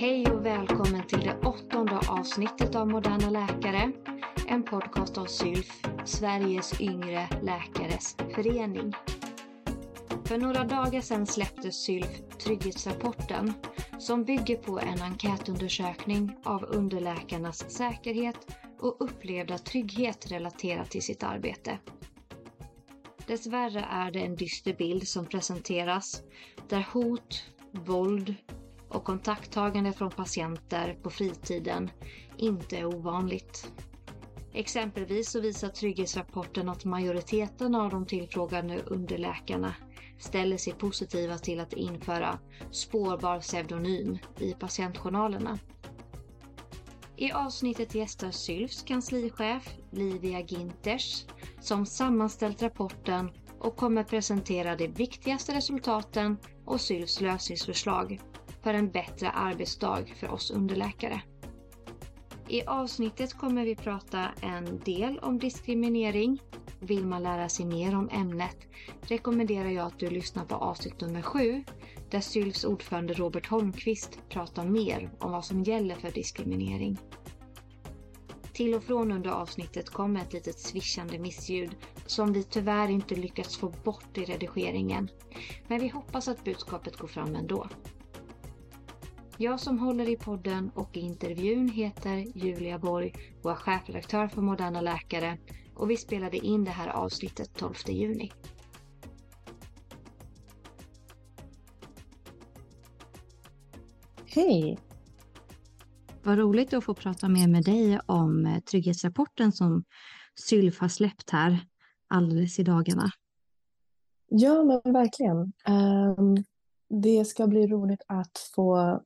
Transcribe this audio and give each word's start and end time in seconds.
Hej 0.00 0.26
och 0.26 0.46
välkommen 0.46 1.06
till 1.06 1.20
det 1.20 1.38
åttonde 1.44 1.98
avsnittet 2.08 2.74
av 2.74 2.88
Moderna 2.88 3.30
Läkare. 3.30 3.92
En 4.48 4.62
podcast 4.62 5.18
av 5.18 5.26
SYLF, 5.26 5.82
Sveriges 6.04 6.80
yngre 6.80 7.28
läkares 7.42 8.16
förening. 8.34 8.92
För 10.24 10.38
några 10.38 10.64
dagar 10.64 11.00
sedan 11.00 11.26
släppte 11.26 11.72
SYLF 11.72 12.08
Trygghetsrapporten 12.44 13.52
som 13.98 14.24
bygger 14.24 14.56
på 14.56 14.80
en 14.80 15.02
enkätundersökning 15.02 16.36
av 16.44 16.64
underläkarnas 16.64 17.70
säkerhet 17.70 18.56
och 18.78 18.96
upplevda 19.00 19.58
trygghet 19.58 20.32
relaterat 20.32 20.90
till 20.90 21.02
sitt 21.02 21.22
arbete. 21.22 21.78
Dessvärre 23.26 23.86
är 23.90 24.10
det 24.10 24.20
en 24.20 24.36
dyster 24.36 24.74
bild 24.74 25.08
som 25.08 25.26
presenteras 25.26 26.22
där 26.68 26.86
hot, 26.92 27.44
våld 27.72 28.34
och 28.90 29.04
kontakttagande 29.04 29.92
från 29.92 30.10
patienter 30.10 30.98
på 31.02 31.10
fritiden 31.10 31.90
inte 32.36 32.78
är 32.78 32.84
ovanligt. 32.84 33.72
Exempelvis 34.52 35.30
så 35.30 35.40
visar 35.40 35.68
trygghetsrapporten 35.68 36.68
att 36.68 36.84
majoriteten 36.84 37.74
av 37.74 37.90
de 37.90 38.06
tillfrågade 38.06 38.82
underläkarna 38.86 39.74
ställer 40.18 40.56
sig 40.56 40.72
positiva 40.72 41.38
till 41.38 41.60
att 41.60 41.72
införa 41.72 42.38
spårbar 42.70 43.40
pseudonym 43.40 44.18
i 44.38 44.52
patientjournalerna. 44.52 45.58
I 47.16 47.32
avsnittet 47.32 47.94
gästar 47.94 48.30
Sylfs 48.30 48.82
kanslichef 48.82 49.74
Livia 49.90 50.40
Ginters 50.40 51.24
som 51.60 51.86
sammanställt 51.86 52.62
rapporten 52.62 53.30
och 53.58 53.76
kommer 53.76 54.04
presentera 54.04 54.76
de 54.76 54.88
viktigaste 54.88 55.54
resultaten 55.54 56.36
och 56.64 56.80
Sylfs 56.80 57.20
lösningsförslag 57.20 58.20
för 58.62 58.74
en 58.74 58.90
bättre 58.90 59.30
arbetsdag 59.30 60.04
för 60.16 60.30
oss 60.30 60.50
underläkare. 60.50 61.22
I 62.48 62.62
avsnittet 62.66 63.34
kommer 63.34 63.64
vi 63.64 63.76
prata 63.76 64.28
en 64.40 64.80
del 64.84 65.18
om 65.18 65.38
diskriminering. 65.38 66.42
Vill 66.80 67.06
man 67.06 67.22
lära 67.22 67.48
sig 67.48 67.66
mer 67.66 67.96
om 67.96 68.08
ämnet 68.12 68.56
rekommenderar 69.02 69.68
jag 69.68 69.86
att 69.86 69.98
du 69.98 70.10
lyssnar 70.10 70.44
på 70.44 70.54
avsnitt 70.54 71.00
nummer 71.00 71.22
7 71.22 71.64
där 72.10 72.20
Sylfs 72.20 72.64
ordförande 72.64 73.14
Robert 73.14 73.46
Holmqvist 73.46 74.18
pratar 74.28 74.64
mer 74.64 75.10
om 75.18 75.32
vad 75.32 75.44
som 75.44 75.62
gäller 75.62 75.94
för 75.94 76.10
diskriminering. 76.10 76.98
Till 78.52 78.74
och 78.74 78.84
från 78.84 79.12
under 79.12 79.30
avsnittet 79.30 79.90
kommer 79.90 80.20
ett 80.20 80.32
litet 80.32 80.58
svischande 80.58 81.18
missljud 81.18 81.76
som 82.06 82.32
vi 82.32 82.42
tyvärr 82.42 82.88
inte 82.88 83.14
lyckats 83.14 83.56
få 83.56 83.68
bort 83.84 84.18
i 84.18 84.24
redigeringen. 84.24 85.08
Men 85.68 85.80
vi 85.80 85.88
hoppas 85.88 86.28
att 86.28 86.44
budskapet 86.44 86.96
går 86.96 87.08
fram 87.08 87.34
ändå. 87.36 87.68
Jag 89.42 89.60
som 89.60 89.78
håller 89.78 90.08
i 90.08 90.16
podden 90.16 90.70
och 90.74 90.96
intervjun 90.96 91.68
heter 91.68 92.16
Julia 92.34 92.78
Borg 92.78 93.12
och 93.42 93.50
är 93.50 93.54
chefredaktör 93.54 94.28
för 94.28 94.42
Moderna 94.42 94.80
Läkare 94.80 95.38
och 95.74 95.90
vi 95.90 95.96
spelade 95.96 96.36
in 96.36 96.64
det 96.64 96.70
här 96.70 96.88
avsnittet 96.88 97.54
12 97.54 97.74
juni. 97.88 98.32
Hej! 104.26 104.78
Vad 106.22 106.38
roligt 106.38 106.72
att 106.72 106.84
få 106.84 106.94
prata 106.94 107.28
mer 107.28 107.48
med 107.48 107.64
dig 107.64 108.00
om 108.06 108.46
eh, 108.46 108.58
trygghetsrapporten 108.60 109.52
som 109.52 109.84
Sylf 110.34 110.80
har 110.80 110.88
släppt 110.88 111.30
här 111.30 111.66
alldeles 112.08 112.58
i 112.58 112.62
dagarna. 112.62 113.10
Ja, 114.28 114.64
men 114.64 114.92
verkligen. 114.92 115.52
Um, 115.68 116.44
det 117.02 117.24
ska 117.24 117.46
bli 117.46 117.66
roligt 117.66 118.02
att 118.06 118.50
få 118.54 119.00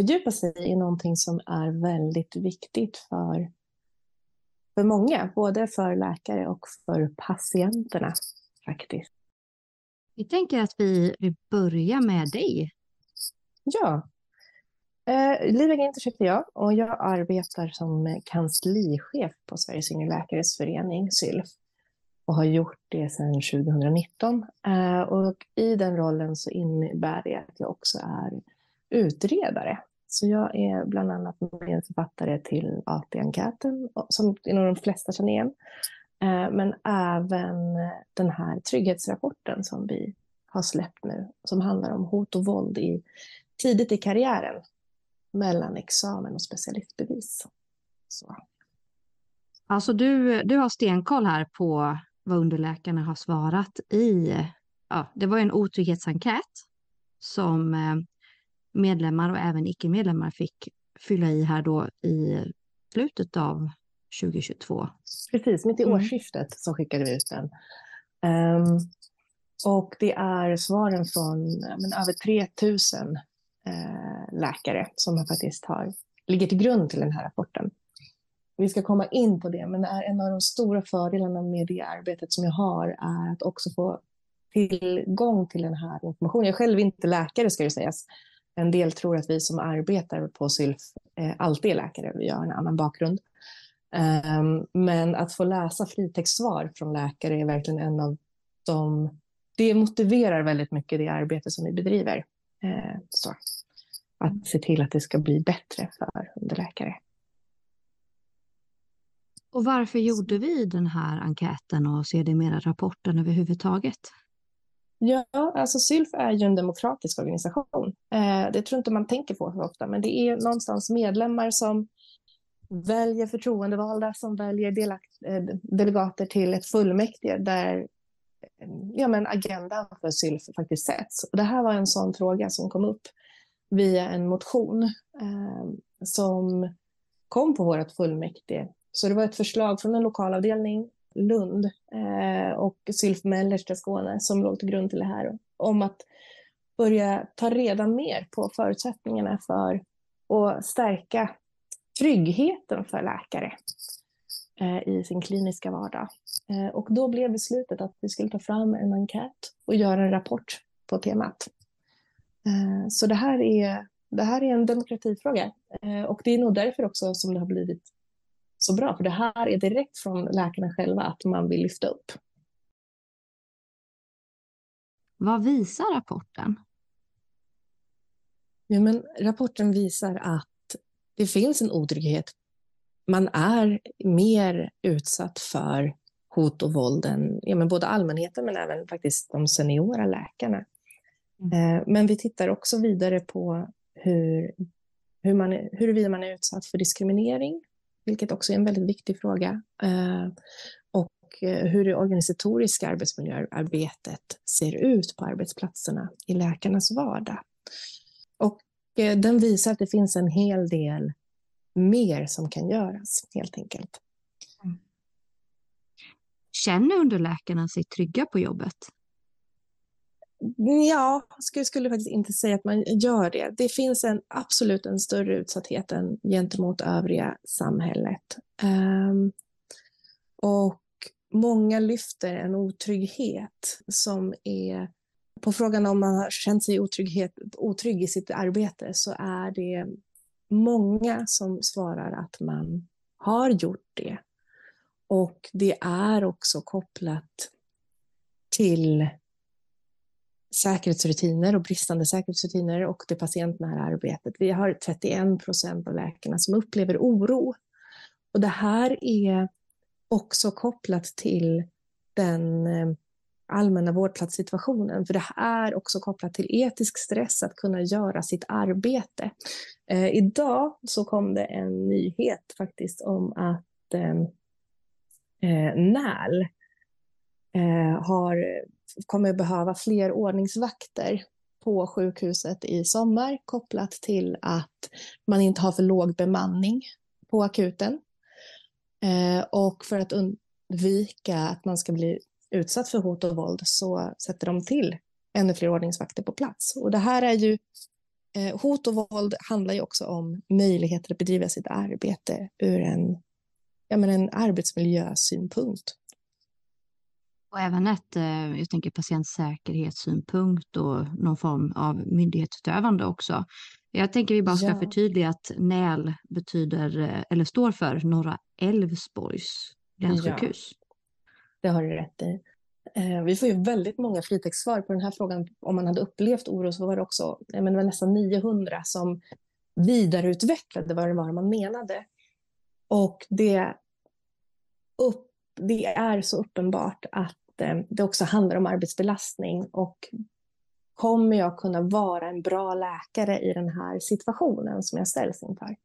fördjupa 0.00 0.30
sig 0.30 0.52
i 0.56 0.76
någonting 0.76 1.16
som 1.16 1.40
är 1.46 1.82
väldigt 1.82 2.36
viktigt 2.36 2.96
för, 2.96 3.52
för 4.74 4.84
många, 4.84 5.32
både 5.34 5.66
för 5.66 5.96
läkare 5.96 6.48
och 6.48 6.60
för 6.84 7.10
patienterna 7.16 8.12
faktiskt. 8.64 9.12
Vi 10.14 10.24
tänker 10.24 10.60
att 10.60 10.74
vi, 10.78 11.14
vi 11.18 11.34
börjar 11.50 12.00
med 12.00 12.28
dig. 12.32 12.70
Ja. 13.64 14.08
Eh, 15.04 15.52
Liva 15.52 15.74
Ginters 15.74 16.06
heter 16.06 16.24
jag 16.24 16.44
och 16.54 16.72
jag 16.72 16.96
arbetar 17.00 17.68
som 17.68 18.20
kanslichef 18.24 19.32
på 19.46 19.56
Sveriges 19.56 19.92
yngre 19.92 20.08
läkares 20.08 20.56
förening, 20.56 21.10
SYLF 21.10 21.48
och 22.24 22.34
har 22.34 22.44
gjort 22.44 22.78
det 22.88 23.10
sedan 23.10 23.34
2019. 23.34 24.46
Eh, 24.66 25.00
och 25.00 25.46
i 25.54 25.76
den 25.76 25.96
rollen 25.96 26.36
så 26.36 26.50
innebär 26.50 27.22
det 27.24 27.36
att 27.36 27.60
jag 27.60 27.70
också 27.70 27.98
är 27.98 28.40
utredare. 28.90 29.78
Så 30.12 30.26
jag 30.26 30.54
är 30.54 30.84
bland 30.84 31.10
annat 31.12 31.36
medförfattare 31.40 32.38
till 32.38 32.82
AT-enkäten, 32.86 33.88
som 34.08 34.26
nog 34.26 34.66
de 34.66 34.76
flesta 34.76 35.12
känner 35.12 35.32
igen. 35.32 35.54
Eh, 36.22 36.50
men 36.50 36.74
även 36.84 37.56
den 38.14 38.30
här 38.30 38.60
trygghetsrapporten 38.60 39.64
som 39.64 39.86
vi 39.86 40.14
har 40.46 40.62
släppt 40.62 41.04
nu, 41.04 41.28
som 41.44 41.60
handlar 41.60 41.90
om 41.90 42.04
hot 42.04 42.34
och 42.34 42.44
våld 42.44 42.78
i, 42.78 43.02
tidigt 43.62 43.92
i 43.92 43.96
karriären, 43.96 44.62
mellan 45.30 45.76
examen 45.76 46.34
och 46.34 46.42
specialistbevis. 46.42 47.46
Så. 48.08 48.36
Alltså 49.66 49.92
du, 49.92 50.42
du 50.42 50.56
har 50.56 50.68
stenkoll 50.68 51.26
här 51.26 51.44
på 51.44 51.98
vad 52.22 52.38
underläkarna 52.38 53.04
har 53.04 53.14
svarat 53.14 53.80
i, 53.88 54.36
ja, 54.88 55.06
det 55.14 55.26
var 55.26 55.38
en 55.38 55.52
otrygghetsenkät 55.52 56.66
som 57.18 57.74
eh, 57.74 57.96
medlemmar 58.72 59.30
och 59.30 59.38
även 59.38 59.66
icke-medlemmar 59.66 60.30
fick 60.30 60.68
fylla 61.00 61.30
i 61.30 61.42
här 61.42 61.62
då 61.62 61.88
i 62.02 62.38
slutet 62.92 63.36
av 63.36 63.68
2022. 64.22 64.88
Precis, 65.30 65.64
mitt 65.64 65.80
i 65.80 65.82
mm. 65.82 65.94
årsskiftet 65.94 66.48
så 66.50 66.74
skickade 66.74 67.04
vi 67.04 67.16
ut 67.16 67.30
den. 67.30 67.50
Um, 68.56 68.78
och 69.64 69.96
det 70.00 70.12
är 70.12 70.56
svaren 70.56 71.04
från 71.04 71.60
men, 71.60 71.92
över 71.92 72.12
3000 72.12 73.16
eh, 73.66 74.40
läkare 74.40 74.88
som 74.94 75.26
faktiskt 75.26 75.64
har, 75.64 75.92
ligger 76.26 76.46
till 76.46 76.58
grund 76.58 76.90
till 76.90 77.00
den 77.00 77.12
här 77.12 77.24
rapporten. 77.24 77.70
Vi 78.56 78.68
ska 78.68 78.82
komma 78.82 79.06
in 79.06 79.40
på 79.40 79.48
det, 79.48 79.66
men 79.66 79.84
en 79.84 80.20
av 80.20 80.30
de 80.30 80.40
stora 80.40 80.82
fördelarna 80.82 81.42
med 81.42 81.66
det 81.66 81.82
arbetet 81.82 82.32
som 82.32 82.44
jag 82.44 82.52
har 82.52 82.88
är 82.88 83.32
att 83.32 83.42
också 83.42 83.70
få 83.70 84.00
tillgång 84.52 85.46
till 85.46 85.62
den 85.62 85.74
här 85.74 86.00
informationen. 86.02 86.46
Jag 86.46 86.52
är 86.52 86.56
själv 86.56 86.78
inte 86.78 87.06
läkare 87.06 87.50
ska 87.50 87.64
det 87.64 87.70
sägas, 87.70 88.06
en 88.54 88.70
del 88.70 88.92
tror 88.92 89.16
att 89.16 89.30
vi 89.30 89.40
som 89.40 89.58
arbetar 89.58 90.28
på 90.28 90.48
SYLF 90.48 90.82
eh, 91.16 91.34
alltid 91.38 91.70
är 91.70 91.74
läkare, 91.74 92.12
vi 92.14 92.28
har 92.28 92.44
en 92.44 92.52
annan 92.52 92.76
bakgrund. 92.76 93.20
Um, 94.36 94.66
men 94.72 95.14
att 95.14 95.32
få 95.32 95.44
läsa 95.44 95.86
fritextsvar 95.86 96.72
från 96.74 96.92
läkare 96.92 97.40
är 97.40 97.44
verkligen 97.44 97.80
en 97.80 98.00
av 98.00 98.16
de... 98.66 99.10
Det 99.56 99.74
motiverar 99.74 100.42
väldigt 100.42 100.70
mycket 100.70 100.98
det 100.98 101.08
arbete 101.08 101.50
som 101.50 101.64
vi 101.64 101.72
bedriver. 101.72 102.24
Ehm, 102.62 103.00
så. 103.08 103.34
Att 104.18 104.46
se 104.46 104.58
till 104.58 104.82
att 104.82 104.90
det 104.90 105.00
ska 105.00 105.18
bli 105.18 105.40
bättre 105.40 105.90
för 105.98 106.32
underläkare. 106.36 106.94
Och 109.52 109.64
varför 109.64 109.98
gjorde 109.98 110.38
vi 110.38 110.64
den 110.64 110.86
här 110.86 111.20
enkäten 111.20 111.86
och 111.86 112.06
sedermera 112.06 112.60
rapporten 112.60 113.18
överhuvudtaget? 113.18 114.12
Ja, 115.02 115.24
alltså 115.32 115.78
SYLF 115.78 116.14
är 116.14 116.30
ju 116.30 116.46
en 116.46 116.54
demokratisk 116.54 117.18
organisation. 117.18 117.92
Eh, 118.14 118.52
det 118.52 118.62
tror 118.62 118.78
inte 118.78 118.90
man 118.90 119.06
tänker 119.06 119.34
på 119.34 119.52
så 119.52 119.62
ofta, 119.62 119.86
men 119.86 120.00
det 120.00 120.08
är 120.08 120.36
någonstans 120.36 120.90
medlemmar 120.90 121.50
som 121.50 121.88
väljer 122.68 123.26
förtroendevalda, 123.26 124.14
som 124.14 124.36
väljer 124.36 124.72
delakt, 124.72 125.18
eh, 125.26 125.42
delegater 125.62 126.26
till 126.26 126.54
ett 126.54 126.66
fullmäktige 126.66 127.38
där 127.38 127.86
eh, 128.62 128.68
ja, 128.94 129.08
men 129.08 129.26
agendan 129.26 129.86
för 130.00 130.10
SYLF 130.10 130.42
faktiskt 130.56 130.86
sätts. 130.86 131.24
Och 131.24 131.36
det 131.36 131.42
här 131.42 131.62
var 131.62 131.72
en 131.72 131.86
sån 131.86 132.14
fråga 132.14 132.50
som 132.50 132.70
kom 132.70 132.84
upp 132.84 133.02
via 133.70 134.10
en 134.10 134.28
motion 134.28 134.82
eh, 135.20 135.68
som 136.04 136.74
kom 137.28 137.54
på 137.54 137.64
vårt 137.64 137.92
fullmäktige. 137.92 138.68
Så 138.92 139.08
det 139.08 139.14
var 139.14 139.24
ett 139.24 139.36
förslag 139.36 139.80
från 139.80 139.94
en 139.94 140.02
lokalavdelning 140.02 140.90
Lund 141.14 141.64
eh, 141.92 142.52
och 142.58 142.76
Sylf 142.92 143.24
Mellersta 143.24 143.76
Skåne 143.76 144.20
som 144.20 144.42
låg 144.42 144.58
till 144.58 144.68
grund 144.70 144.90
till 144.90 144.98
det 144.98 145.04
här. 145.04 145.38
Om 145.56 145.82
att 145.82 145.96
börja 146.78 147.26
ta 147.34 147.50
reda 147.50 147.86
mer 147.86 148.28
på 148.30 148.50
förutsättningarna 148.56 149.38
för 149.46 149.80
att 150.28 150.66
stärka 150.66 151.30
tryggheten 152.00 152.84
för 152.84 153.02
läkare 153.02 153.52
eh, 154.60 154.88
i 154.88 155.04
sin 155.04 155.20
kliniska 155.20 155.70
vardag. 155.70 156.08
Eh, 156.48 156.74
och 156.74 156.86
då 156.90 157.08
blev 157.08 157.32
beslutet 157.32 157.80
att 157.80 157.94
vi 158.00 158.08
skulle 158.08 158.28
ta 158.28 158.38
fram 158.38 158.74
en 158.74 158.92
enkät 158.92 159.52
och 159.64 159.74
göra 159.74 160.02
en 160.04 160.10
rapport 160.10 160.60
på 160.86 160.98
temat. 160.98 161.48
Eh, 162.46 162.88
så 162.88 163.06
det 163.06 163.14
här, 163.14 163.42
är, 163.42 163.86
det 164.08 164.22
här 164.22 164.42
är 164.42 164.54
en 164.54 164.66
demokratifråga 164.66 165.52
eh, 165.82 166.02
och 166.02 166.20
det 166.24 166.30
är 166.30 166.38
nog 166.38 166.54
därför 166.54 166.84
också 166.84 167.14
som 167.14 167.34
det 167.34 167.40
har 167.40 167.46
blivit 167.46 167.82
så 168.62 168.74
bra, 168.74 168.96
för 168.96 169.04
det 169.04 169.10
här 169.10 169.48
är 169.48 169.58
direkt 169.58 169.98
från 169.98 170.24
läkarna 170.24 170.74
själva 170.76 171.02
att 171.02 171.24
man 171.24 171.48
vill 171.48 171.62
lyfta 171.62 171.86
upp. 171.86 172.12
Vad 175.16 175.44
visar 175.44 175.94
rapporten? 175.94 176.56
Ja, 178.66 178.80
men 178.80 179.04
rapporten 179.20 179.72
visar 179.72 180.14
att 180.14 180.76
det 181.14 181.26
finns 181.26 181.62
en 181.62 181.70
otrygghet. 181.70 182.30
Man 183.06 183.28
är 183.32 183.80
mer 184.04 184.70
utsatt 184.82 185.38
för 185.38 185.96
hot 186.28 186.62
och 186.62 186.72
våld 186.72 187.06
än 187.06 187.40
ja, 187.42 187.56
men 187.56 187.68
både 187.68 187.86
allmänheten 187.86 188.44
men 188.44 188.56
även 188.56 188.86
faktiskt 188.86 189.32
de 189.32 189.48
seniora 189.48 190.06
läkarna. 190.06 190.64
Mm. 191.40 191.76
Eh, 191.76 191.82
men 191.86 192.06
vi 192.06 192.16
tittar 192.16 192.48
också 192.48 192.80
vidare 192.82 193.20
på 193.20 193.68
hur, 193.94 194.54
hur 195.22 195.34
man, 195.34 195.52
huruvida 195.52 196.08
man 196.08 196.24
är 196.24 196.34
utsatt 196.34 196.66
för 196.66 196.78
diskriminering, 196.78 197.62
vilket 198.04 198.32
också 198.32 198.52
är 198.52 198.56
en 198.56 198.64
väldigt 198.64 198.88
viktig 198.88 199.20
fråga. 199.20 199.62
Eh, 199.82 200.26
och 200.90 201.42
eh, 201.42 201.66
hur 201.66 201.84
det 201.84 201.94
organisatoriska 201.94 202.88
arbetsmiljöarbetet 202.88 204.40
ser 204.50 204.76
ut 204.76 205.14
på 205.16 205.24
arbetsplatserna 205.24 206.10
i 206.26 206.34
läkarnas 206.34 206.90
vardag. 206.90 207.42
Och 208.36 208.60
eh, 208.96 209.18
den 209.18 209.38
visar 209.38 209.72
att 209.72 209.78
det 209.78 209.90
finns 209.90 210.16
en 210.16 210.28
hel 210.28 210.68
del 210.68 211.12
mer 211.74 212.26
som 212.26 212.50
kan 212.50 212.68
göras, 212.68 213.24
helt 213.34 213.58
enkelt. 213.58 214.00
Mm. 214.64 214.78
Känner 216.52 216.96
underläkarna 216.96 217.68
sig 217.68 217.84
trygga 217.84 218.26
på 218.26 218.38
jobbet? 218.38 218.76
Ja, 220.88 221.22
jag 221.54 221.66
skulle 221.66 221.90
faktiskt 221.90 222.10
inte 222.10 222.32
säga 222.32 222.54
att 222.54 222.64
man 222.64 222.82
gör 222.82 223.30
det. 223.30 223.50
Det 223.56 223.68
finns 223.68 224.04
en, 224.04 224.20
absolut 224.28 224.86
en 224.86 224.98
större 224.98 225.36
utsatthet 225.36 225.92
än 225.92 226.18
gentemot 226.22 226.80
övriga 226.80 227.36
samhället. 227.44 228.38
Um, 228.62 229.32
och 230.42 230.80
många 231.32 231.78
lyfter 231.78 232.36
en 232.36 232.54
otrygghet 232.54 233.80
som 233.88 234.34
är... 234.44 234.90
På 235.40 235.52
frågan 235.52 235.86
om 235.86 236.00
man 236.00 236.14
har 236.14 236.30
känt 236.30 236.64
sig 236.64 236.80
otrygghet, 236.80 237.32
otrygg 237.56 238.02
i 238.02 238.06
sitt 238.06 238.30
arbete 238.30 238.94
så 238.94 239.14
är 239.18 239.50
det 239.50 239.86
många 240.48 241.26
som 241.26 241.62
svarar 241.62 242.12
att 242.12 242.40
man 242.40 242.88
har 243.16 243.50
gjort 243.50 243.90
det. 243.94 244.18
Och 245.06 245.50
det 245.52 245.78
är 245.80 246.24
också 246.24 246.60
kopplat 246.60 247.50
till 248.50 249.08
säkerhetsrutiner 250.54 251.56
och 251.56 251.62
bristande 251.62 252.06
säkerhetsrutiner 252.06 252.86
och 252.86 253.02
det 253.08 253.14
patientnära 253.14 253.82
arbetet. 253.82 254.34
Vi 254.38 254.50
har 254.50 254.72
31 254.72 255.44
procent 255.44 255.88
av 255.88 255.94
läkarna 255.94 256.38
som 256.38 256.54
upplever 256.54 256.96
oro. 256.96 257.54
Och 258.34 258.40
det 258.40 258.46
här 258.46 259.04
är 259.04 259.48
också 260.08 260.50
kopplat 260.50 261.04
till 261.04 261.64
den 262.14 262.66
eh, 262.66 262.88
allmänna 263.46 263.92
vårdplatssituationen, 263.92 265.06
för 265.06 265.14
det 265.14 265.24
är 265.36 265.74
också 265.74 266.00
kopplat 266.00 266.34
till 266.34 266.46
etisk 266.48 266.98
stress 266.98 267.42
att 267.42 267.56
kunna 267.56 267.82
göra 267.82 268.22
sitt 268.22 268.44
arbete. 268.48 269.30
Eh, 269.90 270.08
idag 270.08 270.78
så 270.82 271.04
kom 271.04 271.34
det 271.34 271.44
en 271.44 271.88
nyhet 271.88 272.54
faktiskt 272.58 273.00
om 273.00 273.32
att 273.32 273.94
eh, 273.94 274.20
eh 275.50 275.76
NÄL 275.76 276.42
eh, 277.52 278.02
har 278.02 278.36
kommer 279.06 279.32
behöva 279.32 279.74
fler 279.74 280.12
ordningsvakter 280.12 281.22
på 281.64 281.86
sjukhuset 281.86 282.64
i 282.64 282.84
sommar 282.84 283.38
kopplat 283.44 283.90
till 283.90 284.36
att 284.42 284.90
man 285.26 285.40
inte 285.40 285.60
har 285.60 285.72
för 285.72 285.82
låg 285.82 286.14
bemanning 286.14 286.82
på 287.30 287.42
akuten. 287.42 288.00
Eh, 289.02 289.44
och 289.52 289.84
för 289.84 289.98
att 289.98 290.12
undvika 290.12 291.38
att 291.38 291.64
man 291.64 291.78
ska 291.78 291.92
bli 291.92 292.18
utsatt 292.50 292.88
för 292.88 292.98
hot 292.98 293.24
och 293.24 293.36
våld 293.36 293.60
så 293.64 294.14
sätter 294.26 294.46
de 294.46 294.64
till 294.64 294.96
ännu 295.38 295.54
fler 295.54 295.68
ordningsvakter 295.68 296.22
på 296.22 296.32
plats. 296.32 296.76
Och 296.76 296.90
det 296.90 296.98
här 296.98 297.22
är 297.22 297.32
ju 297.32 297.58
eh, 298.36 298.60
Hot 298.60 298.86
och 298.86 298.94
våld 298.94 299.34
handlar 299.48 299.74
ju 299.74 299.80
också 299.80 300.04
om 300.04 300.42
möjligheter 300.48 301.14
att 301.14 301.18
bedriva 301.18 301.48
sitt 301.48 301.66
arbete 301.66 302.48
ur 302.58 302.80
en, 302.80 303.18
ja, 303.88 303.96
men 303.96 304.10
en 304.10 304.30
arbetsmiljösynpunkt. 304.32 305.94
Och 307.50 307.60
även 307.60 307.86
ett, 307.86 308.16
eh, 308.16 308.58
jag 308.58 308.70
tänker 308.70 308.90
patientsäkerhetssynpunkt 308.90 310.76
och 310.76 311.18
någon 311.18 311.36
form 311.36 311.72
av 311.76 312.06
myndighetsutövande 312.06 313.04
också. 313.06 313.44
Jag 313.90 314.12
tänker 314.12 314.34
vi 314.34 314.42
bara 314.42 314.56
ska 314.56 314.66
ja. 314.66 314.78
förtydliga 314.78 315.28
att 315.28 315.50
NÄL 315.58 316.14
betyder, 316.28 316.98
eh, 316.98 317.22
eller 317.30 317.44
står 317.44 317.72
för 317.72 318.00
Norra 318.04 318.38
Älvsborgs 318.60 319.72
länssjukhus. 319.98 320.70
Ja, 320.80 320.86
det 321.60 321.68
har 321.68 321.82
du 321.82 321.88
rätt 321.88 322.22
i. 322.22 322.40
Eh, 322.94 323.22
vi 323.22 323.36
får 323.36 323.48
ju 323.48 323.62
väldigt 323.62 323.98
många 323.98 324.22
fritextsvar 324.22 324.80
på 324.80 324.92
den 324.92 325.02
här 325.02 325.10
frågan. 325.10 325.46
Om 325.60 325.76
man 325.76 325.86
hade 325.86 326.00
upplevt 326.00 326.48
oro 326.48 326.72
så 326.72 326.86
var 326.86 326.96
det 326.96 327.02
också 327.02 327.38
men 327.52 327.64
det 327.64 327.76
var 327.76 327.84
nästan 327.84 328.14
900 328.14 328.80
som 328.84 329.20
vidareutvecklade 329.74 330.94
vad 330.94 331.08
det 331.08 331.14
var 331.14 331.32
man 331.32 331.48
menade. 331.48 332.04
Och 332.88 333.26
det, 333.28 333.74
upp, 334.98 335.26
det 335.56 335.86
är 335.86 336.22
så 336.22 336.36
uppenbart 336.36 337.06
att 337.12 337.39
Eh, 337.60 337.78
det 337.88 338.02
också 338.02 338.24
handlar 338.24 338.56
om 338.56 338.66
arbetsbelastning 338.66 339.66
och 339.72 340.08
kommer 340.94 341.36
jag 341.36 341.58
kunna 341.58 341.80
vara 341.80 342.28
en 342.28 342.42
bra 342.42 342.74
läkare 342.74 343.38
i 343.38 343.52
den 343.52 343.68
här 343.68 343.98
situationen 344.00 344.82
som 344.82 344.98
jag 344.98 345.08
ställs 345.08 345.42
inför? 345.42 345.76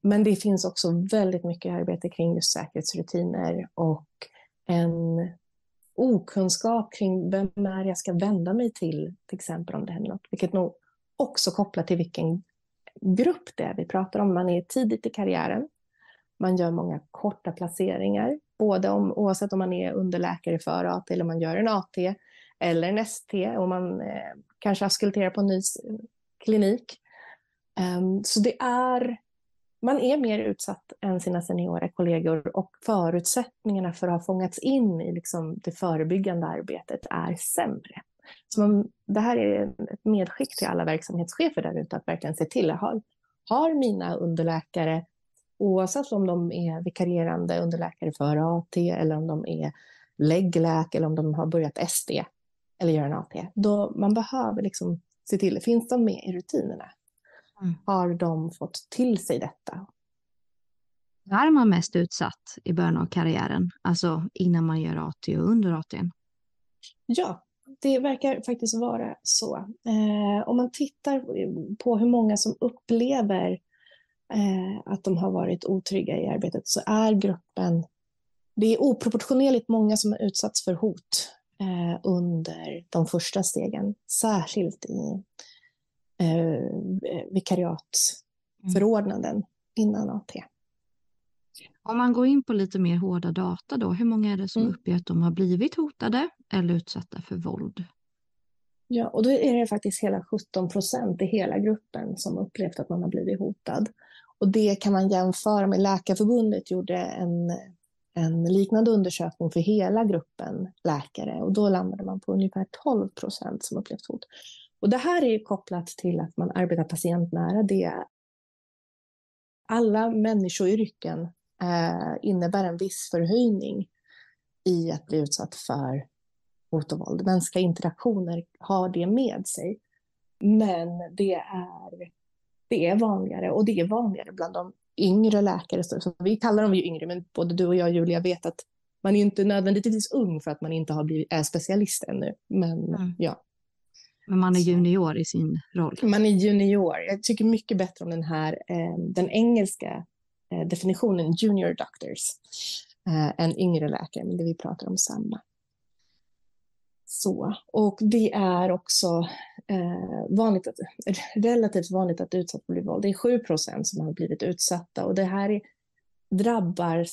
Men 0.00 0.24
det 0.24 0.36
finns 0.36 0.64
också 0.64 0.90
väldigt 1.10 1.44
mycket 1.44 1.72
arbete 1.72 2.08
kring 2.08 2.34
just 2.34 2.52
säkerhetsrutiner 2.52 3.68
och 3.74 4.08
en 4.66 5.28
okunskap 5.94 6.92
kring 6.92 7.30
vem 7.30 7.50
är 7.56 7.84
jag 7.84 7.98
ska 7.98 8.12
vända 8.12 8.52
mig 8.52 8.72
till, 8.72 9.14
till 9.26 9.36
exempel 9.36 9.74
om 9.74 9.86
det 9.86 9.92
händer 9.92 10.10
något, 10.10 10.26
vilket 10.30 10.52
nog 10.52 10.74
också 11.16 11.50
kopplar 11.50 11.84
till 11.84 11.96
vilken 11.96 12.42
grupp 13.00 13.50
det 13.54 13.64
är 13.64 13.74
vi 13.74 13.84
pratar 13.84 14.20
om. 14.20 14.34
Man 14.34 14.50
är 14.50 14.62
tidigt 14.62 15.06
i 15.06 15.10
karriären, 15.10 15.68
man 16.38 16.56
gör 16.56 16.70
många 16.70 17.00
korta 17.10 17.52
placeringar, 17.52 18.40
både 18.58 18.88
om, 18.88 19.12
oavsett 19.12 19.52
om 19.52 19.58
man 19.58 19.72
är 19.72 19.92
underläkare 19.92 20.58
för 20.58 20.84
AT 20.84 21.10
eller 21.10 21.24
man 21.24 21.40
gör 21.40 21.56
en 21.56 21.68
AT 21.68 22.14
eller 22.58 22.88
en 22.88 22.98
ST 22.98 23.56
och 23.56 23.68
man 23.68 24.00
eh, 24.00 24.32
kanske 24.58 24.86
askulterar 24.86 25.30
på 25.30 25.40
en 25.40 25.46
ny 25.46 25.60
klinik. 26.44 27.00
Um, 27.98 28.24
så 28.24 28.40
det 28.40 28.62
är, 28.62 29.16
man 29.82 30.00
är 30.00 30.16
mer 30.16 30.38
utsatt 30.38 30.92
än 31.00 31.20
sina 31.20 31.42
seniora 31.42 31.88
kollegor 31.88 32.56
och 32.56 32.70
förutsättningarna 32.86 33.92
för 33.92 34.08
att 34.08 34.12
ha 34.12 34.20
fångats 34.20 34.58
in 34.58 35.00
i 35.00 35.12
liksom 35.12 35.56
det 35.56 35.72
förebyggande 35.72 36.46
arbetet 36.46 37.00
är 37.10 37.34
sämre. 37.34 38.02
Så 38.48 38.60
man, 38.60 38.88
det 39.06 39.20
här 39.20 39.36
är 39.36 39.66
ett 39.92 40.04
medskick 40.04 40.56
till 40.56 40.66
alla 40.66 40.84
verksamhetschefer 40.84 41.62
där 41.62 41.80
ute 41.80 41.96
att 41.96 42.08
verkligen 42.08 42.36
se 42.36 42.44
till 42.44 42.70
har, 42.70 43.02
har 43.48 43.74
mina 43.74 44.14
underläkare 44.14 45.04
oavsett 45.58 46.12
om 46.12 46.26
de 46.26 46.52
är 46.52 46.82
vikarierande 46.82 47.60
underläkare 47.60 48.12
för 48.12 48.58
AT 48.58 48.76
eller 48.76 49.16
om 49.16 49.26
de 49.26 49.46
är 49.46 49.72
läggläk 50.18 50.94
eller 50.94 51.06
om 51.06 51.14
de 51.14 51.34
har 51.34 51.46
börjat 51.46 51.90
SD 51.90 52.10
eller 52.78 52.92
gör 52.92 53.04
en 53.04 53.12
AT. 53.12 53.46
Då 53.54 53.92
man 53.96 54.14
behöver 54.14 54.62
liksom 54.62 55.00
se 55.30 55.38
till, 55.38 55.60
finns 55.62 55.88
de 55.88 56.04
med 56.04 56.24
i 56.24 56.32
rutinerna? 56.32 56.90
Mm. 57.60 57.74
Har 57.86 58.14
de 58.14 58.50
fått 58.50 58.86
till 58.90 59.26
sig 59.26 59.38
detta? 59.38 59.86
Är 61.30 61.50
man 61.50 61.68
mest 61.68 61.96
utsatt 61.96 62.58
i 62.64 62.72
början 62.72 62.96
av 62.96 63.06
karriären, 63.06 63.70
alltså 63.82 64.22
innan 64.34 64.66
man 64.66 64.80
gör 64.80 65.08
AT 65.08 65.28
och 65.28 65.50
under 65.50 65.72
AT? 65.72 65.94
Ja, 67.06 67.44
det 67.80 67.98
verkar 67.98 68.42
faktiskt 68.46 68.80
vara 68.80 69.16
så. 69.22 69.56
Eh, 69.56 70.48
om 70.48 70.56
man 70.56 70.70
tittar 70.70 71.20
på 71.76 71.98
hur 71.98 72.06
många 72.06 72.36
som 72.36 72.56
upplever 72.60 73.60
att 74.84 75.04
de 75.04 75.16
har 75.16 75.30
varit 75.30 75.64
otrygga 75.64 76.16
i 76.16 76.26
arbetet 76.26 76.68
så 76.68 76.80
är 76.86 77.12
gruppen, 77.12 77.84
det 78.56 78.74
är 78.74 78.82
oproportionerligt 78.82 79.68
många 79.68 79.96
som 79.96 80.12
har 80.12 80.22
utsatts 80.22 80.64
för 80.64 80.74
hot 80.74 81.30
eh, 81.60 82.00
under 82.02 82.84
de 82.90 83.06
första 83.06 83.42
stegen, 83.42 83.94
särskilt 84.10 84.84
i 84.84 85.22
eh, 86.24 86.60
vikariatsförordnanden 87.30 89.36
mm. 89.36 89.46
innan 89.74 90.10
AT. 90.10 90.32
Om 91.82 91.98
man 91.98 92.12
går 92.12 92.26
in 92.26 92.42
på 92.42 92.52
lite 92.52 92.78
mer 92.78 92.96
hårda 92.96 93.32
data 93.32 93.76
då, 93.76 93.92
hur 93.92 94.04
många 94.04 94.32
är 94.32 94.36
det 94.36 94.48
som 94.48 94.62
mm. 94.62 94.74
uppger 94.74 94.96
att 94.96 95.06
de 95.06 95.22
har 95.22 95.30
blivit 95.30 95.74
hotade 95.74 96.28
eller 96.52 96.74
utsatta 96.74 97.20
för 97.20 97.36
våld? 97.36 97.84
Ja, 98.88 99.08
och 99.08 99.22
då 99.22 99.30
är 99.30 99.60
det 99.60 99.66
faktiskt 99.66 100.02
hela 100.02 100.24
17 100.24 100.68
procent 100.68 101.22
i 101.22 101.24
hela 101.24 101.58
gruppen 101.58 102.16
som 102.16 102.38
upplevt 102.38 102.80
att 102.80 102.88
man 102.88 103.02
har 103.02 103.08
blivit 103.08 103.38
hotad. 103.38 103.88
Och 104.38 104.48
det 104.48 104.76
kan 104.76 104.92
man 104.92 105.08
jämföra 105.08 105.66
med 105.66 105.80
Läkarförbundet 105.80 106.70
gjorde 106.70 106.96
en, 106.96 107.50
en 108.14 108.44
liknande 108.44 108.90
undersökning 108.90 109.50
för 109.50 109.60
hela 109.60 110.04
gruppen 110.04 110.72
läkare 110.84 111.42
och 111.42 111.52
då 111.52 111.68
landade 111.68 112.04
man 112.04 112.20
på 112.20 112.32
ungefär 112.32 112.66
12 112.84 113.08
procent 113.08 113.64
som 113.64 113.78
upplevt 113.78 114.06
hot. 114.08 114.26
Och 114.80 114.90
det 114.90 114.96
här 114.96 115.24
är 115.24 115.44
kopplat 115.44 115.86
till 115.86 116.20
att 116.20 116.36
man 116.36 116.50
arbetar 116.54 116.84
patientnära. 116.84 117.62
Det 117.62 117.84
är 117.84 118.04
alla 119.68 120.10
människoyrken 120.10 121.22
eh, 121.62 122.14
innebär 122.22 122.64
en 122.64 122.76
viss 122.76 123.08
förhöjning 123.10 123.88
i 124.64 124.90
att 124.92 125.06
bli 125.06 125.18
utsatt 125.18 125.54
för 125.54 126.06
hot 126.70 126.92
och 126.92 126.98
våld. 126.98 127.24
Mänskliga 127.26 127.64
interaktioner 127.64 128.44
har 128.58 128.88
det 128.88 129.06
med 129.06 129.46
sig. 129.46 129.78
men 130.40 130.88
det 131.16 131.34
är, 131.34 132.10
det 132.74 132.86
är 132.86 132.96
vanligare 132.96 133.50
och 133.50 133.64
det 133.64 133.80
är 133.80 133.86
vanligare 133.86 134.32
bland 134.32 134.54
de 134.54 134.72
yngre 134.96 135.40
läkare. 135.40 135.84
Så 135.84 136.14
vi 136.18 136.36
kallar 136.36 136.62
dem 136.62 136.74
ju 136.74 136.84
yngre, 136.84 137.06
men 137.06 137.24
både 137.32 137.54
du 137.54 137.66
och 137.66 137.76
jag, 137.76 137.92
Julia, 137.92 138.20
vet 138.20 138.46
att 138.46 138.60
man 139.02 139.16
är 139.16 139.20
inte 139.20 139.44
nödvändigtvis 139.44 140.12
ung 140.12 140.40
för 140.40 140.50
att 140.50 140.60
man 140.60 140.72
inte 140.72 140.92
har 140.92 141.04
blivit, 141.04 141.26
är 141.30 141.42
specialist 141.42 142.04
ännu. 142.04 142.34
Men 142.48 142.94
mm. 142.94 143.14
ja. 143.18 143.42
Men 144.26 144.38
man 144.38 144.56
är 144.56 144.60
junior 144.60 145.18
i 145.18 145.24
sin 145.24 145.60
roll. 145.74 145.98
Man 146.02 146.26
är 146.26 146.30
junior. 146.30 146.98
Jag 147.08 147.22
tycker 147.22 147.44
mycket 147.44 147.78
bättre 147.78 148.04
om 148.04 148.10
den 148.10 148.22
här, 148.22 148.58
eh, 148.68 148.98
den 148.98 149.30
engelska 149.30 150.06
eh, 150.50 150.68
definitionen 150.68 151.32
junior 151.32 151.74
doctors 151.74 152.20
eh, 153.06 153.44
än 153.44 153.58
yngre 153.58 153.88
läkare, 153.88 154.24
men 154.24 154.36
det 154.36 154.44
vi 154.44 154.54
pratar 154.54 154.86
om 154.86 154.98
samma. 154.98 155.40
Så, 157.06 157.54
och 157.72 157.98
det 158.00 158.32
är 158.32 158.70
också 158.70 159.28
eh, 159.66 160.36
vanligt 160.36 160.66
att, 160.66 160.74
relativt 161.44 161.90
vanligt 161.90 162.20
att 162.20 162.34
utsatt 162.34 162.66
bli 162.66 162.80
våld. 162.80 163.02
Det 163.02 163.08
är 163.08 163.14
7 163.14 163.38
procent 163.38 163.86
som 163.86 164.06
har 164.06 164.12
blivit 164.12 164.42
utsatta 164.42 165.04
och 165.04 165.14
det 165.14 165.24
här 165.24 165.50
är, 165.50 165.60
drabbar 166.30 167.06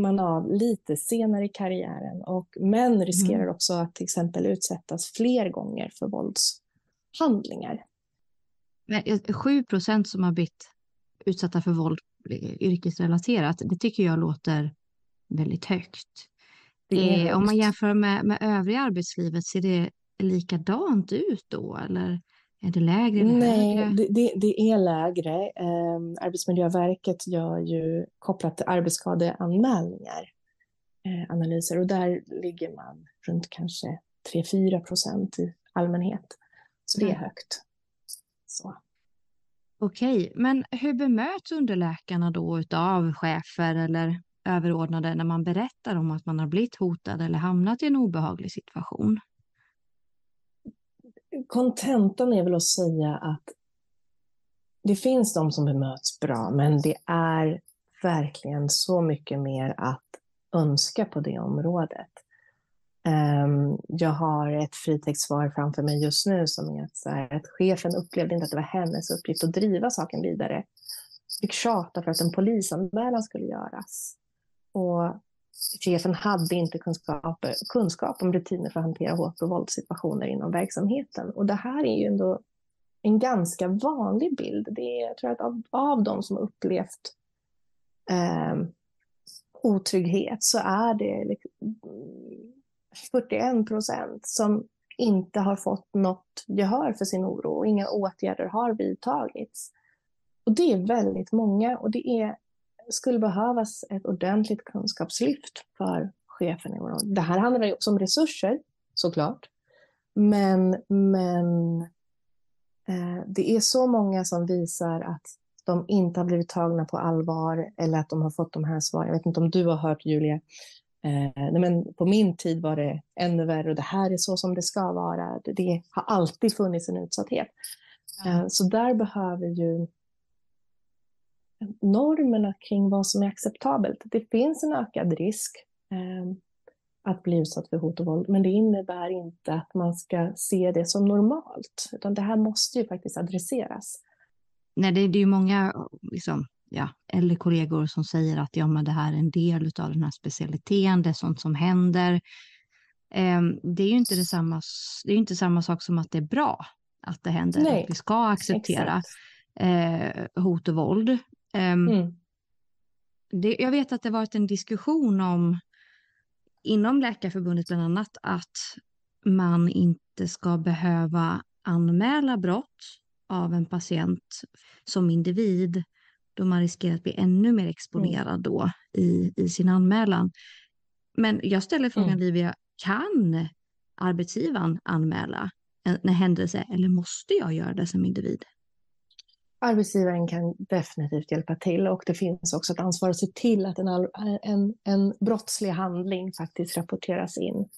man 0.00 0.20
av 0.20 0.52
lite 0.52 0.96
senare 0.96 1.44
i 1.44 1.48
karriären 1.48 2.22
och 2.22 2.48
män 2.60 3.06
riskerar 3.06 3.42
mm. 3.42 3.54
också 3.54 3.72
att 3.72 3.94
till 3.94 4.04
exempel 4.04 4.46
utsättas 4.46 5.06
fler 5.06 5.50
gånger 5.50 5.90
för 5.98 6.08
våldshandlingar. 6.08 7.84
Men 8.86 9.02
7 9.34 9.64
procent 9.64 10.08
som 10.08 10.22
har 10.22 10.32
blivit 10.32 10.70
utsatta 11.26 11.62
för 11.62 11.70
våld 11.70 11.98
yrkesrelaterat, 12.60 13.56
det 13.58 13.76
tycker 13.76 14.02
jag 14.02 14.18
låter 14.18 14.74
väldigt 15.28 15.64
högt. 15.64 16.08
Eh, 16.90 17.36
om 17.36 17.44
man 17.44 17.56
jämför 17.56 17.94
med, 17.94 18.24
med 18.24 18.38
övriga 18.40 18.80
arbetslivet, 18.80 19.46
ser 19.46 19.60
det 19.60 19.90
likadant 20.18 21.12
ut 21.12 21.46
då? 21.48 21.76
Eller 21.76 22.20
är 22.60 22.70
det 22.70 22.80
lägre? 22.80 23.20
Eller 23.20 23.38
Nej, 23.38 23.94
det, 23.94 24.06
det, 24.10 24.32
det, 24.36 24.60
är 24.60 24.78
lägre. 24.78 25.46
Eh, 25.46 26.26
Arbetsmiljöverket 26.26 27.26
gör 27.26 27.58
ju 27.58 28.06
kopplat 28.18 28.56
till 28.56 28.66
arbetsskadeanmälningar 28.68 30.32
eh, 31.04 31.30
analyser 31.34 31.78
och 31.78 31.86
där 31.86 32.22
ligger 32.42 32.74
man 32.74 33.06
runt 33.26 33.50
kanske 33.50 33.98
3-4 34.34 34.80
procent 34.80 35.38
i 35.38 35.54
allmänhet. 35.72 36.38
Så 36.84 37.00
det 37.00 37.06
är 37.06 37.10
mm. 37.10 37.20
högt. 37.20 37.62
Så. 38.46 38.76
Okej, 39.80 40.32
men 40.34 40.64
hur 40.70 40.92
bemöts 40.92 41.52
underläkarna 41.52 42.30
då 42.30 42.62
av 42.74 43.12
chefer 43.12 43.74
eller 43.74 44.22
överordnade 44.44 45.14
när 45.14 45.24
man 45.24 45.44
berättar 45.44 45.96
om 45.96 46.10
att 46.10 46.26
man 46.26 46.38
har 46.38 46.46
blivit 46.46 46.76
hotad 46.76 47.22
eller 47.22 47.38
hamnat 47.38 47.82
i 47.82 47.86
en 47.86 47.96
obehaglig 47.96 48.52
situation? 48.52 49.20
Kontentan 51.48 52.32
är 52.32 52.42
väl 52.42 52.54
att 52.54 52.62
säga 52.62 53.14
att 53.16 53.44
det 54.82 54.96
finns 54.96 55.34
de 55.34 55.52
som 55.52 55.64
bemöts 55.64 56.20
bra, 56.20 56.50
men 56.50 56.80
det 56.80 56.94
är 57.06 57.60
verkligen 58.02 58.68
så 58.68 59.00
mycket 59.00 59.40
mer 59.40 59.74
att 59.78 60.04
önska 60.54 61.04
på 61.04 61.20
det 61.20 61.38
området. 61.38 62.10
Ehm, 63.04 63.78
jag 63.88 64.10
har 64.10 64.52
ett 64.52 64.76
fritextsvar 64.76 65.52
framför 65.54 65.82
mig 65.82 66.02
just 66.02 66.26
nu 66.26 66.46
som 66.46 66.76
är 66.76 66.84
att, 66.84 67.32
att 67.32 67.46
chefen 67.46 67.96
upplevde 67.96 68.34
inte 68.34 68.44
att 68.44 68.50
det 68.50 68.56
var 68.56 68.62
hennes 68.62 69.10
uppgift 69.10 69.44
att 69.44 69.52
driva 69.52 69.90
saken 69.90 70.22
vidare. 70.22 70.64
Fick 71.40 71.52
tjata 71.52 72.02
för 72.02 72.10
att 72.10 72.20
en 72.20 72.32
polisanmälan 72.32 73.22
skulle 73.22 73.46
göras. 73.46 74.14
Och 74.72 75.14
chefen 75.80 76.14
hade 76.14 76.54
inte 76.54 76.78
kunskap, 76.78 77.44
kunskap 77.68 78.22
om 78.22 78.32
rutiner 78.32 78.70
för 78.70 78.80
att 78.80 78.86
hantera 78.86 79.14
hot 79.14 79.42
och 79.42 79.48
våldssituationer 79.48 80.26
inom 80.26 80.50
verksamheten. 80.50 81.30
Och 81.30 81.46
det 81.46 81.54
här 81.54 81.86
är 81.86 81.96
ju 81.96 82.06
ändå 82.06 82.40
en 83.02 83.18
ganska 83.18 83.68
vanlig 83.68 84.36
bild. 84.36 84.68
Det 84.70 85.02
är, 85.02 85.06
jag 85.06 85.16
tror 85.16 85.30
att 85.30 85.40
av, 85.40 85.62
av 85.70 86.02
de 86.02 86.22
som 86.22 86.38
upplevt 86.38 87.14
eh, 88.10 88.56
otrygghet 89.62 90.38
så 90.40 90.58
är 90.58 90.94
det 90.94 91.36
41 93.10 93.68
procent 93.68 94.26
som 94.26 94.64
inte 94.98 95.40
har 95.40 95.56
fått 95.56 95.94
något 95.94 96.44
gehör 96.46 96.92
för 96.92 97.04
sin 97.04 97.24
oro 97.24 97.50
och 97.50 97.66
inga 97.66 97.88
åtgärder 97.88 98.44
har 98.44 98.72
vidtagits. 98.72 99.72
Och 100.44 100.52
det 100.52 100.72
är 100.72 100.86
väldigt 100.86 101.32
många 101.32 101.78
och 101.78 101.90
det 101.90 102.08
är 102.08 102.36
skulle 102.90 103.18
behövas 103.18 103.84
ett 103.90 104.06
ordentligt 104.06 104.64
kunskapslyft 104.64 105.64
för 105.78 106.12
chefen 106.26 106.74
i 106.74 106.78
Det 107.14 107.20
här 107.20 107.38
handlar 107.38 107.66
ju 107.66 107.72
också 107.72 107.90
om 107.90 107.98
resurser, 107.98 108.58
såklart. 108.94 109.48
Men, 110.14 110.82
men 110.88 111.80
eh, 112.88 113.22
det 113.26 113.50
är 113.50 113.60
så 113.60 113.86
många 113.86 114.24
som 114.24 114.46
visar 114.46 115.00
att 115.00 115.22
de 115.64 115.84
inte 115.88 116.20
har 116.20 116.24
blivit 116.24 116.48
tagna 116.48 116.84
på 116.84 116.98
allvar 116.98 117.70
eller 117.76 117.98
att 117.98 118.08
de 118.08 118.22
har 118.22 118.30
fått 118.30 118.52
de 118.52 118.64
här 118.64 118.80
svaren. 118.80 119.06
Jag 119.08 119.14
vet 119.14 119.26
inte 119.26 119.40
om 119.40 119.50
du 119.50 119.66
har 119.66 119.76
hört 119.76 120.06
Julia, 120.06 120.40
eh, 121.04 121.52
men 121.52 121.94
på 121.94 122.06
min 122.06 122.36
tid 122.36 122.62
var 122.62 122.76
det 122.76 123.02
ännu 123.20 123.44
värre 123.44 123.70
och 123.70 123.76
det 123.76 123.82
här 123.82 124.10
är 124.10 124.16
så 124.16 124.36
som 124.36 124.54
det 124.54 124.62
ska 124.62 124.92
vara. 124.92 125.40
Det, 125.44 125.52
det 125.52 125.82
har 125.90 126.02
alltid 126.02 126.56
funnits 126.56 126.88
en 126.88 126.96
utsatthet. 126.96 127.48
Eh, 128.26 128.44
så 128.48 128.64
där 128.64 128.94
behöver 128.94 129.46
ju 129.46 129.86
normerna 131.80 132.54
kring 132.68 132.88
vad 132.88 133.06
som 133.06 133.22
är 133.22 133.28
acceptabelt. 133.28 134.02
Det 134.04 134.30
finns 134.30 134.62
en 134.62 134.72
ökad 134.72 135.12
risk 135.12 135.56
eh, 135.90 136.32
att 137.02 137.22
bli 137.22 137.38
utsatt 137.38 137.68
för 137.68 137.76
hot 137.76 138.00
och 138.00 138.06
våld, 138.06 138.28
men 138.28 138.42
det 138.42 138.48
innebär 138.48 139.10
inte 139.10 139.52
att 139.52 139.74
man 139.74 139.94
ska 139.94 140.32
se 140.36 140.72
det 140.72 140.86
som 140.86 141.04
normalt, 141.04 141.90
utan 141.92 142.14
det 142.14 142.22
här 142.22 142.36
måste 142.36 142.78
ju 142.78 142.86
faktiskt 142.86 143.16
adresseras. 143.16 144.02
Nej, 144.76 144.92
det, 144.92 145.08
det 145.08 145.18
är 145.18 145.20
ju 145.20 145.26
många 145.26 145.88
liksom, 146.02 146.46
ja, 146.70 146.88
äldre 147.12 147.36
kollegor 147.36 147.86
som 147.86 148.04
säger 148.04 148.36
att 148.36 148.56
ja, 148.56 148.66
men 148.66 148.84
det 148.84 148.90
här 148.90 149.12
är 149.12 149.16
en 149.16 149.30
del 149.30 149.70
av 149.78 149.92
den 149.92 150.02
här 150.02 150.10
specialiteten, 150.10 151.02
det 151.02 151.08
är 151.08 151.12
sånt 151.12 151.40
som 151.40 151.54
händer. 151.54 152.20
Eh, 153.14 153.42
det 153.62 153.82
är 153.82 153.88
ju 153.88 153.96
inte, 153.96 154.14
detsamma, 154.14 154.60
det 155.04 155.12
är 155.12 155.16
inte 155.16 155.36
samma 155.36 155.62
sak 155.62 155.82
som 155.82 155.98
att 155.98 156.10
det 156.10 156.18
är 156.18 156.22
bra 156.22 156.66
att 157.00 157.22
det 157.22 157.30
händer, 157.30 157.60
Nej, 157.60 157.82
att 157.82 157.90
vi 157.90 157.94
ska 157.94 158.28
acceptera 158.28 159.02
eh, 159.60 160.42
hot 160.42 160.68
och 160.68 160.74
våld. 160.74 161.18
Um, 161.54 161.88
mm. 161.88 162.14
det, 163.30 163.56
jag 163.58 163.70
vet 163.70 163.92
att 163.92 164.02
det 164.02 164.10
varit 164.10 164.34
en 164.34 164.46
diskussion 164.46 165.20
om 165.20 165.58
inom 166.62 167.00
Läkarförbundet 167.00 167.66
bland 167.66 167.82
annat 167.82 168.16
att 168.22 168.58
man 169.24 169.68
inte 169.68 170.28
ska 170.28 170.58
behöva 170.58 171.42
anmäla 171.62 172.36
brott 172.36 172.98
av 173.26 173.54
en 173.54 173.66
patient 173.66 174.42
som 174.84 175.10
individ 175.10 175.82
då 176.34 176.44
man 176.44 176.60
riskerar 176.60 176.94
att 176.94 177.02
bli 177.02 177.14
ännu 177.14 177.52
mer 177.52 177.66
exponerad 177.66 178.42
då 178.42 178.70
i, 178.92 179.32
i 179.36 179.48
sin 179.48 179.68
anmälan. 179.68 180.30
Men 181.16 181.40
jag 181.42 181.62
ställer 181.62 181.90
frågan 181.90 182.08
mm. 182.08 182.20
Livia, 182.20 182.54
kan 182.84 183.48
arbetsgivaren 183.94 184.78
anmäla 184.84 185.50
en, 185.84 185.98
en 186.02 186.14
händelse 186.14 186.66
eller 186.72 186.88
måste 186.88 187.34
jag 187.34 187.52
göra 187.52 187.74
det 187.74 187.86
som 187.86 188.04
individ? 188.04 188.44
Arbetsgivaren 189.58 190.26
kan 190.26 190.54
definitivt 190.58 191.32
hjälpa 191.32 191.56
till 191.56 191.86
och 191.86 192.02
det 192.06 192.14
finns 192.14 192.52
också 192.52 192.72
ett 192.72 192.80
ansvar 192.80 193.10
att 193.10 193.16
se 193.16 193.26
till 193.34 193.66
att 193.66 193.78
en, 193.78 193.88
en, 194.42 194.74
en 194.84 195.14
brottslig 195.20 195.70
handling 195.70 196.32
faktiskt 196.32 196.76
rapporteras 196.76 197.38
in. 197.38 197.68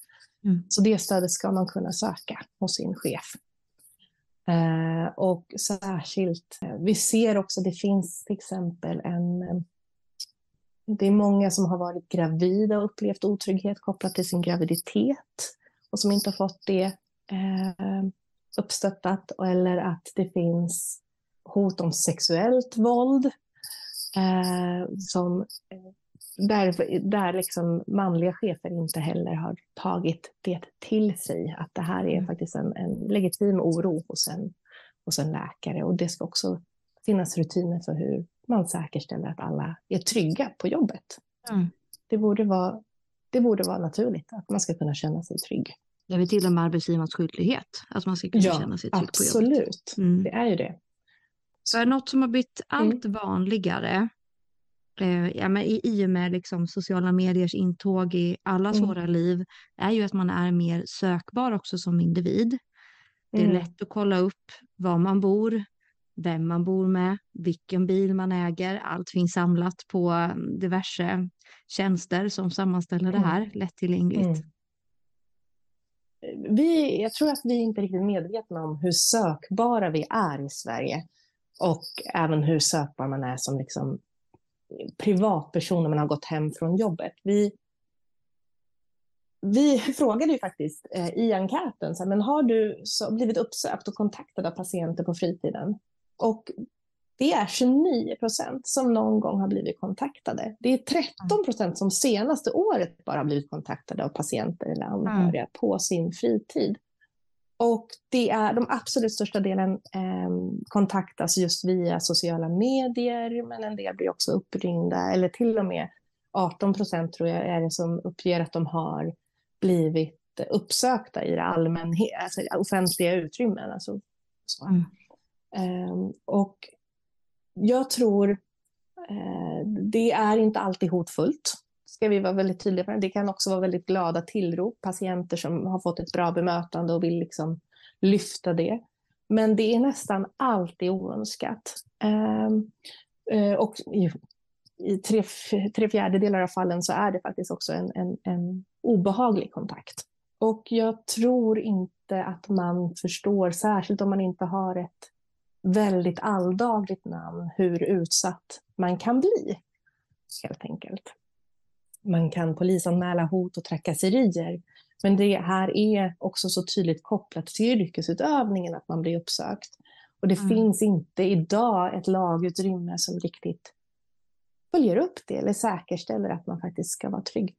Mm. 0.43 0.63
Så 0.69 0.81
det 0.81 0.97
stödet 0.97 1.31
ska 1.31 1.51
man 1.51 1.67
kunna 1.67 1.91
söka 1.91 2.45
hos 2.59 2.75
sin 2.75 2.95
chef. 2.95 3.33
Eh, 4.47 5.13
och 5.17 5.45
särskilt, 5.67 6.59
eh, 6.61 6.75
vi 6.79 6.95
ser 6.95 7.37
också, 7.37 7.61
det 7.61 7.71
finns 7.71 8.23
till 8.23 8.35
exempel 8.35 9.01
en 9.03 9.41
eh, 9.41 9.55
det 10.85 11.07
är 11.07 11.11
många 11.11 11.51
som 11.51 11.65
har 11.65 11.77
varit 11.77 12.09
gravida 12.09 12.77
och 12.77 12.85
upplevt 12.85 13.23
otrygghet 13.23 13.79
kopplat 13.79 14.15
till 14.15 14.29
sin 14.29 14.41
graviditet 14.41 15.55
och 15.89 15.99
som 15.99 16.11
inte 16.11 16.29
har 16.29 16.37
fått 16.37 16.59
det 16.65 16.83
eh, 17.31 18.03
uppstöttat 18.57 19.31
eller 19.43 19.77
att 19.77 20.11
det 20.15 20.33
finns 20.33 21.00
hot 21.43 21.81
om 21.81 21.93
sexuellt 21.93 22.77
våld. 22.77 23.25
Eh, 24.15 24.95
som, 24.97 25.45
där 26.37 26.99
där 27.09 27.33
liksom 27.33 27.83
manliga 27.87 28.33
chefer 28.33 28.69
inte 28.69 28.99
heller 28.99 29.33
har 29.33 29.55
tagit 29.73 30.31
det 30.41 30.61
till 30.79 31.17
sig. 31.17 31.55
Att 31.59 31.69
det 31.73 31.81
här 31.81 32.05
är 32.05 32.17
mm. 32.17 32.27
faktiskt 32.27 32.55
en, 32.55 32.75
en 32.75 32.93
legitim 32.93 33.61
oro 33.61 34.03
hos 34.07 34.27
en, 34.27 34.53
hos 35.05 35.19
en 35.19 35.31
läkare. 35.31 35.83
Och 35.83 35.95
det 35.95 36.09
ska 36.09 36.25
också 36.25 36.61
finnas 37.05 37.37
rutiner 37.37 37.79
för 37.79 37.93
hur 37.93 38.25
man 38.47 38.67
säkerställer 38.67 39.27
att 39.27 39.39
alla 39.39 39.77
är 39.87 39.99
trygga 39.99 40.51
på 40.57 40.67
jobbet. 40.67 41.17
Mm. 41.49 41.67
Det, 42.07 42.17
borde 42.17 42.43
vara, 42.43 42.83
det 43.29 43.41
borde 43.41 43.63
vara 43.63 43.77
naturligt 43.77 44.33
att 44.33 44.49
man 44.49 44.59
ska 44.59 44.73
kunna 44.73 44.93
känna 44.93 45.23
sig 45.23 45.37
trygg. 45.37 45.73
Det 46.07 46.13
är 46.13 46.17
väl 46.17 46.29
till 46.29 46.45
och 46.45 46.51
med 46.51 46.63
arbetsgivarens 46.63 47.13
skyldighet 47.13 47.83
att 47.89 48.05
man 48.05 48.17
ska 48.17 48.29
kunna 48.29 48.43
ja, 48.43 48.59
känna 48.59 48.77
sig 48.77 48.89
trygg 48.91 49.03
absolut. 49.03 49.33
på 49.33 49.41
jobbet. 49.41 49.67
Absolut, 49.67 49.93
mm. 49.97 50.23
det 50.23 50.29
är 50.29 50.45
ju 50.45 50.55
det. 50.55 50.79
För 51.71 51.85
något 51.85 52.09
som 52.09 52.21
har 52.21 52.29
blivit 52.29 52.61
allt 52.67 53.05
mm. 53.05 53.19
vanligare 53.23 54.09
eh, 55.01 55.37
ja, 55.37 55.49
men 55.49 55.63
i, 55.63 55.81
i 55.83 56.05
och 56.05 56.09
med 56.09 56.31
liksom 56.31 56.67
sociala 56.67 57.11
mediers 57.11 57.53
intåg 57.53 58.15
i 58.15 58.37
allas 58.43 58.77
mm. 58.77 58.87
våra 58.87 59.05
liv 59.05 59.45
är 59.77 59.91
ju 59.91 60.03
att 60.03 60.13
man 60.13 60.29
är 60.29 60.51
mer 60.51 60.83
sökbar 60.87 61.51
också 61.51 61.77
som 61.77 61.99
individ. 61.99 62.57
Det 63.31 63.37
är 63.37 63.45
mm. 63.45 63.55
lätt 63.55 63.81
att 63.81 63.89
kolla 63.89 64.17
upp 64.17 64.51
var 64.75 64.97
man 64.97 65.19
bor, 65.19 65.63
vem 66.15 66.47
man 66.47 66.63
bor 66.63 66.87
med, 66.87 67.17
vilken 67.33 67.87
bil 67.87 68.13
man 68.13 68.31
äger. 68.31 68.75
Allt 68.75 69.09
finns 69.09 69.31
samlat 69.31 69.75
på 69.87 70.09
mm, 70.09 70.59
diverse 70.59 71.29
tjänster 71.67 72.29
som 72.29 72.51
sammanställer 72.51 73.11
det 73.11 73.17
mm. 73.17 73.29
här 73.29 73.51
lättillgängligt. 73.53 74.25
Mm. 74.25 74.41
Vi, 76.55 77.01
jag 77.01 77.13
tror 77.13 77.29
att 77.29 77.41
vi 77.43 77.53
inte 77.53 77.81
är 77.81 77.83
riktigt 77.83 78.05
medvetna 78.05 78.63
om 78.63 78.79
hur 78.81 78.91
sökbara 78.91 79.89
vi 79.89 80.05
är 80.09 80.45
i 80.45 80.49
Sverige 80.49 81.07
och 81.61 81.83
även 82.13 82.43
hur 82.43 82.59
sökbar 82.59 83.07
man 83.07 83.23
är 83.23 83.35
som 83.37 83.57
liksom 83.57 83.99
privatperson 84.97 85.83
när 85.83 85.89
man 85.89 85.99
har 85.99 86.07
gått 86.07 86.25
hem 86.25 86.51
från 86.51 86.75
jobbet. 86.75 87.13
Vi, 87.23 87.51
vi 89.41 89.79
frågade 89.79 90.31
ju 90.31 90.39
faktiskt 90.39 90.87
eh, 90.91 91.09
i 91.09 91.33
enkäten, 91.33 91.95
så 91.95 92.03
här, 92.03 92.09
men 92.09 92.21
har 92.21 92.43
du 92.43 92.81
så, 92.83 93.13
blivit 93.13 93.37
uppsökt 93.37 93.87
och 93.87 93.95
kontaktad 93.95 94.47
av 94.47 94.51
patienter 94.51 95.03
på 95.03 95.13
fritiden? 95.13 95.79
Och 96.17 96.51
det 97.17 97.33
är 97.33 97.45
29 97.45 98.15
procent 98.15 98.67
som 98.67 98.93
någon 98.93 99.19
gång 99.19 99.39
har 99.39 99.47
blivit 99.47 99.79
kontaktade. 99.79 100.55
Det 100.59 100.73
är 100.73 100.77
13 100.77 101.43
procent 101.45 101.77
som 101.77 101.91
senaste 101.91 102.51
året 102.51 103.05
bara 103.05 103.17
har 103.17 103.25
blivit 103.25 103.49
kontaktade 103.49 104.05
av 104.05 104.09
patienter 104.09 104.69
eller 104.69 104.85
anhöriga 104.85 105.41
mm. 105.41 105.51
på 105.53 105.79
sin 105.79 106.11
fritid. 106.11 106.77
Och 107.63 107.87
det 108.09 108.29
är 108.29 108.53
de 108.53 108.65
absolut 108.69 109.13
största 109.13 109.39
delen 109.39 109.71
eh, 109.73 110.29
kontaktas 110.67 111.37
just 111.37 111.65
via 111.65 111.99
sociala 111.99 112.49
medier, 112.49 113.47
men 113.47 113.63
en 113.63 113.75
del 113.75 113.95
blir 113.95 114.09
också 114.09 114.31
uppringda, 114.31 115.11
eller 115.11 115.29
till 115.29 115.57
och 115.57 115.65
med 115.65 115.89
18 116.31 116.73
procent 116.73 117.13
tror 117.13 117.29
jag 117.29 117.45
är 117.45 117.61
det 117.61 117.71
som 117.71 118.01
uppger 118.03 118.39
att 118.39 118.53
de 118.53 118.65
har 118.65 119.15
blivit 119.59 120.19
uppsökta 120.49 121.25
i 121.25 121.31
det 121.31 121.43
allmänhet, 121.43 122.11
alltså 122.23 122.41
offentliga 122.57 123.13
utrymmen. 123.13 123.71
Alltså, 123.71 123.99
mm. 124.69 124.85
eh, 125.55 126.11
och 126.25 126.57
jag 127.53 127.89
tror 127.89 128.29
eh, 129.09 129.67
det 129.91 130.11
är 130.11 130.37
inte 130.37 130.59
alltid 130.59 130.91
hotfullt 130.91 131.53
ska 132.01 132.09
vi 132.09 132.19
vara 132.19 132.33
väldigt 132.33 132.59
tydliga 132.59 132.85
med. 132.87 133.01
Det 133.01 133.09
kan 133.09 133.29
också 133.29 133.49
vara 133.49 133.59
väldigt 133.59 133.85
glada 133.85 134.21
tillrop, 134.21 134.81
patienter 134.81 135.37
som 135.37 135.67
har 135.67 135.79
fått 135.79 135.99
ett 135.99 136.11
bra 136.11 136.31
bemötande 136.31 136.93
och 136.93 137.03
vill 137.03 137.19
liksom 137.19 137.59
lyfta 137.99 138.53
det. 138.53 138.79
Men 139.27 139.55
det 139.55 139.75
är 139.75 139.79
nästan 139.79 140.25
alltid 140.37 140.89
oönskat. 140.89 141.75
Ehm, 141.99 142.71
eh, 143.31 143.53
och 143.53 143.75
i 144.77 144.97
tre, 144.97 145.23
tre 145.75 145.89
fjärdedelar 145.89 146.41
av 146.41 146.47
fallen 146.47 146.83
så 146.83 146.93
är 146.93 147.11
det 147.11 147.21
faktiskt 147.21 147.51
också 147.51 147.73
en, 147.73 147.91
en, 147.95 148.17
en 148.23 148.65
obehaglig 148.81 149.51
kontakt. 149.51 150.01
Och 150.37 150.63
jag 150.65 151.05
tror 151.05 151.59
inte 151.59 152.23
att 152.23 152.49
man 152.49 152.95
förstår, 152.95 153.51
särskilt 153.51 154.01
om 154.01 154.09
man 154.09 154.21
inte 154.21 154.45
har 154.45 154.75
ett 154.75 155.11
väldigt 155.61 156.19
alldagligt 156.21 157.05
namn, 157.05 157.49
hur 157.57 157.83
utsatt 157.83 158.61
man 158.75 158.97
kan 158.97 159.19
bli. 159.19 159.59
Helt 160.43 160.65
enkelt 160.65 161.15
man 162.01 162.31
kan 162.31 162.55
polisanmäla 162.55 163.25
hot 163.25 163.57
och 163.57 163.63
trakasserier. 163.63 164.61
Men 165.03 165.17
det 165.17 165.37
här 165.37 165.77
är 165.77 166.15
också 166.19 166.49
så 166.49 166.63
tydligt 166.75 167.03
kopplat 167.03 167.45
till 167.45 167.81
yrkesutövningen 167.81 168.75
att 168.75 168.87
man 168.87 169.01
blir 169.01 169.19
uppsökt. 169.19 169.69
Och 170.21 170.27
det 170.27 170.39
mm. 170.39 170.49
finns 170.49 170.81
inte 170.81 171.23
idag 171.23 171.95
ett 171.95 172.07
lagutrymme 172.07 172.97
som 172.97 173.19
riktigt 173.19 173.73
följer 174.71 174.97
upp 174.97 175.19
det 175.27 175.37
eller 175.37 175.53
säkerställer 175.53 176.29
att 176.29 176.47
man 176.47 176.61
faktiskt 176.61 176.91
ska 176.91 177.09
vara 177.09 177.21
trygg. 177.21 177.55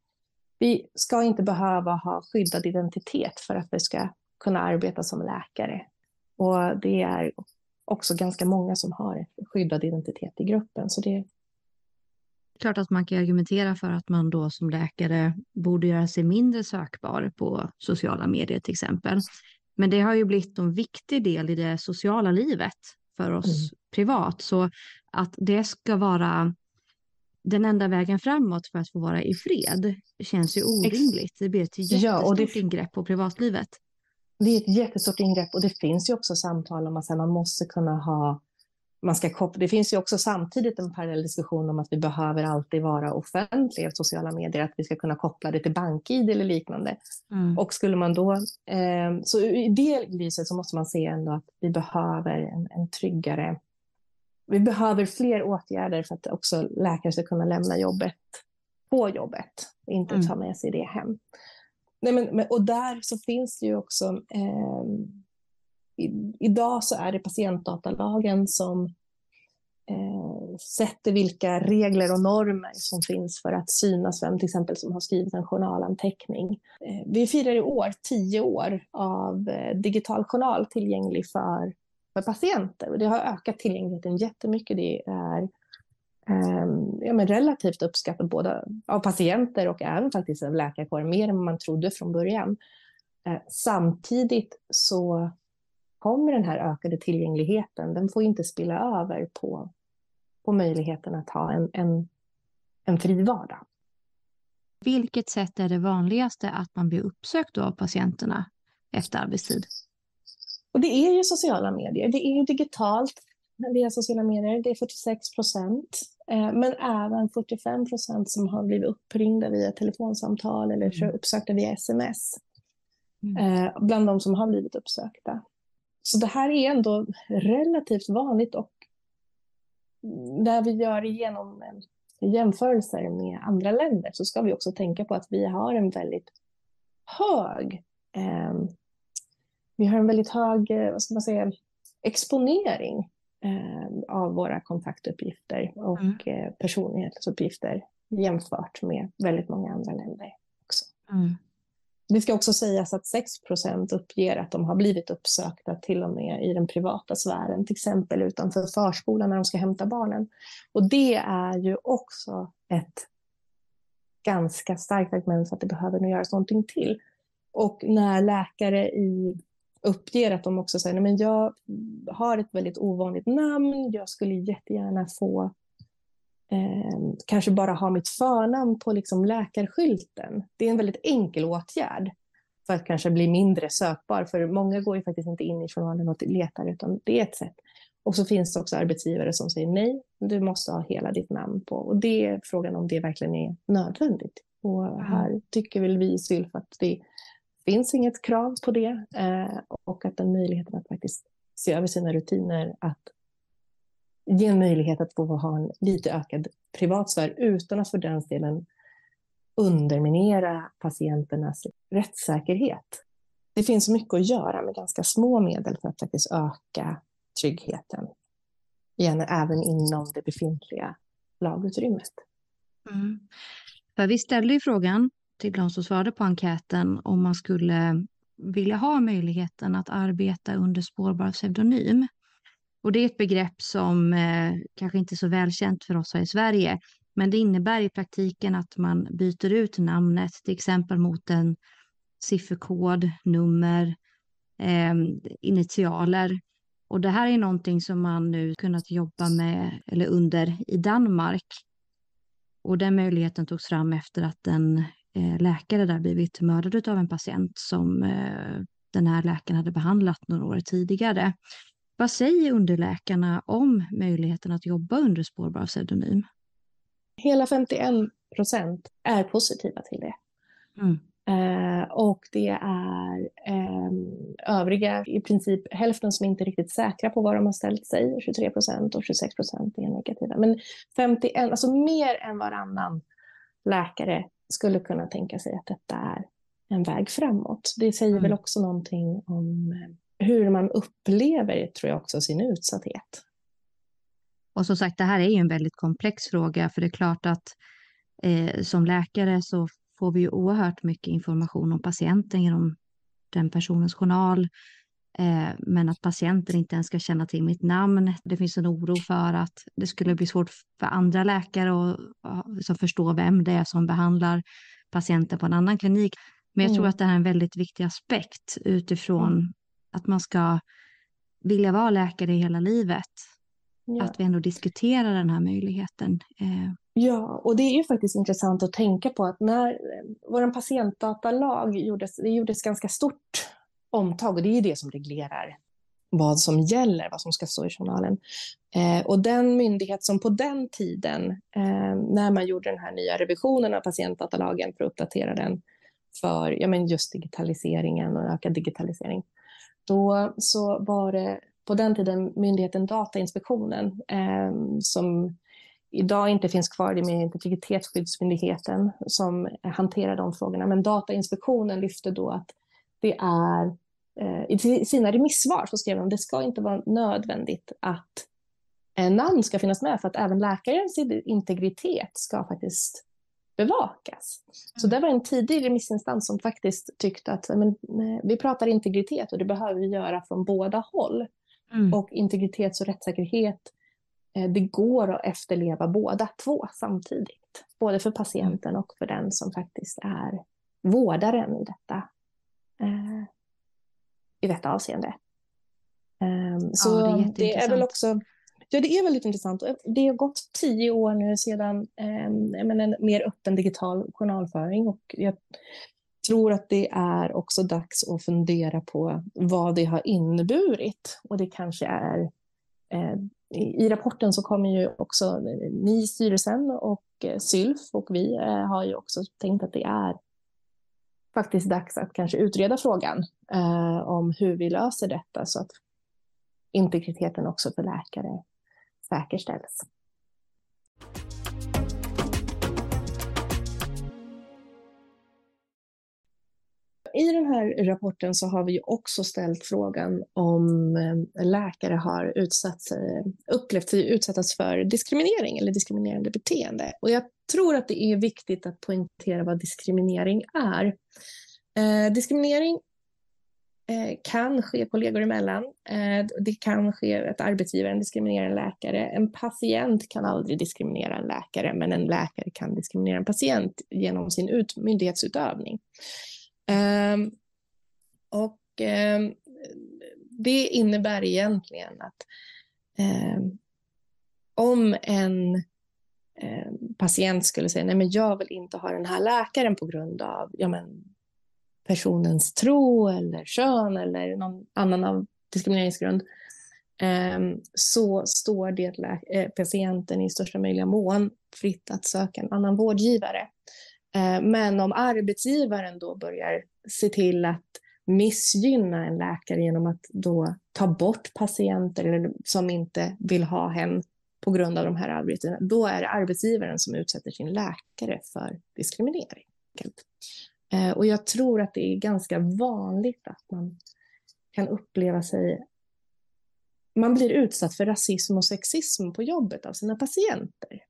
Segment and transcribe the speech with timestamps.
[0.58, 4.08] Vi ska inte behöva ha skyddad identitet för att vi ska
[4.38, 5.87] kunna arbeta som läkare.
[6.37, 7.33] Och det är
[7.85, 11.24] också ganska många som har skyddad identitet i gruppen, så det
[12.62, 16.64] klart att man kan argumentera för att man då som läkare borde göra sig mindre
[16.64, 19.20] sökbar på sociala medier till exempel.
[19.77, 22.79] Men det har ju blivit en viktig del i det sociala livet
[23.16, 23.79] för oss mm.
[23.94, 24.40] privat.
[24.40, 24.70] Så
[25.12, 26.55] att det ska vara
[27.44, 29.94] den enda vägen framåt för att få vara i fred
[30.25, 31.37] känns ju orimligt.
[31.38, 32.57] Det blir ett jättestort ja, det...
[32.57, 33.68] ingrepp på privatlivet.
[34.38, 37.64] Det är ett jättestort ingrepp och det finns ju också samtal om att man måste
[37.64, 38.40] kunna ha
[39.02, 42.44] man ska koppla, det finns ju också samtidigt en parallell diskussion om att vi behöver
[42.44, 46.44] alltid vara offentliga i sociala medier, att vi ska kunna koppla det till bank-id eller
[46.44, 46.96] liknande.
[47.30, 47.58] Mm.
[47.58, 48.32] Och skulle man då,
[48.66, 52.88] eh, så i det lyset så måste man se ändå att vi behöver en, en
[52.88, 53.60] tryggare,
[54.46, 58.14] vi behöver fler åtgärder för att också läkare ska kunna lämna jobbet
[58.90, 60.26] på jobbet, inte mm.
[60.26, 61.18] ta med sig det hem.
[62.00, 64.84] Nej, men, och där så finns det ju också eh,
[65.96, 68.85] i, idag så är det patientdatalagen som
[69.90, 74.92] eh, sätter vilka regler och normer som finns för att synas vem till exempel som
[74.92, 76.61] har skrivit en journalanteckning.
[76.81, 81.72] Eh, vi firar i år tio år av eh, digital journal tillgänglig för,
[82.12, 84.76] för patienter och det har ökat tillgängligheten jättemycket.
[84.76, 85.42] Det är
[86.28, 86.66] eh,
[87.00, 91.59] ja, men relativt uppskattat både av patienter och även faktiskt av läkarkåren, mer än man
[91.59, 92.57] trodde från början.
[93.26, 95.31] Eh, samtidigt så
[96.02, 99.70] kommer den här ökade tillgängligheten, den får inte spilla över på,
[100.44, 102.08] på möjligheten att ha en, en,
[102.84, 103.66] en fri vardag.
[104.84, 108.50] Vilket sätt är det vanligaste att man blir uppsökt av patienterna
[108.92, 109.66] efter arbetstid?
[110.72, 112.08] Och det är ju sociala medier.
[112.08, 113.14] Det är ju digitalt
[113.74, 114.62] via sociala medier.
[114.62, 116.00] Det är 46 procent.
[116.30, 121.14] Eh, men även 45 procent som har blivit uppringda via telefonsamtal eller mm.
[121.14, 122.34] uppsökta via sms.
[123.22, 123.64] Mm.
[123.64, 125.42] Eh, bland de som har blivit uppsökta.
[126.02, 128.72] Så det här är ändå relativt vanligt och
[130.42, 131.62] när vi gör igenom
[132.20, 136.30] jämförelser med andra länder så ska vi också tänka på att vi har en väldigt
[137.04, 138.54] hög eh,
[139.76, 141.52] vi har en väldigt hög eh, vad ska man säga,
[142.02, 143.10] exponering
[143.44, 146.18] eh, av våra kontaktuppgifter och mm.
[146.26, 150.32] eh, personlighetsuppgifter jämfört med väldigt många andra länder
[150.64, 150.84] också.
[151.12, 151.36] Mm.
[152.12, 153.05] Det ska också sägas att
[153.48, 157.75] 6% uppger att de har blivit uppsökta till och med i den privata sfären, till
[157.75, 160.29] exempel utanför förskolan när de ska hämta barnen.
[160.72, 163.07] Och det är ju också ett
[164.25, 167.01] ganska starkt argument för att det behöver nog göras någonting till.
[167.53, 169.38] Och när läkare i,
[169.83, 171.55] uppger att de också säger, men jag
[172.07, 175.55] har ett väldigt ovanligt namn, jag skulle jättegärna få
[176.52, 180.42] eh, kanske bara ha mitt förnamn på liksom läkarskylten.
[180.56, 182.10] Det är en väldigt enkel åtgärd.
[182.66, 184.24] för att kanske bli mindre sökbar.
[184.24, 187.36] För många går ju faktiskt inte in i journalen och letar, utan det är ett
[187.36, 187.54] sätt.
[188.04, 191.60] Och så finns det också arbetsgivare som säger nej, du måste ha hela ditt namn
[191.60, 191.76] på.
[191.76, 194.40] Och det är frågan om det verkligen är nödvändigt.
[194.62, 195.00] Och mm.
[195.00, 197.00] här tycker väl vi i Sylf att det
[197.64, 202.12] finns inget krav på det eh, och att den möjligheten att faktiskt se över sina
[202.12, 202.98] rutiner, att
[204.26, 206.46] ge en möjlighet att få ha en lite ökad
[206.78, 208.66] privatsfär utan att för den delen
[209.54, 213.04] underminera patienternas rättssäkerhet.
[213.54, 217.00] Det finns mycket att göra med ganska små medel för att faktiskt öka
[217.40, 218.06] tryggheten.
[218.96, 220.96] Igen, även inom det befintliga
[221.40, 222.12] lagutrymmet.
[222.90, 223.20] Mm.
[223.96, 228.06] För vi ställde ju frågan till de som svarade på enkäten om man skulle
[228.37, 232.06] vilja ha möjligheten att arbeta under spårbar pseudonym.
[232.83, 236.21] Och det är ett begrepp som eh, kanske inte är så välkänt för oss här
[236.21, 236.79] i Sverige,
[237.14, 241.57] men det innebär i praktiken att man byter ut namnet, till exempel mot en
[242.25, 243.95] sifferkod, nummer,
[244.59, 244.95] eh,
[245.40, 246.40] initialer.
[246.88, 251.47] Och det här är någonting som man nu kunnat jobba med eller under i Danmark.
[252.62, 254.79] Och den möjligheten togs fram efter att en
[255.14, 260.29] eh, läkare där blivit mördad av en patient som eh, den här läkaren hade behandlat
[260.29, 261.33] några år tidigare.
[261.96, 266.22] Vad säger underläkarna om möjligheten att jobba under spårbar pseudonym?
[267.16, 267.94] Hela 51
[268.37, 270.14] procent är positiva till det.
[270.81, 270.98] Mm.
[271.26, 273.90] Eh, och det är eh,
[274.61, 278.20] övriga, i princip hälften som inte är riktigt säkra på vad de har ställt sig,
[278.20, 280.37] 23 procent och 26 procent är negativa.
[280.37, 280.59] Men
[280.96, 283.00] 51, alltså mer än varannan
[283.64, 286.24] läkare skulle kunna tänka sig att detta är
[286.68, 287.74] en väg framåt.
[287.76, 288.22] Det säger mm.
[288.22, 293.22] väl också någonting om eh, hur man upplever, tror jag också, sin utsatthet.
[294.54, 297.26] Och som sagt, det här är ju en väldigt komplex fråga, för det är klart
[297.26, 297.42] att
[298.22, 302.76] eh, som läkare så får vi ju oerhört mycket information om patienten genom
[303.32, 304.48] den personens journal.
[305.18, 308.14] Eh, men att patienten inte ens ska känna till mitt namn.
[308.24, 311.70] Det finns en oro för att det skulle bli svårt för andra läkare
[312.22, 314.42] att som förstå vem det är som behandlar
[314.90, 316.14] patienten på en annan klinik.
[316.54, 316.76] Men jag mm.
[316.76, 319.52] tror att det här är en väldigt viktig aspekt utifrån mm.
[319.92, 320.61] Att man ska
[321.44, 323.11] vilja vara läkare hela livet.
[323.85, 324.05] Ja.
[324.05, 326.20] Att vi ändå diskuterar den här möjligheten.
[326.40, 329.78] Eh, Ja, och det är ju faktiskt intressant att tänka på att när
[330.28, 333.48] vår patientdatalag gjordes, det gjordes ganska stort
[333.90, 335.59] omtag och det är det som reglerar
[336.11, 338.18] vad som gäller, vad som ska stå i journalen.
[338.74, 343.16] Eh, och den myndighet som på den tiden, eh, när man gjorde den här nya
[343.16, 345.62] revisionen av patientdatalagen för att uppdatera den
[346.20, 349.22] för ja, men just digitaliseringen och ökad digitalisering,
[349.92, 355.37] då så var det på den tiden myndigheten Datainspektionen eh, som
[355.90, 360.66] idag inte finns kvar, det är Integritetsskyddsmyndigheten som hanterar de frågorna.
[360.66, 362.50] Men Datainspektionen lyfte då att
[363.00, 363.76] det är,
[364.20, 368.26] eh, i sina remissvar så skrev de att det ska inte vara nödvändigt att
[368.94, 373.05] en namn ska finnas med för att även läkarens integritet ska faktiskt
[373.66, 374.44] bevakas.
[374.77, 377.77] Så det var en tidig remissinstans som faktiskt tyckte att men,
[378.22, 381.27] vi pratar integritet och det behöver vi göra från båda håll.
[381.72, 381.94] Mm.
[381.94, 383.61] Och integritets och rättssäkerhet
[384.35, 387.64] Eh, det går att efterleva båda två samtidigt.
[387.79, 390.44] Både för patienten och för den som faktiskt är
[390.83, 392.09] vårdaren i detta,
[392.81, 393.22] eh,
[394.40, 395.14] i detta avseende.
[396.20, 398.20] Um, så ja, det är, det är väl också
[398.72, 399.62] Ja, det är väldigt intressant.
[399.62, 405.00] Eh, det har gått tio år nu sedan eh, en mer öppen digital journalföring och
[405.08, 405.37] jag
[406.28, 411.20] tror att det är också dags att fundera på vad det har inneburit.
[411.28, 412.30] Och det kanske är
[412.88, 413.16] eh,
[413.54, 418.35] i rapporten så kommer ju också eh, ni i styrelsen och eh, Sylf och vi
[418.35, 420.16] eh, har ju också tänkt att det är
[421.35, 425.70] faktiskt dags att kanske utreda frågan eh, om hur vi löser detta så att
[426.72, 428.42] integriteten också för läkare
[429.12, 429.83] säkerställs.
[437.14, 442.83] i den här rapporten så har vi också ställt frågan om eh, läkare har utsatt
[442.83, 446.92] sig, eh, upplevt sig utsättas för diskriminering eller diskriminerande beteende.
[447.03, 447.22] Och jag
[447.53, 450.85] tror att det är viktigt att poängtera vad diskriminering är.
[451.79, 452.79] Eh, diskriminering
[453.92, 455.64] Eh, kan ske kollegor emellan.
[455.88, 459.07] Eh, det kan ske att arbetsgivaren diskriminerar en läkare.
[459.07, 464.31] En patient kan aldrig diskriminera en läkare, men en läkare kan diskriminera en patient genom
[464.31, 465.78] sin ut, myndighetsutövning.
[466.66, 467.31] Ehm,
[468.28, 469.35] och ehm,
[470.31, 472.26] det innebär egentligen att
[472.98, 473.59] ehm,
[474.55, 475.62] om en
[476.98, 480.50] patient skulle säga nej men jag vill inte ha den här läkaren på grund av
[480.52, 481.12] ja men,
[481.92, 486.22] personens tro eller kön eller någon annan av diskrimineringsgrund
[487.02, 492.76] ehm, så står det eh, patienten i största möjliga mån fritt att söka en annan
[492.76, 493.48] vårdgivare.
[494.14, 497.62] Eh, men om arbetsgivaren då börjar se till att
[498.07, 504.02] missgynna en läkare genom att då ta bort patienter som inte vill ha hen
[504.40, 508.61] på grund av de här arbetena, då är det arbetsgivaren som utsätter sin läkare för
[508.76, 509.44] diskriminering.
[510.72, 513.78] Eh, och jag tror att det är ganska vanligt att man
[514.50, 515.66] kan uppleva sig...
[516.94, 520.82] Man blir utsatt för rasism och sexism på jobbet av sina patienter.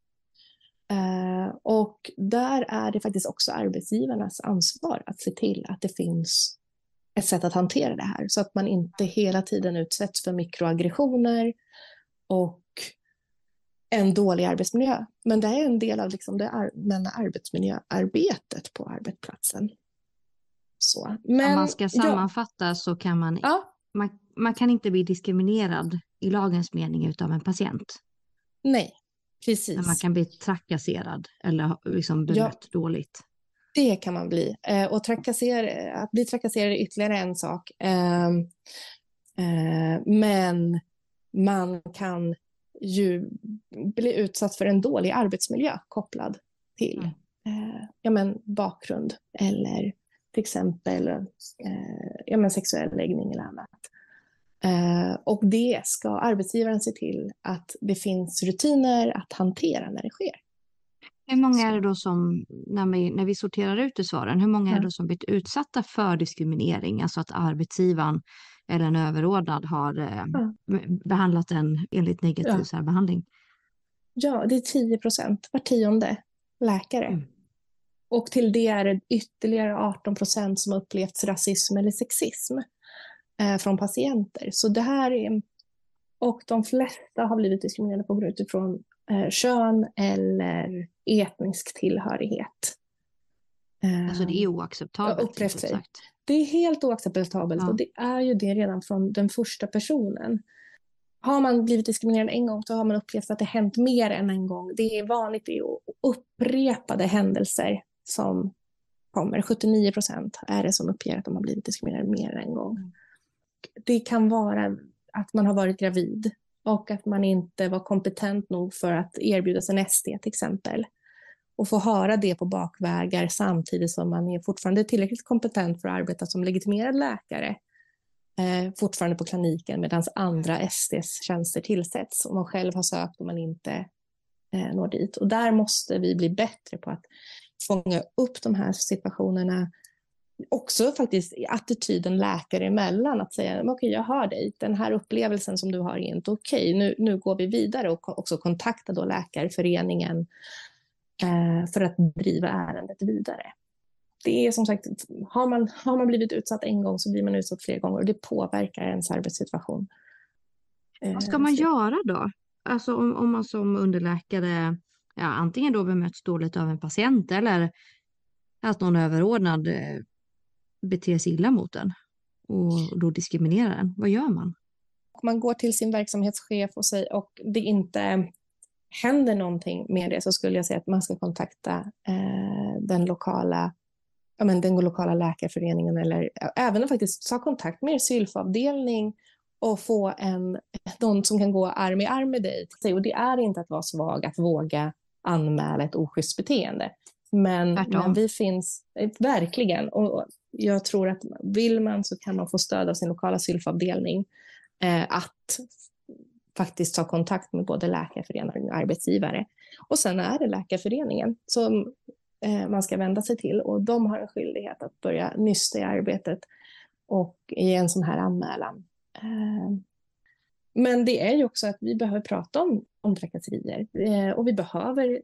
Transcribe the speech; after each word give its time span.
Eh, 0.91 1.55
och 1.63 2.11
där 2.17 2.65
är 2.69 2.93
det 2.93 3.01
faktiskt 3.01 3.27
också 3.27 3.53
arbetsgivarnas 3.53 4.41
ansvar 4.41 5.03
att 5.07 5.21
se 5.21 5.31
till 5.31 5.67
att 5.69 5.81
det 5.81 5.97
finns 5.97 6.59
ett 7.15 7.25
sätt 7.25 7.45
att 7.45 7.53
hantera 7.53 7.97
det 7.97 8.03
här 8.03 8.27
så 8.29 8.41
att 8.41 8.55
man 8.55 8.69
inte 8.69 9.05
hela 9.05 9.43
tiden 9.43 9.77
utsätts 9.77 10.23
för 10.23 10.33
mikroaggressioner 10.33 11.53
och 12.27 12.62
en 13.93 14.15
dålig 14.15 14.45
arbetsmiljö. 14.45 15.05
Men 15.25 15.41
det 15.41 15.49
är 15.49 15.65
en 15.65 15.79
del 15.79 16.01
av 16.01 16.11
liksom 16.11 16.39
det 16.39 16.51
allmänna 16.51 17.11
arbetsmiljöarbetet 17.11 18.75
på 18.75 18.85
arbetsplatsen. 18.85 19.71
Så. 20.79 21.17
Men, 21.25 21.51
Om 21.51 21.55
man 21.55 21.69
ska 21.69 21.89
sammanfatta 21.89 22.67
ja. 22.67 22.75
så 22.75 22.97
kan 22.97 23.19
man, 23.19 23.39
ja. 23.43 23.75
man, 23.95 24.19
man 24.37 24.55
kan 24.55 24.71
inte 24.71 24.91
bli 24.91 25.03
diskriminerad 25.03 25.99
i 26.21 26.31
lagens 26.31 26.73
mening 26.73 27.15
av 27.21 27.33
en 27.33 27.41
patient. 27.41 27.95
Nej, 28.65 28.93
precis. 29.47 29.77
Men 29.77 29.87
man 29.87 29.97
kan 29.97 30.13
bli 30.13 30.25
trakasserad 30.25 31.29
eller 31.45 31.77
liksom 31.85 32.27
bemött 32.27 32.69
ja. 32.73 32.81
dåligt. 32.81 33.21
Det 33.75 33.97
kan 33.97 34.15
man 34.15 34.29
bli. 34.29 34.57
Eh, 34.69 34.93
och 34.93 35.05
trakassera, 35.05 35.93
att 35.95 36.11
bli 36.11 36.25
trakasserad 36.25 36.73
är 36.73 36.77
ytterligare 36.77 37.19
en 37.19 37.37
sak. 37.37 37.71
Eh, 37.79 38.29
eh, 39.39 40.01
men 40.07 40.81
man 41.33 41.83
kan 41.95 42.35
ju 42.83 43.31
bli 43.97 44.15
utsatt 44.15 44.57
för 44.57 44.67
en 44.67 44.81
dålig 44.81 45.11
arbetsmiljö 45.11 45.79
kopplad 45.89 46.39
till 46.79 47.13
mm. 47.47 47.63
eh, 47.63 47.85
ja, 48.03 48.11
men 48.11 48.39
bakgrund 48.45 49.15
eller 49.39 49.93
till 50.35 50.41
exempel 50.41 51.09
eh, 51.09 51.17
ja, 52.27 52.37
men 52.37 52.51
sexuell 52.51 52.97
läggning 52.97 53.33
eller 53.33 53.43
annat. 53.43 53.69
Eh, 54.65 55.19
och 55.25 55.41
det 55.43 55.81
ska 55.85 56.09
arbetsgivaren 56.09 56.81
se 56.81 56.93
till 56.93 57.33
att 57.43 57.77
det 57.81 57.95
finns 57.95 58.43
rutiner 58.43 59.17
att 59.17 59.33
hantera 59.33 59.91
när 59.91 60.03
det 60.03 60.11
sker. 60.11 60.37
Hur 61.27 61.37
många 61.37 61.69
är 61.69 61.75
det 61.75 61.81
då 61.81 61.95
som, 61.95 62.45
när 62.67 62.93
vi, 62.93 63.11
när 63.11 63.25
vi 63.25 63.35
sorterar 63.35 63.77
ut 63.77 63.99
i 63.99 64.05
svaren, 64.05 64.41
hur 64.41 64.49
många 64.49 64.71
är 64.71 64.77
det 64.77 64.87
då 64.87 64.91
som 64.91 65.07
blivit 65.07 65.25
utsatta 65.25 65.83
för 65.83 66.17
diskriminering? 66.17 67.03
Alltså 67.03 67.21
att 67.21 67.31
arbetsgivaren 67.33 68.23
eller 68.73 68.85
en 68.85 68.97
överordnad 68.97 69.65
har 69.65 69.99
eh, 69.99 70.25
behandlat 71.05 71.49
den 71.49 71.87
enligt 71.91 72.23
negativ 72.23 72.55
ja. 72.59 72.65
särbehandling? 72.65 73.25
Ja, 74.15 74.47
det 74.47 74.55
är 74.55 74.61
10 74.61 74.99
procent, 74.99 75.49
var 75.53 75.61
tionde 75.61 76.17
läkare. 76.61 77.07
Mm. 77.07 77.25
Och 78.09 78.27
till 78.27 78.53
det 78.53 78.67
är 78.67 78.85
det 78.85 79.01
ytterligare 79.09 79.77
18 79.77 80.15
procent 80.15 80.61
som 80.61 80.73
upplevt 80.73 81.25
rasism 81.25 81.77
eller 81.77 81.91
sexism 81.91 82.59
eh, 83.41 83.57
från 83.59 83.79
patienter. 83.79 84.49
Så 84.53 84.69
det 84.69 84.81
här 84.81 85.11
är... 85.11 85.43
Och 86.19 86.43
de 86.47 86.65
flesta 86.65 87.23
har 87.23 87.37
blivit 87.37 87.63
diskriminerade 87.63 88.05
på 88.05 88.15
grund 88.15 88.33
utifrån 88.33 88.83
eh, 89.11 89.31
kön 89.31 89.87
eller 89.97 90.89
etnisk 91.07 91.81
tillhörighet. 91.81 92.79
Alltså 94.09 94.25
det 94.25 94.43
är 94.43 94.47
oacceptabelt. 94.47 95.31
Upplevt 95.31 95.61
sig. 95.61 95.71
Sagt. 95.71 95.99
Det 96.25 96.35
är 96.35 96.45
helt 96.45 96.85
oacceptabelt 96.85 97.63
ja. 97.63 97.69
och 97.69 97.77
det 97.77 97.89
är 97.95 98.21
ju 98.21 98.35
det 98.35 98.55
redan 98.55 98.83
från 98.83 99.13
den 99.13 99.29
första 99.29 99.67
personen. 99.67 100.43
Har 101.21 101.41
man 101.41 101.65
blivit 101.65 101.87
diskriminerad 101.87 102.29
en 102.29 102.47
gång 102.47 102.63
så 102.63 102.75
har 102.75 102.85
man 102.85 102.97
upplevt 102.97 103.31
att 103.31 103.39
det 103.39 103.45
hänt 103.45 103.77
mer 103.77 104.11
än 104.11 104.31
en 104.31 104.47
gång. 104.47 104.73
Det 104.77 104.99
är 104.99 105.07
vanligt 105.07 105.49
är 105.49 105.63
upprepade 106.03 107.05
händelser 107.05 107.83
som 108.05 108.55
kommer. 109.11 109.43
79 109.43 109.93
procent 109.93 110.39
är 110.47 110.63
det 110.63 110.73
som 110.73 110.89
uppger 110.89 111.19
att 111.19 111.25
de 111.25 111.35
har 111.35 111.43
blivit 111.43 111.65
diskriminerade 111.65 112.11
mer 112.11 112.33
än 112.33 112.49
en 112.49 112.55
gång. 112.55 112.77
Mm. 112.77 112.93
Det 113.85 114.01
kan 114.01 114.29
vara 114.29 114.77
att 115.13 115.35
man 115.35 115.47
har 115.47 115.55
varit 115.55 115.79
gravid 115.79 116.31
och 116.65 116.91
att 116.91 117.07
man 117.07 117.25
inte 117.25 117.69
var 117.69 117.81
kompetent 117.81 118.51
nog 118.51 118.75
för 118.75 118.93
att 118.93 119.19
erbjudas 119.19 119.71
en 119.71 119.79
ST 119.79 120.19
till 120.23 120.31
exempel. 120.31 120.87
Och 121.63 121.69
få 121.69 121.79
höra 121.79 122.17
det 122.17 122.35
på 122.35 122.45
bakvägar 122.45 123.29
samtidigt 123.29 123.91
som 123.91 124.11
man 124.11 124.29
är 124.29 124.41
fortfarande 124.41 124.85
tillräckligt 124.85 125.25
kompetent 125.25 125.81
för 125.81 125.89
att 125.89 125.95
arbeta 125.95 126.27
som 126.27 126.45
legitimerad 126.45 126.95
läkare 126.95 127.57
eh, 128.39 128.73
fortfarande 128.79 129.17
på 129.17 129.25
kliniken 129.25 129.81
medan 129.81 130.03
andra 130.15 130.69
STs 130.69 131.23
tjänster 131.23 131.61
tillsätts 131.61 132.25
och 132.25 132.35
man 132.35 132.45
själv 132.45 132.75
har 132.75 132.83
sökt 132.83 133.21
och 133.21 133.27
man 133.27 133.39
inte 133.39 133.73
eh, 134.53 134.75
når 134.75 134.89
dit. 134.89 135.17
Och 135.17 135.29
där 135.29 135.53
måste 135.53 135.99
vi 135.99 136.15
bli 136.15 136.31
bättre 136.31 136.79
på 136.79 136.91
att 136.91 137.05
fånga 137.67 138.03
upp 138.17 138.43
de 138.43 138.55
här 138.55 138.73
situationerna. 138.73 139.71
Också 140.49 140.93
faktiskt 140.93 141.35
attityden 141.49 142.19
läkare 142.19 142.67
emellan, 142.67 143.21
att 143.21 143.35
säga 143.35 143.61
okej, 143.61 143.71
okay, 143.71 143.91
jag 143.91 144.03
hör 144.03 144.27
dig, 144.27 144.53
den 144.59 144.75
här 144.75 144.93
upplevelsen 144.93 145.59
som 145.59 145.73
du 145.73 145.79
har 145.79 145.95
är 145.95 146.15
inte 146.15 146.31
okej, 146.31 146.75
okay. 146.75 146.79
nu, 146.79 146.95
nu 146.99 147.19
går 147.19 147.37
vi 147.37 147.47
vidare 147.47 147.91
och 147.91 148.19
också 148.19 148.37
kontakta 148.39 148.93
då 148.93 149.05
läkarföreningen 149.05 150.27
för 151.75 151.81
att 151.81 151.95
driva 152.15 152.49
ärendet 152.49 152.97
vidare. 153.01 153.53
Det 154.25 154.47
är 154.47 154.53
som 154.53 154.67
sagt, 154.67 154.87
har 155.29 155.49
man, 155.49 155.69
har 155.85 155.97
man 155.97 156.07
blivit 156.07 156.33
utsatt 156.33 156.65
en 156.65 156.83
gång 156.83 156.99
så 156.99 157.13
blir 157.13 157.23
man 157.23 157.35
utsatt 157.35 157.63
fler 157.63 157.81
gånger 157.81 157.99
och 157.99 158.05
det 158.05 158.23
påverkar 158.23 158.83
ens 158.83 159.11
arbetssituation. 159.11 159.89
Vad 161.01 161.23
ska 161.23 161.39
man 161.39 161.55
göra 161.55 161.99
då? 162.05 162.31
Alltså 162.63 162.97
om, 162.97 163.17
om 163.17 163.33
man 163.33 163.45
som 163.45 163.77
underläkare 163.77 164.77
ja, 165.15 165.25
antingen 165.25 165.73
då 165.73 165.85
bemöts 165.85 166.23
dåligt 166.23 166.57
av 166.57 166.69
en 166.69 166.81
patient 166.81 167.33
eller 167.33 167.71
att 168.61 168.81
någon 168.81 168.97
överordnad 168.97 169.69
eh, 169.69 170.01
beter 170.83 171.19
sig 171.19 171.33
illa 171.33 171.51
mot 171.51 171.73
den 171.73 171.93
och 172.49 172.99
då 172.99 173.11
diskriminerar 173.11 173.77
den. 173.77 173.95
Vad 173.97 174.09
gör 174.09 174.29
man? 174.29 174.55
Man 175.23 175.41
går 175.41 175.55
till 175.55 175.77
sin 175.77 175.91
verksamhetschef 175.91 176.71
och, 176.75 176.87
säger, 176.87 177.13
och 177.13 177.41
det 177.55 177.61
inte 177.61 178.33
händer 179.03 179.35
någonting 179.35 179.87
med 179.89 180.11
det 180.11 180.21
så 180.21 180.33
skulle 180.33 180.57
jag 180.57 180.67
säga 180.67 180.79
att 180.79 180.87
man 180.87 181.03
ska 181.03 181.17
kontakta 181.17 181.85
eh, 182.09 182.81
den 182.81 183.05
lokala 183.05 183.73
ja, 184.37 184.45
men 184.45 184.61
den 184.61 184.77
lokala 184.77 185.15
läkarföreningen 185.15 185.97
eller 185.97 186.31
även 186.57 186.89
faktiskt 186.89 187.29
ta 187.29 187.39
kontakt 187.39 187.83
med 187.83 187.95
er 187.95 187.99
sylfavdelning 187.99 189.15
och 189.59 189.81
få 189.81 190.13
en, 190.19 190.59
någon 191.01 191.25
som 191.25 191.39
kan 191.39 191.53
gå 191.53 191.67
arm 191.67 192.01
i 192.01 192.07
arm 192.07 192.31
med 192.31 192.43
dig. 192.43 192.67
Och 192.95 193.03
det 193.03 193.13
är 193.13 193.41
inte 193.41 193.61
att 193.61 193.71
vara 193.71 193.83
svag, 193.83 194.27
att 194.27 194.39
våga 194.39 194.93
anmäla 195.23 195.85
ett 195.85 195.95
oschysst 195.95 196.37
beteende. 196.37 196.91
Men, 197.33 197.75
men, 197.75 198.15
vi 198.15 198.29
finns, 198.29 198.85
eh, 198.99 199.11
verkligen, 199.19 199.89
och 199.89 200.27
jag 200.51 200.85
tror 200.85 201.09
att 201.09 201.23
vill 201.43 201.81
man 201.81 202.05
så 202.05 202.17
kan 202.17 202.37
man 202.37 202.49
få 202.49 202.59
stöd 202.59 202.89
av 202.89 202.95
sin 202.95 203.09
lokala 203.09 203.39
sylfavdelning 203.39 204.25
eh, 204.83 205.03
att 205.03 205.59
faktiskt 206.57 206.95
ta 206.95 207.05
kontakt 207.05 207.53
med 207.53 207.65
både 207.65 207.87
läkarföreningen 207.87 208.71
och 208.71 208.77
arbetsgivare. 208.77 209.47
Och 209.89 209.99
sen 209.99 210.21
är 210.21 210.39
det 210.39 210.47
läkarföreningen 210.47 211.37
som 211.47 211.95
eh, 212.41 212.69
man 212.69 212.83
ska 212.83 212.97
vända 212.97 213.23
sig 213.23 213.37
till 213.37 213.61
och 213.61 213.83
de 213.83 214.07
har 214.07 214.19
en 214.19 214.29
skyldighet 214.29 214.83
att 214.83 215.01
börja 215.01 215.33
nysta 215.37 215.79
i 215.79 215.83
arbetet 215.83 216.39
och 217.07 217.37
i 217.49 217.75
en 217.75 217.89
sån 217.89 218.03
här 218.03 218.19
anmälan. 218.19 218.85
Eh, 219.15 219.71
men 220.75 221.05
det 221.05 221.21
är 221.21 221.37
ju 221.37 221.45
också 221.45 221.67
att 221.67 221.77
vi 221.81 221.95
behöver 221.95 222.21
prata 222.21 222.63
om, 222.63 222.85
om 223.01 223.17
trakasserier 223.17 223.87
eh, 223.93 224.31
och 224.31 224.49
vi 224.49 224.53
behöver 224.53 225.23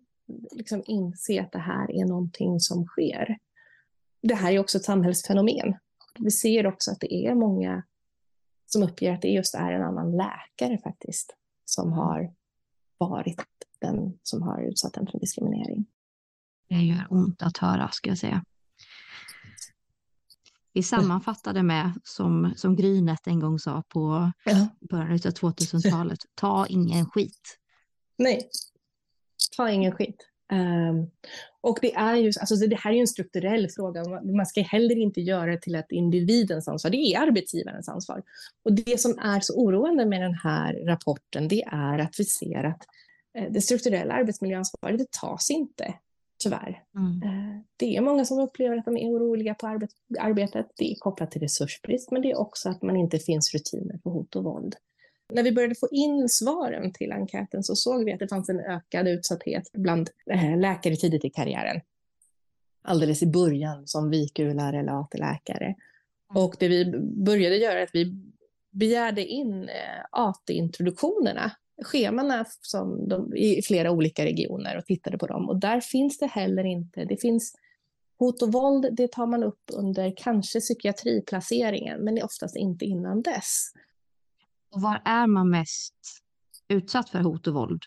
liksom 0.50 0.82
inse 0.86 1.40
att 1.40 1.52
det 1.52 1.58
här 1.58 1.90
är 1.90 2.04
någonting 2.04 2.60
som 2.60 2.84
sker. 2.84 3.38
Det 4.22 4.34
här 4.34 4.52
är 4.52 4.58
också 4.58 4.78
ett 4.78 4.84
samhällsfenomen. 4.84 5.74
Vi 6.18 6.30
ser 6.30 6.66
också 6.66 6.90
att 6.90 7.00
det 7.00 7.14
är 7.14 7.34
många 7.34 7.82
som 8.68 8.82
uppger 8.82 9.12
att 9.12 9.22
det 9.22 9.28
just 9.28 9.54
är 9.54 9.72
en 9.72 9.82
annan 9.82 10.16
läkare 10.16 10.78
faktiskt 10.78 11.36
som 11.64 11.86
mm. 11.86 11.98
har 11.98 12.34
varit 12.98 13.44
den 13.80 14.18
som 14.22 14.42
har 14.42 14.62
utsatt 14.62 14.92
den 14.92 15.06
för 15.06 15.18
diskriminering. 15.18 15.86
Det 16.68 16.76
gör 16.76 17.06
ont 17.10 17.42
att 17.42 17.58
höra, 17.58 17.90
ska 17.90 18.10
jag 18.10 18.18
säga. 18.18 18.44
Vi 20.72 20.82
sammanfattade 20.82 21.62
med, 21.62 22.00
som, 22.04 22.52
som 22.56 22.76
Grynet 22.76 23.26
en 23.26 23.40
gång 23.40 23.58
sa 23.58 23.82
på 23.88 24.32
ja. 24.44 24.68
början 24.80 25.12
av 25.12 25.18
2000-talet, 25.18 26.18
ta 26.34 26.66
ingen 26.66 27.06
skit. 27.06 27.58
Nej, 28.16 28.50
ta 29.56 29.70
ingen 29.70 29.92
skit. 29.92 30.28
Um, 30.52 31.10
och 31.60 31.78
det 31.82 31.94
är 31.94 32.16
ju, 32.16 32.32
alltså 32.40 32.56
det 32.56 32.76
här 32.76 32.90
är 32.90 32.94
ju 32.94 33.00
en 33.00 33.06
strukturell 33.06 33.68
fråga. 33.68 34.04
Man 34.22 34.46
ska 34.46 34.60
heller 34.60 34.96
inte 34.96 35.20
göra 35.20 35.50
det 35.50 35.60
till 35.60 35.76
att 35.76 35.92
individens 35.92 36.68
ansvar. 36.68 36.90
Det 36.90 36.96
är 36.96 37.20
arbetsgivarens 37.20 37.88
ansvar. 37.88 38.22
Och 38.64 38.72
det 38.72 39.00
som 39.00 39.18
är 39.18 39.40
så 39.40 39.54
oroande 39.54 40.06
med 40.06 40.20
den 40.20 40.34
här 40.34 40.74
rapporten, 40.74 41.48
det 41.48 41.62
är 41.62 41.98
att 41.98 42.20
vi 42.20 42.24
ser 42.24 42.64
att 42.64 42.82
eh, 43.38 43.52
det 43.52 43.60
strukturella 43.60 44.14
arbetsmiljöansvaret, 44.14 44.98
det 44.98 45.10
tas 45.10 45.50
inte, 45.50 45.94
tyvärr. 46.42 46.82
Mm. 46.94 47.22
Eh, 47.22 47.60
det 47.76 47.96
är 47.96 48.00
många 48.00 48.24
som 48.24 48.38
upplever 48.38 48.76
att 48.76 48.84
de 48.84 48.96
är 48.96 49.08
oroliga 49.10 49.54
på 49.54 49.66
arbet, 49.66 49.90
arbetet. 50.20 50.66
Det 50.76 50.92
är 50.92 50.94
kopplat 50.98 51.30
till 51.30 51.42
resursbrist, 51.42 52.10
men 52.10 52.22
det 52.22 52.30
är 52.30 52.38
också 52.38 52.68
att 52.68 52.82
man 52.82 52.96
inte 52.96 53.18
finns 53.18 53.54
rutiner 53.54 53.98
för 54.02 54.10
hot 54.10 54.36
och 54.36 54.44
våld. 54.44 54.76
När 55.32 55.42
vi 55.42 55.52
började 55.52 55.74
få 55.74 55.88
in 55.90 56.28
svaren 56.28 56.92
till 56.92 57.12
enkäten 57.12 57.62
så 57.62 57.76
såg 57.76 58.04
vi 58.04 58.12
att 58.12 58.18
det 58.18 58.28
fanns 58.28 58.48
en 58.48 58.60
ökad 58.60 59.08
utsatthet 59.08 59.70
bland 59.72 60.10
eh, 60.30 60.58
läkare 60.58 60.96
tidigt 60.96 61.24
i 61.24 61.30
karriären. 61.30 61.80
Alldeles 62.82 63.22
i 63.22 63.26
början 63.26 63.86
som 63.86 64.10
VIK-lärare 64.10 64.78
eller 64.80 65.00
AT-läkare. 65.00 65.64
Mm. 65.64 66.44
Och 66.44 66.56
det 66.58 66.68
vi 66.68 66.98
började 67.00 67.56
göra 67.56 67.78
är 67.78 67.82
att 67.82 67.94
vi 67.94 68.14
begärde 68.70 69.26
in 69.26 69.62
eh, 69.62 70.04
AT-introduktionerna, 70.10 71.50
schemana 71.82 72.44
som 72.62 73.08
de, 73.08 73.36
i 73.36 73.62
flera 73.62 73.90
olika 73.90 74.24
regioner 74.24 74.78
och 74.78 74.86
tittade 74.86 75.18
på 75.18 75.26
dem. 75.26 75.48
Och 75.48 75.60
där 75.60 75.80
finns 75.80 76.18
det 76.18 76.26
heller 76.26 76.64
inte, 76.64 77.04
det 77.04 77.16
finns 77.16 77.54
hot 78.18 78.42
och 78.42 78.52
våld, 78.52 78.88
det 78.92 79.12
tar 79.12 79.26
man 79.26 79.42
upp 79.42 79.62
under 79.72 80.14
kanske 80.16 80.60
psykiatriplaceringen, 80.60 82.00
men 82.00 82.22
oftast 82.22 82.56
inte 82.56 82.84
innan 82.84 83.22
dess. 83.22 83.72
Och 84.70 84.80
var 84.80 85.02
är 85.04 85.26
man 85.26 85.50
mest 85.50 85.94
utsatt 86.68 87.10
för 87.10 87.18
hot 87.18 87.46
och 87.46 87.54
våld 87.54 87.82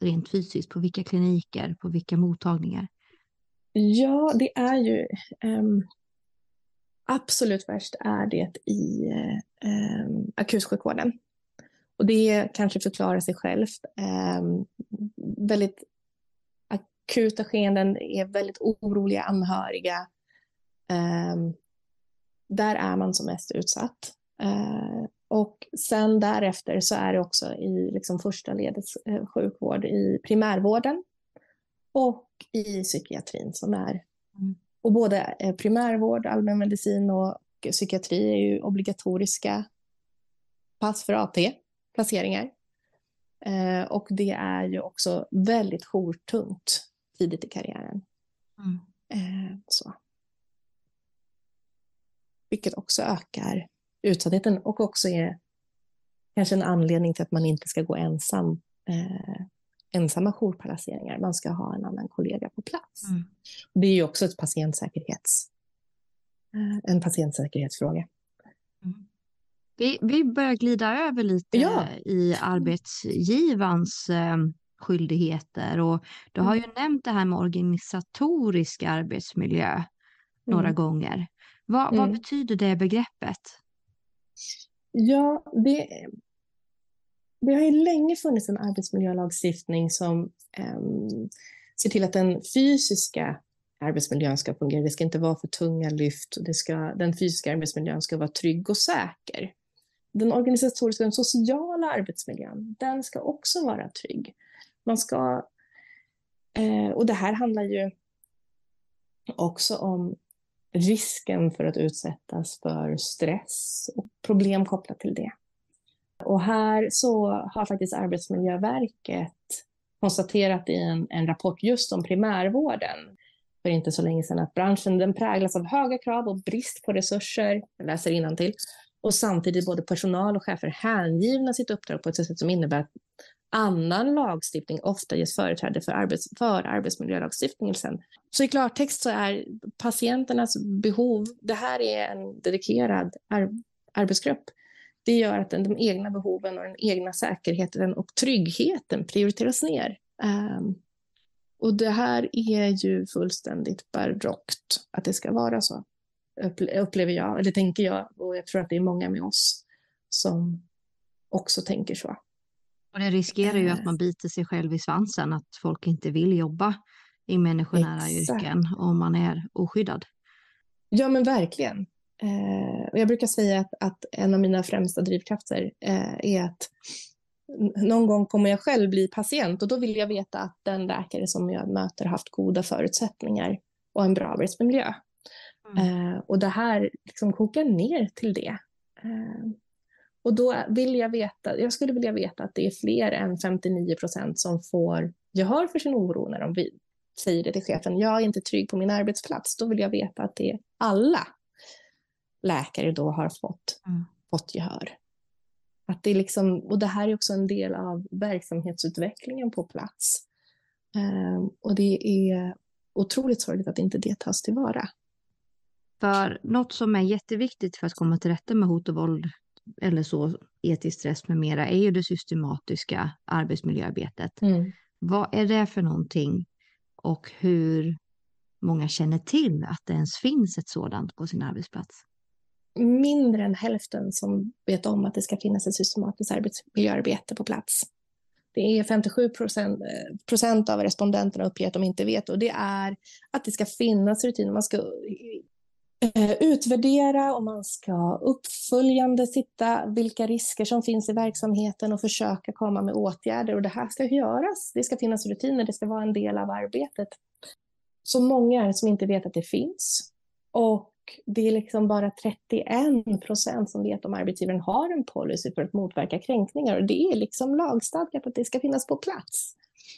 rent 0.00 0.28
fysiskt? 0.28 0.68
På 0.68 0.80
vilka 0.80 1.04
kliniker, 1.04 1.76
på 1.80 1.88
vilka 1.88 2.16
mottagningar? 2.16 2.88
Ja, 3.72 4.32
det 4.34 4.58
är 4.58 4.76
ju 4.76 5.06
um, 5.44 5.88
absolut 7.04 7.68
värst 7.68 7.94
är 8.00 8.26
det 8.26 8.52
i 8.66 9.12
um, 9.64 10.32
akutsjukvården. 10.36 11.12
Och 11.96 12.06
det 12.06 12.48
kanske 12.54 12.80
förklarar 12.80 13.20
sig 13.20 13.34
självt. 13.34 13.84
Um, 14.40 14.66
väldigt 15.48 15.84
akuta 16.68 17.44
skeenden 17.44 17.96
är 17.96 18.24
väldigt 18.24 18.58
oroliga 18.60 19.22
anhöriga. 19.22 20.06
Um, 20.92 21.54
där 22.48 22.76
är 22.76 22.96
man 22.96 23.14
som 23.14 23.26
mest 23.26 23.52
utsatt. 23.52 24.12
Uh, 24.42 25.04
och 25.34 25.66
sen 25.78 26.20
därefter 26.20 26.80
så 26.80 26.94
är 26.94 27.12
det 27.12 27.20
också 27.20 27.54
i 27.54 27.90
liksom 27.90 28.18
första 28.18 28.54
ledets 28.54 28.96
eh, 28.96 29.26
sjukvård 29.26 29.84
i 29.84 30.18
primärvården 30.24 31.04
och 31.92 32.28
i 32.52 32.82
psykiatrin 32.82 33.52
som 33.54 33.74
är. 33.74 34.04
Mm. 34.38 34.54
Och 34.82 34.92
både 34.92 35.36
eh, 35.38 35.54
primärvård, 35.54 36.26
allmänmedicin 36.26 37.10
och 37.10 37.38
psykiatri 37.70 38.30
är 38.32 38.36
ju 38.36 38.60
obligatoriska 38.60 39.64
pass 40.78 41.04
för 41.04 41.12
AT-placeringar. 41.12 42.50
Eh, 43.40 43.82
och 43.82 44.06
det 44.10 44.30
är 44.30 44.64
ju 44.64 44.80
också 44.80 45.26
väldigt 45.30 45.84
jourtungt 45.84 46.90
tidigt 47.18 47.44
i 47.44 47.48
karriären. 47.48 48.02
Mm. 48.58 49.62
så. 49.66 49.94
Vilket 52.50 52.74
också 52.74 53.02
ökar 53.02 53.68
utsattheten 54.04 54.58
och 54.58 54.80
också 54.80 55.08
är 55.08 55.38
kanske 56.34 56.54
en 56.54 56.62
anledning 56.62 57.14
till 57.14 57.22
att 57.22 57.32
man 57.32 57.44
inte 57.44 57.68
ska 57.68 57.82
gå 57.82 57.96
ensam 57.96 58.60
eh, 58.88 59.46
ensamma 59.94 60.32
jourplaceringar. 60.32 61.18
Man 61.18 61.34
ska 61.34 61.50
ha 61.50 61.74
en 61.74 61.84
annan 61.84 62.08
kollega 62.08 62.50
på 62.50 62.62
plats. 62.62 63.08
Mm. 63.08 63.24
Det 63.74 63.86
är 63.86 63.94
ju 63.94 64.02
också 64.02 64.24
ett 64.24 64.36
patientsäkerhets, 64.36 65.50
eh, 66.54 66.92
en 66.92 67.00
patientsäkerhetsfråga. 67.00 68.08
Mm. 68.84 69.06
Vi, 69.76 69.98
vi 70.02 70.24
börjar 70.24 70.54
glida 70.54 70.98
över 70.98 71.22
lite 71.22 71.58
ja. 71.58 71.88
i 72.04 72.36
arbetsgivarens 72.40 74.10
eh, 74.10 74.36
skyldigheter 74.78 75.80
och 75.80 76.04
du 76.32 76.40
har 76.40 76.54
ju 76.54 76.64
mm. 76.64 76.70
nämnt 76.76 77.04
det 77.04 77.10
här 77.10 77.24
med 77.24 77.38
organisatorisk 77.38 78.82
arbetsmiljö 78.82 79.82
några 80.44 80.68
mm. 80.68 80.74
gånger. 80.74 81.26
Vad, 81.66 81.90
vad 81.96 82.08
mm. 82.08 82.12
betyder 82.12 82.56
det 82.56 82.76
begreppet? 82.76 83.63
Ja, 84.92 85.44
det, 85.52 86.06
det 87.40 87.54
har 87.54 87.60
ju 87.60 87.84
länge 87.84 88.16
funnits 88.16 88.48
en 88.48 88.58
arbetsmiljölagstiftning 88.58 89.90
som 89.90 90.32
um, 90.58 91.28
ser 91.82 91.90
till 91.90 92.04
att 92.04 92.12
den 92.12 92.42
fysiska 92.54 93.40
arbetsmiljön 93.80 94.38
ska 94.38 94.54
fungera. 94.54 94.82
Det 94.82 94.90
ska 94.90 95.04
inte 95.04 95.18
vara 95.18 95.36
för 95.36 95.48
tunga 95.48 95.90
lyft. 95.90 96.36
Det 96.46 96.54
ska, 96.54 96.74
den 96.74 97.16
fysiska 97.16 97.52
arbetsmiljön 97.52 98.02
ska 98.02 98.16
vara 98.16 98.28
trygg 98.28 98.70
och 98.70 98.76
säker. 98.76 99.52
Den 100.12 100.32
organisatoriska 100.32 101.06
och 101.06 101.14
sociala 101.14 101.90
arbetsmiljön, 101.90 102.76
den 102.78 103.02
ska 103.02 103.20
också 103.20 103.66
vara 103.66 103.90
trygg. 103.90 104.34
Man 104.86 104.98
ska, 104.98 105.48
eh, 106.54 106.90
och 106.90 107.06
det 107.06 107.12
här 107.12 107.32
handlar 107.32 107.62
ju 107.62 107.90
också 109.36 109.76
om 109.76 110.16
risken 110.74 111.50
för 111.50 111.64
att 111.64 111.76
utsättas 111.76 112.60
för 112.62 112.96
stress 112.96 113.90
och 113.96 114.06
problem 114.26 114.66
kopplat 114.66 115.00
till 115.00 115.14
det. 115.14 115.30
Och 116.24 116.40
här 116.40 116.88
så 116.90 117.26
har 117.54 117.66
faktiskt 117.66 117.94
Arbetsmiljöverket 117.94 119.32
konstaterat 120.00 120.68
i 120.68 120.74
en, 120.74 121.06
en 121.10 121.26
rapport 121.26 121.62
just 121.62 121.92
om 121.92 122.02
primärvården 122.02 123.16
för 123.62 123.70
inte 123.70 123.92
så 123.92 124.02
länge 124.02 124.22
sedan 124.22 124.38
att 124.38 124.54
branschen 124.54 124.98
den 124.98 125.14
präglas 125.14 125.56
av 125.56 125.66
höga 125.66 125.98
krav 125.98 126.28
och 126.28 126.42
brist 126.42 126.82
på 126.84 126.92
resurser, 126.92 127.62
jag 127.76 127.86
läser 127.86 128.36
till 128.36 128.54
och 129.00 129.14
samtidigt 129.14 129.66
både 129.66 129.82
personal 129.82 130.36
och 130.36 130.44
chefer 130.44 130.68
hängivna 130.68 131.54
sitt 131.54 131.70
uppdrag 131.70 132.02
på 132.02 132.08
ett 132.08 132.16
sätt 132.16 132.38
som 132.38 132.50
innebär 132.50 132.80
att 132.80 132.90
annan 133.54 134.14
lagstiftning 134.14 134.80
ofta 134.82 135.16
ges 135.16 135.36
företräde 135.36 135.80
för, 135.80 135.92
arbets, 135.92 136.28
för 136.38 136.66
arbetsmiljölagstiftningen 136.66 137.74
sen. 137.74 138.02
Så 138.30 138.44
i 138.44 138.48
klartext 138.48 139.02
så 139.02 139.10
är 139.10 139.44
patienternas 139.76 140.56
behov, 140.64 141.26
det 141.40 141.54
här 141.54 141.80
är 141.80 142.08
en 142.08 142.40
dedikerad 142.40 143.14
ar, 143.28 143.50
arbetsgrupp. 143.92 144.44
Det 145.04 145.12
gör 145.12 145.38
att 145.38 145.50
den, 145.50 145.62
de 145.62 145.78
egna 145.78 146.10
behoven 146.10 146.58
och 146.58 146.64
den 146.64 146.76
egna 146.78 147.12
säkerheten 147.12 147.94
och 147.94 148.14
tryggheten 148.14 149.06
prioriteras 149.06 149.62
ner. 149.62 149.98
Um, 150.22 150.74
och 151.58 151.74
det 151.74 151.90
här 151.90 152.28
är 152.32 152.68
ju 152.84 153.06
fullständigt 153.06 153.92
barockt 153.92 154.80
att 154.90 155.04
det 155.04 155.12
ska 155.12 155.32
vara 155.32 155.60
så, 155.60 155.84
upplever 156.76 157.12
jag, 157.12 157.40
eller 157.40 157.50
tänker 157.50 157.82
jag, 157.82 158.08
och 158.16 158.36
jag 158.36 158.46
tror 158.46 158.60
att 158.60 158.68
det 158.68 158.76
är 158.76 158.80
många 158.80 159.10
med 159.10 159.22
oss 159.22 159.64
som 160.08 160.62
också 161.28 161.62
tänker 161.62 161.94
så. 161.94 162.16
Och 162.94 163.00
det 163.00 163.10
riskerar 163.10 163.58
ju 163.58 163.70
att 163.70 163.78
eh. 163.78 163.84
man 163.84 163.96
biter 163.96 164.28
sig 164.28 164.44
själv 164.44 164.74
i 164.74 164.78
svansen, 164.78 165.32
att 165.32 165.48
folk 165.62 165.86
inte 165.86 166.10
vill 166.10 166.38
jobba 166.38 166.74
i 167.26 167.38
människonära 167.38 168.08
Exakt. 168.08 168.42
yrken 168.42 168.62
om 168.78 168.98
man 168.98 169.14
är 169.14 169.42
oskyddad. 169.52 170.04
Ja, 170.88 171.08
men 171.08 171.22
verkligen. 171.22 171.86
Eh, 172.22 172.88
och 172.92 172.98
jag 172.98 173.08
brukar 173.08 173.26
säga 173.26 173.60
att, 173.60 173.70
att, 173.80 174.04
en 174.12 174.34
av 174.34 174.40
mina 174.40 174.62
främsta 174.62 175.02
drivkrafter 175.02 175.72
eh, 175.80 176.14
är 176.18 176.44
att 176.44 176.70
någon 177.76 178.06
gång 178.06 178.26
kommer 178.26 178.50
jag 178.50 178.60
själv 178.60 178.90
bli 178.90 179.08
patient 179.08 179.62
och 179.62 179.68
då 179.68 179.78
vill 179.78 179.96
jag 179.96 180.06
veta 180.06 180.38
att 180.38 180.56
den 180.62 180.86
läkare 180.86 181.26
som 181.26 181.50
jag 181.50 181.68
möter 181.68 182.04
har 182.04 182.10
haft 182.10 182.30
goda 182.30 182.62
förutsättningar 182.62 183.58
och 183.92 184.04
en 184.04 184.14
bra 184.14 184.26
arbetsmiljö. 184.26 184.94
Mm. 185.76 186.20
Och 186.26 186.38
det 186.38 186.48
här 186.48 186.90
liksom 187.04 187.32
kokar 187.32 187.64
ner 187.64 188.08
till 188.14 188.34
det. 188.34 188.58
Och 190.24 190.34
då 190.34 190.64
vill 190.68 190.94
jag 190.94 191.08
veta, 191.08 191.58
jag 191.58 191.72
skulle 191.72 191.92
vilja 191.92 192.12
veta 192.12 192.44
att 192.44 192.54
det 192.54 192.66
är 192.66 192.70
fler 192.70 193.12
än 193.12 193.38
59 193.38 193.94
procent 194.00 194.38
som 194.38 194.62
får 194.62 195.12
gehör 195.32 195.66
för 195.66 195.78
sin 195.78 195.94
oro 195.94 196.28
när 196.28 196.40
de 196.40 196.54
säger 197.24 197.44
det 197.44 197.52
till 197.52 197.62
chefen. 197.62 197.98
Jag 197.98 198.20
är 198.20 198.24
inte 198.24 198.40
trygg 198.40 198.68
på 198.68 198.76
min 198.76 198.90
arbetsplats. 198.90 199.56
Då 199.56 199.66
vill 199.66 199.78
jag 199.78 199.88
veta 199.88 200.22
att 200.22 200.36
det 200.36 200.50
är 200.50 200.58
alla 200.78 201.26
läkare 202.42 202.92
då 202.92 203.10
har 203.10 203.28
fått, 203.28 203.80
mm. 203.86 204.04
fått 204.30 204.54
gehör. 204.54 204.88
Att 205.86 206.02
det 206.02 206.10
är 206.10 206.14
liksom, 206.14 206.60
och 206.60 206.78
det 206.78 206.86
här 206.86 207.08
är 207.08 207.14
också 207.14 207.32
en 207.32 207.46
del 207.46 207.74
av 207.74 208.06
verksamhetsutvecklingen 208.10 209.50
på 209.50 209.64
plats. 209.64 210.16
Um, 210.96 211.50
och 211.60 211.74
det 211.74 211.98
är 212.06 212.54
otroligt 212.92 213.42
sorgligt 213.42 213.68
att 213.68 213.78
inte 213.78 213.98
det 213.98 214.18
tas 214.18 214.42
tillvara. 214.42 214.88
För 216.00 216.40
något 216.42 216.72
som 216.72 216.96
är 216.96 217.00
jätteviktigt 217.00 217.76
för 217.76 217.86
att 217.86 217.94
komma 217.94 218.18
till 218.18 218.30
rätta 218.30 218.54
med 218.54 218.68
hot 218.68 218.88
och 218.88 218.94
våld 218.94 219.24
eller 219.82 220.02
så, 220.02 220.38
etisk 220.62 220.98
stress 220.98 221.28
med 221.28 221.36
mera, 221.36 221.68
är 221.68 221.78
ju 221.78 221.90
det 221.90 222.04
systematiska 222.04 223.10
arbetsmiljöarbetet. 223.24 224.42
Mm. 224.42 224.72
Vad 224.98 225.34
är 225.34 225.46
det 225.46 225.66
för 225.66 225.82
någonting 225.82 226.46
och 226.96 227.30
hur 227.38 227.96
många 228.62 228.88
känner 228.88 229.18
till 229.18 229.64
att 229.64 229.80
det 229.84 229.92
ens 229.92 230.16
finns 230.16 230.58
ett 230.58 230.68
sådant 230.68 231.16
på 231.16 231.26
sin 231.26 231.42
arbetsplats? 231.42 232.02
Mindre 232.78 233.44
än 233.44 233.54
hälften 233.54 234.12
som 234.12 234.52
vet 234.66 234.86
om 234.86 235.04
att 235.04 235.14
det 235.14 235.22
ska 235.22 235.36
finnas 235.36 235.66
ett 235.66 235.74
systematiskt 235.74 236.30
arbetsmiljöarbete 236.30 237.34
på 237.34 237.44
plats. 237.44 237.82
Det 238.54 238.60
är 238.60 238.84
57 238.84 239.28
procent 240.28 240.68
av 240.68 240.80
respondenterna 240.80 241.44
uppger 241.44 241.66
att 241.66 241.72
de 241.72 241.82
inte 241.82 242.04
vet 242.04 242.28
och 242.28 242.38
det 242.38 242.48
är 242.56 242.96
att 243.30 243.44
det 243.44 243.52
ska 243.52 243.66
finnas 243.66 244.24
rutiner. 244.24 244.52
Man 244.52 244.62
ska 244.62 244.76
Eh, 244.76 244.82
Eh, 246.04 246.32
utvärdera 246.40 247.34
och 247.34 247.42
man 247.42 247.64
ska 247.64 248.18
uppföljande 248.22 249.26
titta 249.26 249.86
vilka 249.86 250.26
risker 250.26 250.64
som 250.64 250.82
finns 250.82 251.08
i 251.08 251.12
verksamheten 251.12 251.92
och 251.92 252.00
försöka 252.00 252.52
komma 252.52 252.82
med 252.82 252.94
åtgärder. 252.94 253.54
Och 253.54 253.62
det 253.62 253.68
här 253.68 253.88
ska 253.88 254.04
göras. 254.04 254.72
Det 254.74 254.84
ska 254.84 254.96
finnas 254.96 255.26
rutiner, 255.26 255.64
det 255.64 255.72
ska 255.72 255.86
vara 255.86 256.02
en 256.02 256.12
del 256.12 256.38
av 256.38 256.50
arbetet. 256.50 257.08
Så 258.02 258.20
många 258.20 258.66
är 258.66 258.72
som 258.72 258.88
inte 258.88 259.06
vet 259.06 259.26
att 259.26 259.34
det 259.34 259.42
finns. 259.42 260.12
Och 260.50 260.90
det 261.26 261.48
är 261.48 261.52
liksom 261.52 261.88
bara 261.88 262.10
31 262.10 263.22
procent 263.22 263.70
som 263.70 263.82
vet 263.82 264.04
om 264.04 264.14
arbetsgivaren 264.14 264.60
har 264.60 264.92
en 264.92 265.04
policy 265.04 265.52
för 265.54 265.62
att 265.62 265.72
motverka 265.72 266.18
kränkningar. 266.18 266.76
Och 266.76 266.86
det 266.86 267.02
är 267.02 267.16
liksom 267.16 267.54
lagstadgat 267.54 268.26
att 268.26 268.34
det 268.34 268.44
ska 268.44 268.60
finnas 268.60 268.86
på 268.86 268.96
plats. 268.96 269.54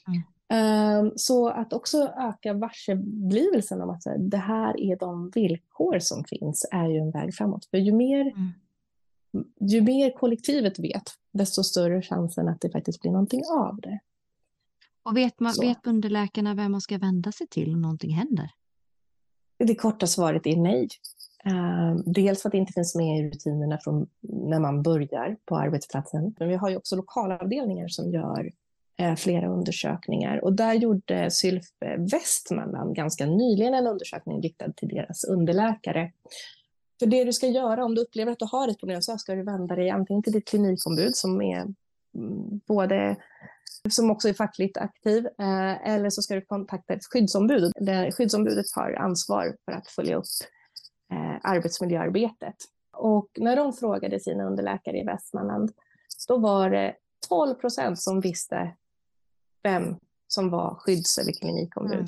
Mm. 0.09 0.22
Ehm, 0.49 1.12
så 1.16 1.49
att 1.49 1.72
också 1.72 2.12
öka 2.18 2.55
varseblivelsen 2.55 3.82
om 3.82 3.90
att 3.90 4.03
det 4.18 4.36
här 4.36 4.80
är 4.80 4.97
de 4.97 5.30
villkor 5.30 5.99
som 5.99 6.24
finns 6.24 6.68
är 6.72 6.88
ju 6.88 6.99
en 6.99 7.11
väg 7.11 7.34
framåt. 7.34 7.66
För 7.70 7.78
ju 7.78 7.92
mer, 7.92 8.20
mm. 8.20 8.53
ju 9.61 9.80
mer 9.82 10.11
kollektivet 10.11 10.78
vet, 10.78 11.03
desto 11.32 11.62
större 11.62 12.03
chansen 12.03 12.49
att 12.49 12.61
det 12.61 12.70
faktiskt 12.70 13.01
blir 13.01 13.11
någonting 13.11 13.42
av 13.51 13.80
det. 13.80 13.99
Och 15.03 15.16
vet, 15.16 15.40
man, 15.40 15.55
vet 15.61 15.86
underläkarna 15.86 16.55
vem 16.55 16.72
man 16.72 16.80
ska 16.80 16.99
vända 16.99 17.32
sig 17.32 17.47
till 17.47 17.74
om 17.74 17.82
någonting 17.82 18.14
händer? 18.14 18.51
Det 19.59 19.74
korta 19.74 20.07
svaret 20.07 20.47
är 20.47 20.57
nej. 20.57 20.88
Uh, 21.47 21.97
dels 22.07 22.42
för 22.42 22.49
att 22.49 22.53
det 22.53 22.59
inte 22.59 22.72
finns 22.72 22.94
med 22.94 23.18
i 23.18 23.30
rutinerna 23.30 23.78
från 23.78 24.07
när 24.20 24.61
man 24.61 24.82
börjar 24.82 25.36
på 25.44 25.57
arbetsplatsen. 25.57 26.34
Men 26.38 26.49
vi 26.49 26.55
har 26.55 26.70
ju 26.70 26.76
också 26.76 26.97
lokalavdelningar 26.97 27.88
som 27.88 28.11
gör 28.12 28.53
Eh, 28.99 29.14
flera 29.14 29.49
undersökningar. 29.49 30.44
Och 30.44 30.53
där 30.53 30.74
gjorde 30.74 31.30
Sylf 31.30 31.64
Västmanland 31.99 32.90
eh, 32.90 32.94
ganska 32.94 33.26
nyligen 33.26 33.74
en 33.74 33.86
undersökning 33.86 34.42
riktad 34.42 34.72
till 34.72 34.88
deras 34.88 35.24
underläkare. 35.24 36.12
För 36.99 37.07
det 37.07 37.24
du 37.24 37.32
ska 37.32 37.47
göra 37.47 37.84
om 37.84 37.94
du 37.94 38.01
upplever 38.01 38.32
att 38.32 38.38
du 38.38 38.44
har 38.44 38.68
ett 38.68 38.78
problem 38.78 39.03
så 39.03 39.18
ska 39.18 39.34
du 39.34 39.42
vända 39.42 39.76
dig 39.76 39.90
antingen 39.90 40.22
till 40.22 40.32
ditt 40.32 40.49
klinikombud 40.49 41.16
som 41.16 41.42
är 41.42 41.62
mm, 42.14 42.61
både 42.66 43.16
som 43.90 44.11
också 44.11 44.28
är 44.28 44.34
fackligt 44.34 44.76
aktiv, 44.76 45.26
eh, 45.26 45.88
eller 45.88 46.11
så 46.11 46.22
ska 46.22 46.34
du 46.34 46.40
kontakta 46.40 46.94
ett 46.94 47.05
skyddsombud. 47.05 47.72
Skyddsombudet 48.16 48.66
har 48.74 48.92
ansvar 48.92 49.57
för 49.64 49.72
att 49.72 49.88
följa 49.88 50.16
upp 50.16 50.24
arbetsmiljöarbetet. 51.42 52.55
Och 52.92 53.28
när 53.38 53.57
de 53.57 53.72
frågade 53.72 54.20
sina 54.20 54.44
underläkare 54.44 54.99
i 54.99 55.05
Västmanland, 55.05 55.72
då 56.28 56.36
var 56.36 56.70
det 56.70 56.94
12 57.28 57.55
procent 57.55 58.01
som 58.01 58.20
visste 58.20 58.74
vem 59.67 59.97
som 60.29 60.51
var 60.51 60.75
skydds 60.75 61.19
eller 61.19 61.33
klinikombud. 61.33 61.95
Mm. 61.95 62.07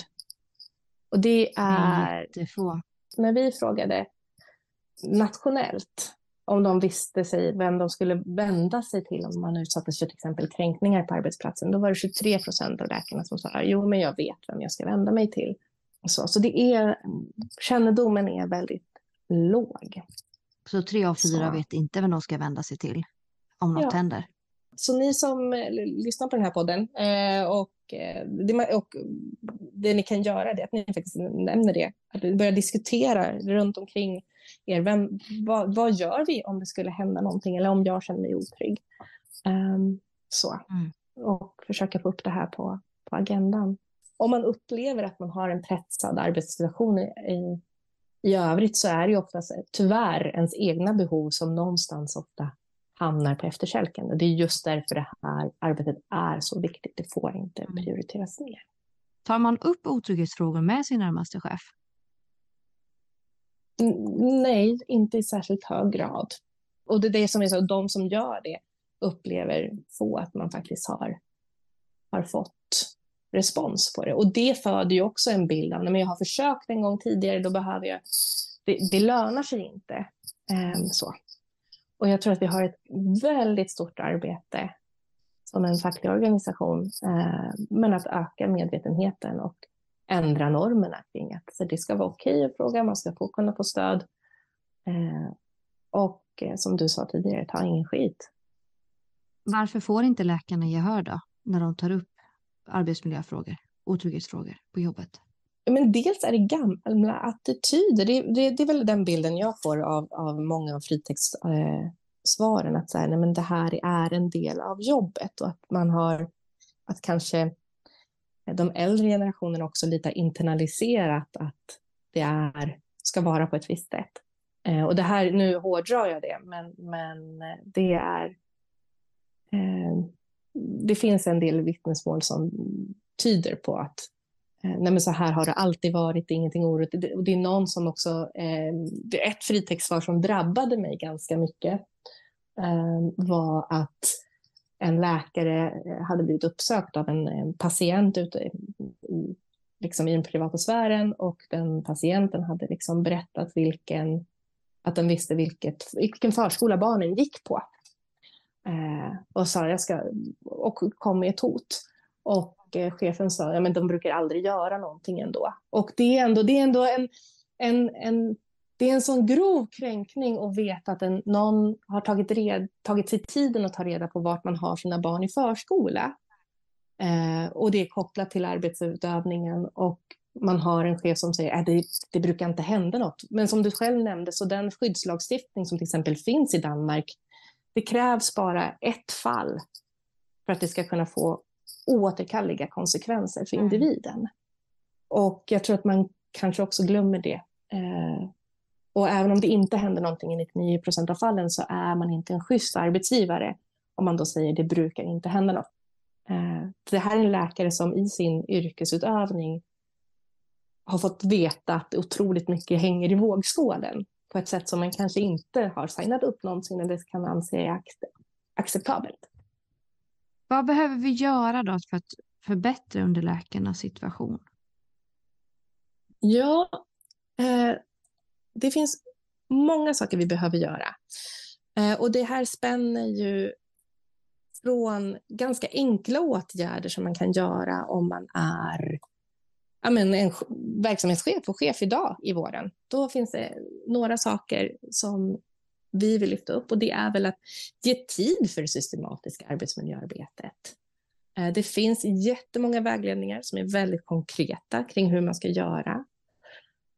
Och 1.11 1.21
det 1.21 1.53
är... 1.57 2.21
Jättefå. 2.21 2.81
När 3.17 3.33
vi 3.33 3.53
frågade 3.53 4.07
nationellt 5.03 6.15
om 6.45 6.63
de 6.63 6.81
visste 6.81 7.25
sig 7.25 7.57
vem 7.57 7.79
de 7.79 7.91
skulle 7.91 8.23
vända 8.27 8.83
sig 8.83 9.05
till 9.05 9.25
om 9.25 9.41
man 9.41 9.57
utsattes 9.57 9.99
för 9.99 10.07
till 10.07 10.15
exempel 10.15 10.49
kränkningar 10.49 11.03
på 11.03 11.15
arbetsplatsen, 11.15 11.71
då 11.71 11.79
var 11.79 11.89
det 11.89 11.95
23 11.95 12.39
procent 12.39 12.81
av 12.81 12.89
läkarna 12.89 13.25
som 13.25 13.39
sa 13.39 13.63
jo, 13.63 13.89
men 13.89 14.01
jag 14.01 14.17
vet 14.17 14.39
vem 14.49 14.61
jag 14.61 14.73
ska 14.73 14.85
vända 14.85 15.13
mig 15.13 15.31
till. 15.31 15.57
så, 16.07 16.29
så 16.29 16.39
det 16.39 16.59
är, 16.59 16.99
kännedomen 17.61 18.29
är 18.29 18.47
väldigt 18.47 18.89
låg. 19.29 20.03
Så 20.71 20.83
tre 20.83 21.05
av 21.05 21.15
fyra 21.15 21.47
så. 21.47 21.57
vet 21.57 21.73
inte 21.73 22.01
vem 22.01 22.11
de 22.11 22.21
ska 22.21 22.39
vända 22.39 22.63
sig 22.63 22.77
till 22.77 23.03
om 23.59 23.75
något 23.75 23.83
ja. 23.83 23.91
händer? 23.91 24.27
Så 24.81 24.99
ni 24.99 25.15
som 25.15 25.53
eh, 25.53 25.71
lyssnar 25.73 26.29
på 26.29 26.37
den 26.37 26.45
här 26.45 26.51
podden 26.51 26.89
eh, 26.95 27.51
och, 27.51 27.95
eh, 27.95 28.27
det, 28.27 28.75
och 28.75 28.97
det 29.73 29.95
ni 29.95 30.03
kan 30.03 30.23
göra 30.23 30.51
är 30.51 30.65
att 30.65 30.73
ni 30.73 30.85
faktiskt 30.85 31.17
nämner 31.17 31.73
det. 31.73 31.93
Att 32.15 32.25
vi 32.25 32.35
börjar 32.35 32.53
diskutera 32.53 33.39
runt 33.39 33.79
omkring 33.79 34.23
er. 34.67 34.81
Vem, 34.81 35.19
vad, 35.47 35.75
vad, 35.75 35.93
gör 35.93 36.25
vi 36.27 36.43
om 36.45 36.61
det 36.61 36.67
skulle 36.67 36.91
hända 36.91 37.21
någonting 37.21 37.57
eller 37.57 37.71
om 37.71 37.85
jag 37.85 38.03
känner 38.03 38.21
mig 38.21 38.35
otrygg? 38.35 38.83
Um, 39.45 40.01
så. 40.29 40.61
Mm. 40.71 40.93
Och 41.29 41.55
försöka 41.67 41.99
få 41.99 42.09
upp 42.09 42.25
det 42.25 42.31
här 42.31 42.47
på, 42.47 42.81
på 43.11 43.17
agendan. 43.17 43.77
Om 44.17 44.31
man 44.31 44.45
upplever 44.45 45.03
att 45.03 45.19
man 45.19 45.31
har 45.31 45.49
en 45.49 45.63
pressad 45.63 46.19
arbetssituation 46.19 46.99
i, 46.99 47.61
i 48.23 48.35
övrigt 48.35 48.77
så 48.77 48.89
är 48.89 49.07
det 49.07 49.13
ju 49.13 49.19
oftast 49.19 49.53
tyvärr 49.73 50.27
ens 50.35 50.55
egna 50.55 50.95
behov 50.95 51.31
som 51.31 51.55
någonstans 51.55 52.17
ofta 52.17 52.51
hamnar 52.99 53.35
på 53.35 53.47
efterkälken. 53.47 54.19
det 54.19 54.25
är 54.25 54.29
just 54.29 54.65
därför 54.65 54.95
det 54.95 55.07
här 55.23 55.51
arbetet 55.59 55.97
är 56.11 56.41
så 56.41 56.61
viktigt. 56.61 56.93
Det 56.97 57.13
får 57.13 57.37
inte 57.37 57.63
mm. 57.63 57.85
prioriteras 57.85 58.41
ner. 58.41 58.63
Tar 59.23 59.39
man 59.39 59.59
upp 59.59 59.87
otrygghetsfrågor 59.87 60.61
med 60.61 60.87
sin 60.87 60.99
närmaste 60.99 61.41
chef? 61.41 61.61
Nej, 64.43 64.79
inte 64.89 65.19
i 65.19 65.23
särskilt 65.23 65.65
hög 65.65 65.93
grad. 65.93 66.33
Och 66.87 67.01
det 67.01 67.09
är 67.09 67.13
det 67.13 67.29
som 67.29 67.43
är 67.43 67.47
så, 67.47 67.61
de 67.61 67.89
som 67.89 68.07
gör 68.07 68.41
det 68.45 68.59
upplever 69.01 69.71
få 69.99 70.19
att 70.19 70.35
man 70.35 70.51
faktiskt 70.51 70.89
har, 70.89 71.19
har 72.11 72.23
fått 72.23 72.97
respons 73.33 73.93
på 73.93 74.05
det. 74.05 74.15
Och 74.15 74.33
det 74.33 74.63
föder 74.63 74.95
ju 74.95 75.03
också 75.03 75.31
en 75.31 75.47
bild 75.47 75.75
av, 75.75 75.85
när 75.85 76.01
jag 76.01 76.07
har 76.07 76.17
försökt 76.17 76.71
en 76.71 76.83
gång 76.83 76.99
tidigare, 76.99 77.39
då 77.39 77.51
behöver 77.51 77.87
jag, 77.87 78.01
det, 78.65 78.79
det 78.91 79.01
lönar 79.01 79.43
sig 79.43 79.61
inte. 79.61 80.09
Um, 80.53 80.87
så. 80.87 81.15
Och 81.99 82.09
jag 82.09 82.21
tror 82.23 82.33
att 82.33 82.43
vi 82.43 82.47
har 82.47 82.65
ett 82.65 82.77
väldigt 83.23 83.71
stort 83.71 84.01
arbete 84.01 84.75
som 85.45 85.65
en 85.65 85.77
facklig 85.77 86.13
organisation, 86.13 86.91
eh, 87.05 87.51
men 87.71 87.95
att 87.95 88.07
öka 88.07 88.49
medvetenheten 88.49 89.41
och 89.41 89.57
ändra 90.07 90.51
normerna 90.51 91.05
kring 91.13 91.35
att 91.35 91.55
så 91.55 91.65
det 91.65 91.79
ska 91.79 91.95
vara 91.95 92.09
okej 92.09 92.45
att 92.45 92.57
fråga, 92.57 92.85
man 92.85 92.97
ska 92.97 93.13
få 93.13 93.29
kunna 93.29 93.53
få 93.53 93.65
stöd. 93.65 94.05
Eh, 94.87 95.33
och 95.91 96.25
eh, 96.41 96.57
som 96.57 96.77
du 96.77 96.89
sa 96.89 97.07
tidigare, 97.07 97.47
ta 97.49 97.65
ingen 97.65 97.85
skit. 97.85 98.31
Varför 99.45 99.81
får 99.81 100.05
inte 100.05 100.25
läkarna 100.25 100.67
gehör 100.67 101.03
då, 101.03 101.21
när 101.43 101.61
de 101.61 101.77
tar 101.77 101.91
upp 101.91 102.09
arbetsmiljöfrågor, 102.67 103.57
otrygghetsfrågor 103.85 104.57
på 104.73 104.81
jobbet? 104.81 105.21
Men 105.71 105.93
dels 105.93 106.25
är 106.25 106.33
det 106.33 106.39
gamla 106.39 107.15
attityder. 107.15 108.05
Det, 108.05 108.23
det, 108.23 108.51
det 108.51 108.63
är 108.63 108.67
väl 108.67 108.87
den 108.87 109.05
bilden 109.05 109.37
jag 109.37 109.55
får 109.63 109.81
av, 109.83 110.09
av 110.11 110.41
många 110.41 110.77
av 110.77 110.81
fritextsvaren. 110.81 112.75
Eh, 112.75 112.81
att 112.81 112.91
så 112.91 112.99
här, 112.99 113.09
nej, 113.09 113.19
men 113.19 113.35
det 113.35 113.41
här 113.41 113.81
är 113.85 114.13
en 114.15 114.31
del 114.31 114.61
av 114.61 114.83
jobbet 114.83 115.41
och 115.41 115.49
att 115.49 115.71
man 115.71 115.91
har 115.91 116.31
att 116.85 117.01
kanske 117.01 117.41
eh, 118.47 118.55
de 118.55 118.71
äldre 118.75 119.09
generationerna 119.09 119.65
också 119.65 119.87
lite 119.87 120.13
internaliserat 120.13 121.37
att 121.37 121.79
det 122.13 122.21
är, 122.21 122.79
ska 123.03 123.21
vara 123.21 123.47
på 123.47 123.57
ett 123.57 123.71
visst 123.71 123.91
sätt. 123.91 124.13
Eh, 124.63 124.85
och 124.85 124.95
det 124.95 125.03
här, 125.03 125.31
nu 125.31 125.57
hårdrar 125.57 126.07
jag 126.07 126.23
det, 126.23 126.39
men, 126.45 126.75
men 126.79 127.43
eh, 127.43 127.59
det 127.65 127.93
är 127.93 128.37
eh, 129.53 130.05
det 130.81 130.95
finns 130.95 131.27
en 131.27 131.41
del 131.41 131.61
vittnesmål 131.61 132.23
som 132.23 132.51
tyder 133.23 133.55
på 133.55 133.77
att 133.77 134.01
Eh, 134.65 134.79
nej 134.79 134.93
men 134.93 135.01
så 135.01 135.11
här 135.11 135.33
har 135.33 135.47
det 135.47 135.53
alltid 135.53 135.93
varit, 135.93 136.29
det 136.29 136.35
är 136.35 136.37
ingenting 136.37 136.65
oroligt. 136.65 136.95
Och 137.15 137.25
det 137.25 137.33
är 137.33 137.37
någon 137.37 137.67
som 137.67 137.87
också, 137.87 138.31
eh, 138.35 138.75
det 139.05 139.25
är 139.25 139.31
ett 139.31 139.45
fritextsvar 139.45 140.01
som 140.01 140.21
drabbade 140.21 140.77
mig 140.77 140.97
ganska 140.97 141.37
mycket 141.37 141.81
eh, 142.59 143.01
var 143.17 143.67
att 143.71 144.05
en 144.79 145.01
läkare 145.01 145.83
eh, 145.87 146.03
hade 146.03 146.23
blivit 146.23 146.45
uppsökt 146.45 146.97
av 146.97 147.09
en, 147.09 147.29
en 147.29 147.55
patient 147.55 148.19
ute 148.19 148.39
i, 148.39 148.51
liksom 149.81 150.09
i 150.09 150.13
den 150.13 150.23
privata 150.23 150.59
sfären 150.59 151.13
och 151.13 151.37
den 151.51 151.85
patienten 151.85 152.43
hade 152.43 152.67
liksom 152.67 153.03
berättat 153.03 153.53
vilken, 153.55 154.27
att 154.83 154.95
den 154.95 155.09
visste 155.09 155.35
vilket, 155.35 155.85
vilken 155.95 156.33
förskola 156.33 156.77
barnen 156.77 157.15
gick 157.15 157.45
på. 157.45 157.63
Eh, 158.67 159.17
och 159.33 159.49
sa 159.49 159.69
jag 159.69 159.81
ska, 159.81 160.03
och 160.45 160.79
kom 160.99 161.21
med 161.21 161.31
ett 161.31 161.41
hot. 161.41 161.83
Och 162.29 162.77
eh, 162.77 162.91
chefen 162.91 163.31
sa, 163.31 163.55
ja 163.55 163.61
men 163.61 163.73
de 163.73 163.87
brukar 163.87 164.11
aldrig 164.11 164.45
göra 164.45 164.79
någonting 164.79 165.21
ändå. 165.21 165.55
Och 165.71 165.91
det 165.97 166.19
är 166.19 166.25
ändå, 166.25 166.43
det 166.43 166.59
är 166.59 166.63
ändå 166.63 166.85
en, 166.85 167.09
en, 167.59 167.91
en 167.95 168.37
det 168.77 168.91
är 168.91 168.95
en 168.95 169.03
sån 169.03 169.27
grov 169.27 169.67
kränkning 169.71 170.39
att 170.39 170.57
veta 170.57 170.93
att 170.93 171.03
en, 171.03 171.23
någon 171.25 171.77
har 171.87 172.01
tagit, 172.01 172.31
red, 172.31 172.69
tagit 172.83 173.09
sig 173.09 173.19
tiden 173.19 173.65
att 173.65 173.73
ta 173.73 173.85
reda 173.85 174.09
på 174.09 174.21
vart 174.21 174.45
man 174.45 174.57
har 174.57 174.77
sina 174.77 174.99
barn 174.99 175.25
i 175.25 175.29
förskola. 175.29 176.17
Eh, 177.03 177.53
och 177.53 177.71
det 177.71 177.81
är 177.81 177.87
kopplat 177.87 178.31
till 178.31 178.45
arbetsutövningen 178.45 179.69
och 179.75 180.01
man 180.41 180.57
har 180.57 180.85
en 180.85 180.99
chef 180.99 181.19
som 181.19 181.35
säger 181.35 181.53
att 181.53 181.69
äh, 181.69 181.75
det, 181.75 181.85
det 182.13 182.21
brukar 182.21 182.49
inte 182.49 182.63
hända 182.63 182.99
något. 182.99 183.23
Men 183.31 183.49
som 183.49 183.63
du 183.63 183.71
själv 183.71 184.05
nämnde, 184.05 184.33
så 184.33 184.45
den 184.45 184.71
skyddslagstiftning 184.71 185.67
som 185.67 185.79
till 185.79 185.85
exempel 185.85 186.17
finns 186.17 186.55
i 186.55 186.59
Danmark, 186.59 187.05
det 187.75 187.83
krävs 187.83 188.35
bara 188.35 188.73
ett 188.81 189.13
fall 189.23 189.59
för 190.47 190.53
att 190.53 190.61
det 190.61 190.69
ska 190.69 190.85
kunna 190.85 191.07
få 191.07 191.43
oåterkalleliga 191.87 192.67
konsekvenser 192.67 193.45
för 193.45 193.57
mm. 193.57 193.65
individen. 193.65 194.29
Och 195.09 195.45
jag 195.47 195.65
tror 195.65 195.75
att 195.75 195.85
man 195.85 196.09
kanske 196.31 196.63
också 196.63 196.83
glömmer 196.83 197.19
det. 197.19 197.41
Eh, 197.73 198.29
och 198.93 199.09
även 199.09 199.33
om 199.33 199.41
det 199.41 199.47
inte 199.47 199.77
händer 199.77 200.03
någonting 200.03 200.33
i 200.33 200.37
99 200.37 200.79
procent 200.79 201.11
av 201.11 201.15
fallen 201.15 201.51
så 201.51 201.65
är 201.69 201.95
man 201.95 202.13
inte 202.13 202.33
en 202.33 202.41
schysst 202.41 202.77
arbetsgivare 202.77 203.57
om 203.95 204.05
man 204.05 204.17
då 204.17 204.27
säger 204.27 204.53
det 204.53 204.65
brukar 204.65 205.03
inte 205.03 205.29
hända 205.29 205.53
något. 205.53 205.71
Eh, 206.29 206.69
det 206.91 206.99
här 206.99 207.17
är 207.17 207.25
en 207.25 207.33
läkare 207.33 207.71
som 207.71 207.95
i 207.95 208.09
sin 208.09 208.45
yrkesutövning 208.49 209.63
har 210.85 210.99
fått 210.99 211.25
veta 211.25 211.75
att 211.75 211.95
otroligt 211.95 212.49
mycket 212.49 212.81
hänger 212.81 213.13
i 213.13 213.15
vågskålen 213.15 214.05
på 214.29 214.39
ett 214.39 214.49
sätt 214.49 214.69
som 214.69 214.81
man 214.81 214.91
kanske 214.91 215.21
inte 215.21 215.73
har 215.77 215.87
signat 215.87 216.23
upp 216.23 216.43
någonsin 216.43 216.81
eller 216.81 216.99
kan 217.07 217.25
anse 217.25 217.83
acceptabelt. 218.55 219.29
Vad 220.49 220.67
behöver 220.67 220.97
vi 220.97 221.11
göra 221.11 221.63
då 221.63 221.79
för 221.91 221.97
att 221.97 222.15
förbättra 222.47 223.03
underläkarnas 223.03 223.79
situation? 223.79 224.39
Ja, 226.21 226.69
eh, 227.39 227.77
det 228.55 228.71
finns 228.71 229.03
många 229.49 229.95
saker 229.95 230.17
vi 230.17 230.27
behöver 230.27 230.59
göra. 230.59 230.95
Eh, 231.77 232.01
och 232.01 232.13
det 232.13 232.23
här 232.23 232.45
spänner 232.45 233.07
ju 233.07 233.53
från 234.63 235.19
ganska 235.29 235.69
enkla 235.73 236.21
åtgärder 236.21 236.89
som 236.89 237.05
man 237.05 237.15
kan 237.15 237.33
göra 237.33 237.85
om 237.85 238.09
man 238.09 238.29
är 238.35 238.99
ja, 239.83 239.91
men 239.91 240.15
en 240.15 240.33
verksamhetschef 240.83 241.49
och 241.49 241.59
chef 241.59 241.83
idag 241.83 242.17
i 242.23 242.33
vården. 242.33 242.71
Då 242.89 243.09
finns 243.09 243.31
det 243.31 243.55
några 243.87 244.17
saker 244.17 244.77
som 244.91 245.41
vi 245.91 246.19
vill 246.19 246.31
lyfta 246.31 246.53
upp 246.53 246.73
och 246.73 246.79
det 246.79 246.91
är 246.91 247.13
väl 247.13 247.27
att 247.27 247.39
ge 247.85 247.95
tid 247.95 248.51
för 248.51 248.63
det 248.63 248.69
systematiska 248.69 249.47
arbetsmiljöarbetet. 249.47 250.77
Eh, 251.39 251.53
det 251.53 251.63
finns 251.63 252.05
jättemånga 252.05 252.81
vägledningar 252.81 253.41
som 253.43 253.59
är 253.59 253.73
väldigt 253.73 254.07
konkreta 254.07 254.85
kring 254.85 255.11
hur 255.11 255.21
man 255.21 255.35
ska 255.35 255.49
göra. 255.49 256.05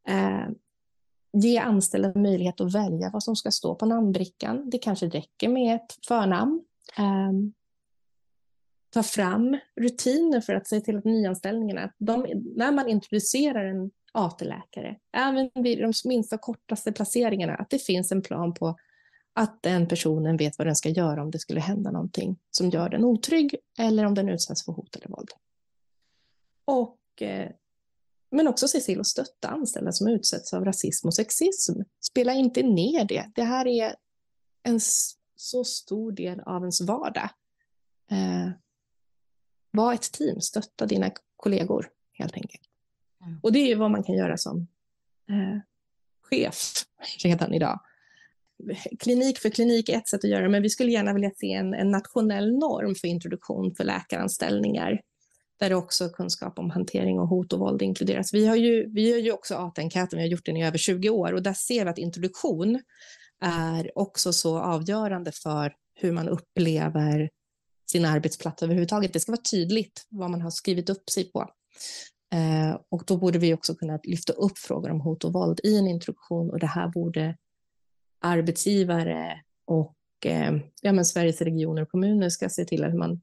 Eh, 0.07 0.47
ge 1.33 1.57
anställda 1.57 2.13
möjlighet 2.15 2.61
att 2.61 2.75
välja 2.75 3.09
vad 3.13 3.23
som 3.23 3.35
ska 3.35 3.51
stå 3.51 3.75
på 3.75 3.85
namnbrickan. 3.85 4.69
Det 4.69 4.77
kanske 4.77 5.05
räcker 5.05 5.49
med 5.49 5.75
ett 5.75 5.97
förnamn. 6.07 6.63
Eh, 6.97 7.31
ta 8.93 9.03
fram 9.03 9.57
rutiner 9.75 10.41
för 10.41 10.53
att 10.53 10.67
se 10.67 10.81
till 10.81 10.97
att 10.97 11.05
nyanställningarna, 11.05 11.93
de, 11.97 12.25
när 12.55 12.71
man 12.71 12.89
introducerar 12.89 13.65
en 13.65 13.91
AT-läkare, 14.11 14.95
även 15.13 15.49
vid 15.53 15.81
de 15.81 15.93
minsta 16.05 16.37
kortaste 16.37 16.91
placeringarna, 16.91 17.55
att 17.55 17.69
det 17.69 17.79
finns 17.79 18.11
en 18.11 18.21
plan 18.21 18.53
på 18.53 18.75
att 19.33 19.63
den 19.63 19.87
personen 19.87 20.37
vet 20.37 20.57
vad 20.57 20.67
den 20.67 20.75
ska 20.75 20.89
göra 20.89 21.23
om 21.23 21.31
det 21.31 21.39
skulle 21.39 21.59
hända 21.59 21.91
någonting 21.91 22.39
som 22.51 22.69
gör 22.69 22.89
den 22.89 23.03
otrygg 23.03 23.55
eller 23.79 24.05
om 24.05 24.13
den 24.13 24.29
utsätts 24.29 24.65
för 24.65 24.71
hot 24.71 24.95
eller 24.95 25.07
våld. 25.07 25.29
Och 26.65 27.21
eh, 27.21 27.51
men 28.31 28.47
också 28.47 28.67
se 28.67 28.79
till 28.79 28.99
att 28.99 29.07
stötta 29.07 29.47
anställda 29.47 29.91
som 29.91 30.07
utsätts 30.07 30.53
av 30.53 30.65
rasism 30.65 31.07
och 31.07 31.15
sexism. 31.15 31.81
Spela 31.99 32.33
inte 32.33 32.63
ner 32.63 33.05
det. 33.05 33.31
Det 33.35 33.43
här 33.43 33.67
är 33.67 33.95
en 34.63 34.79
så 35.35 35.63
stor 35.63 36.11
del 36.11 36.39
av 36.39 36.61
ens 36.61 36.81
vardag. 36.81 37.29
Eh, 38.11 38.49
var 39.71 39.93
ett 39.93 40.11
team, 40.11 40.41
stötta 40.41 40.85
dina 40.85 41.11
kollegor 41.35 41.89
helt 42.13 42.33
enkelt. 42.33 42.70
Mm. 43.23 43.39
Och 43.43 43.51
det 43.51 43.71
är 43.71 43.75
vad 43.75 43.91
man 43.91 44.03
kan 44.03 44.15
göra 44.15 44.37
som 44.37 44.67
eh, 45.29 45.59
chef 46.21 46.73
redan 47.23 47.53
idag. 47.53 47.79
Klinik 48.99 49.39
för 49.39 49.49
klinik 49.49 49.89
är 49.89 49.97
ett 49.97 50.07
sätt 50.07 50.23
att 50.23 50.29
göra 50.29 50.49
men 50.49 50.61
vi 50.61 50.69
skulle 50.69 50.91
gärna 50.91 51.13
vilja 51.13 51.31
se 51.35 51.53
en, 51.53 51.73
en 51.73 51.91
nationell 51.91 52.53
norm 52.53 52.95
för 52.95 53.07
introduktion 53.07 53.75
för 53.75 53.83
läkaranställningar 53.83 55.01
där 55.59 55.73
också 55.73 56.09
kunskap 56.09 56.59
om 56.59 56.69
hantering 56.69 57.19
och 57.19 57.27
hot 57.27 57.53
och 57.53 57.59
våld 57.59 57.81
inkluderas. 57.81 58.33
Vi 58.33 58.47
har 58.47 58.55
ju, 58.55 58.93
vi 58.93 59.11
har 59.11 59.19
ju 59.19 59.31
också 59.31 59.55
AT-enkäten, 59.55 60.17
vi 60.17 60.23
har 60.23 60.29
gjort 60.29 60.45
den 60.45 60.57
i 60.57 60.65
över 60.65 60.77
20 60.77 61.09
år 61.09 61.33
och 61.33 61.43
där 61.43 61.53
ser 61.53 61.83
vi 61.83 61.89
att 61.89 61.97
introduktion 61.97 62.81
är 63.41 63.97
också 63.97 64.33
så 64.33 64.59
avgörande 64.59 65.31
för 65.31 65.73
hur 65.95 66.11
man 66.11 66.29
upplever 66.29 67.29
sin 67.91 68.05
arbetsplats 68.05 68.63
överhuvudtaget. 68.63 69.13
Det 69.13 69.19
ska 69.19 69.31
vara 69.31 69.41
tydligt 69.51 70.05
vad 70.09 70.29
man 70.29 70.41
har 70.41 70.51
skrivit 70.51 70.89
upp 70.89 71.09
sig 71.09 71.31
på. 71.31 71.49
Eh, 72.33 72.77
och 72.89 73.03
då 73.07 73.17
borde 73.17 73.39
vi 73.39 73.53
också 73.53 73.75
kunna 73.75 73.99
lyfta 74.03 74.33
upp 74.33 74.57
frågor 74.57 74.91
om 74.91 75.01
hot 75.01 75.23
och 75.23 75.33
våld 75.33 75.59
i 75.63 75.77
en 75.77 75.87
introduktion 75.87 76.49
och 76.49 76.59
det 76.59 76.67
här 76.67 76.87
borde 76.87 77.37
arbetsgivare 78.19 79.41
och 79.65 79.95
eh, 80.25 80.53
ja, 80.81 80.91
men 80.91 81.05
Sveriges 81.05 81.41
regioner 81.41 81.81
och 81.81 81.89
kommuner 81.89 82.29
ska 82.29 82.49
se 82.49 82.65
till 82.65 82.83
att 82.83 82.95
man 82.95 83.21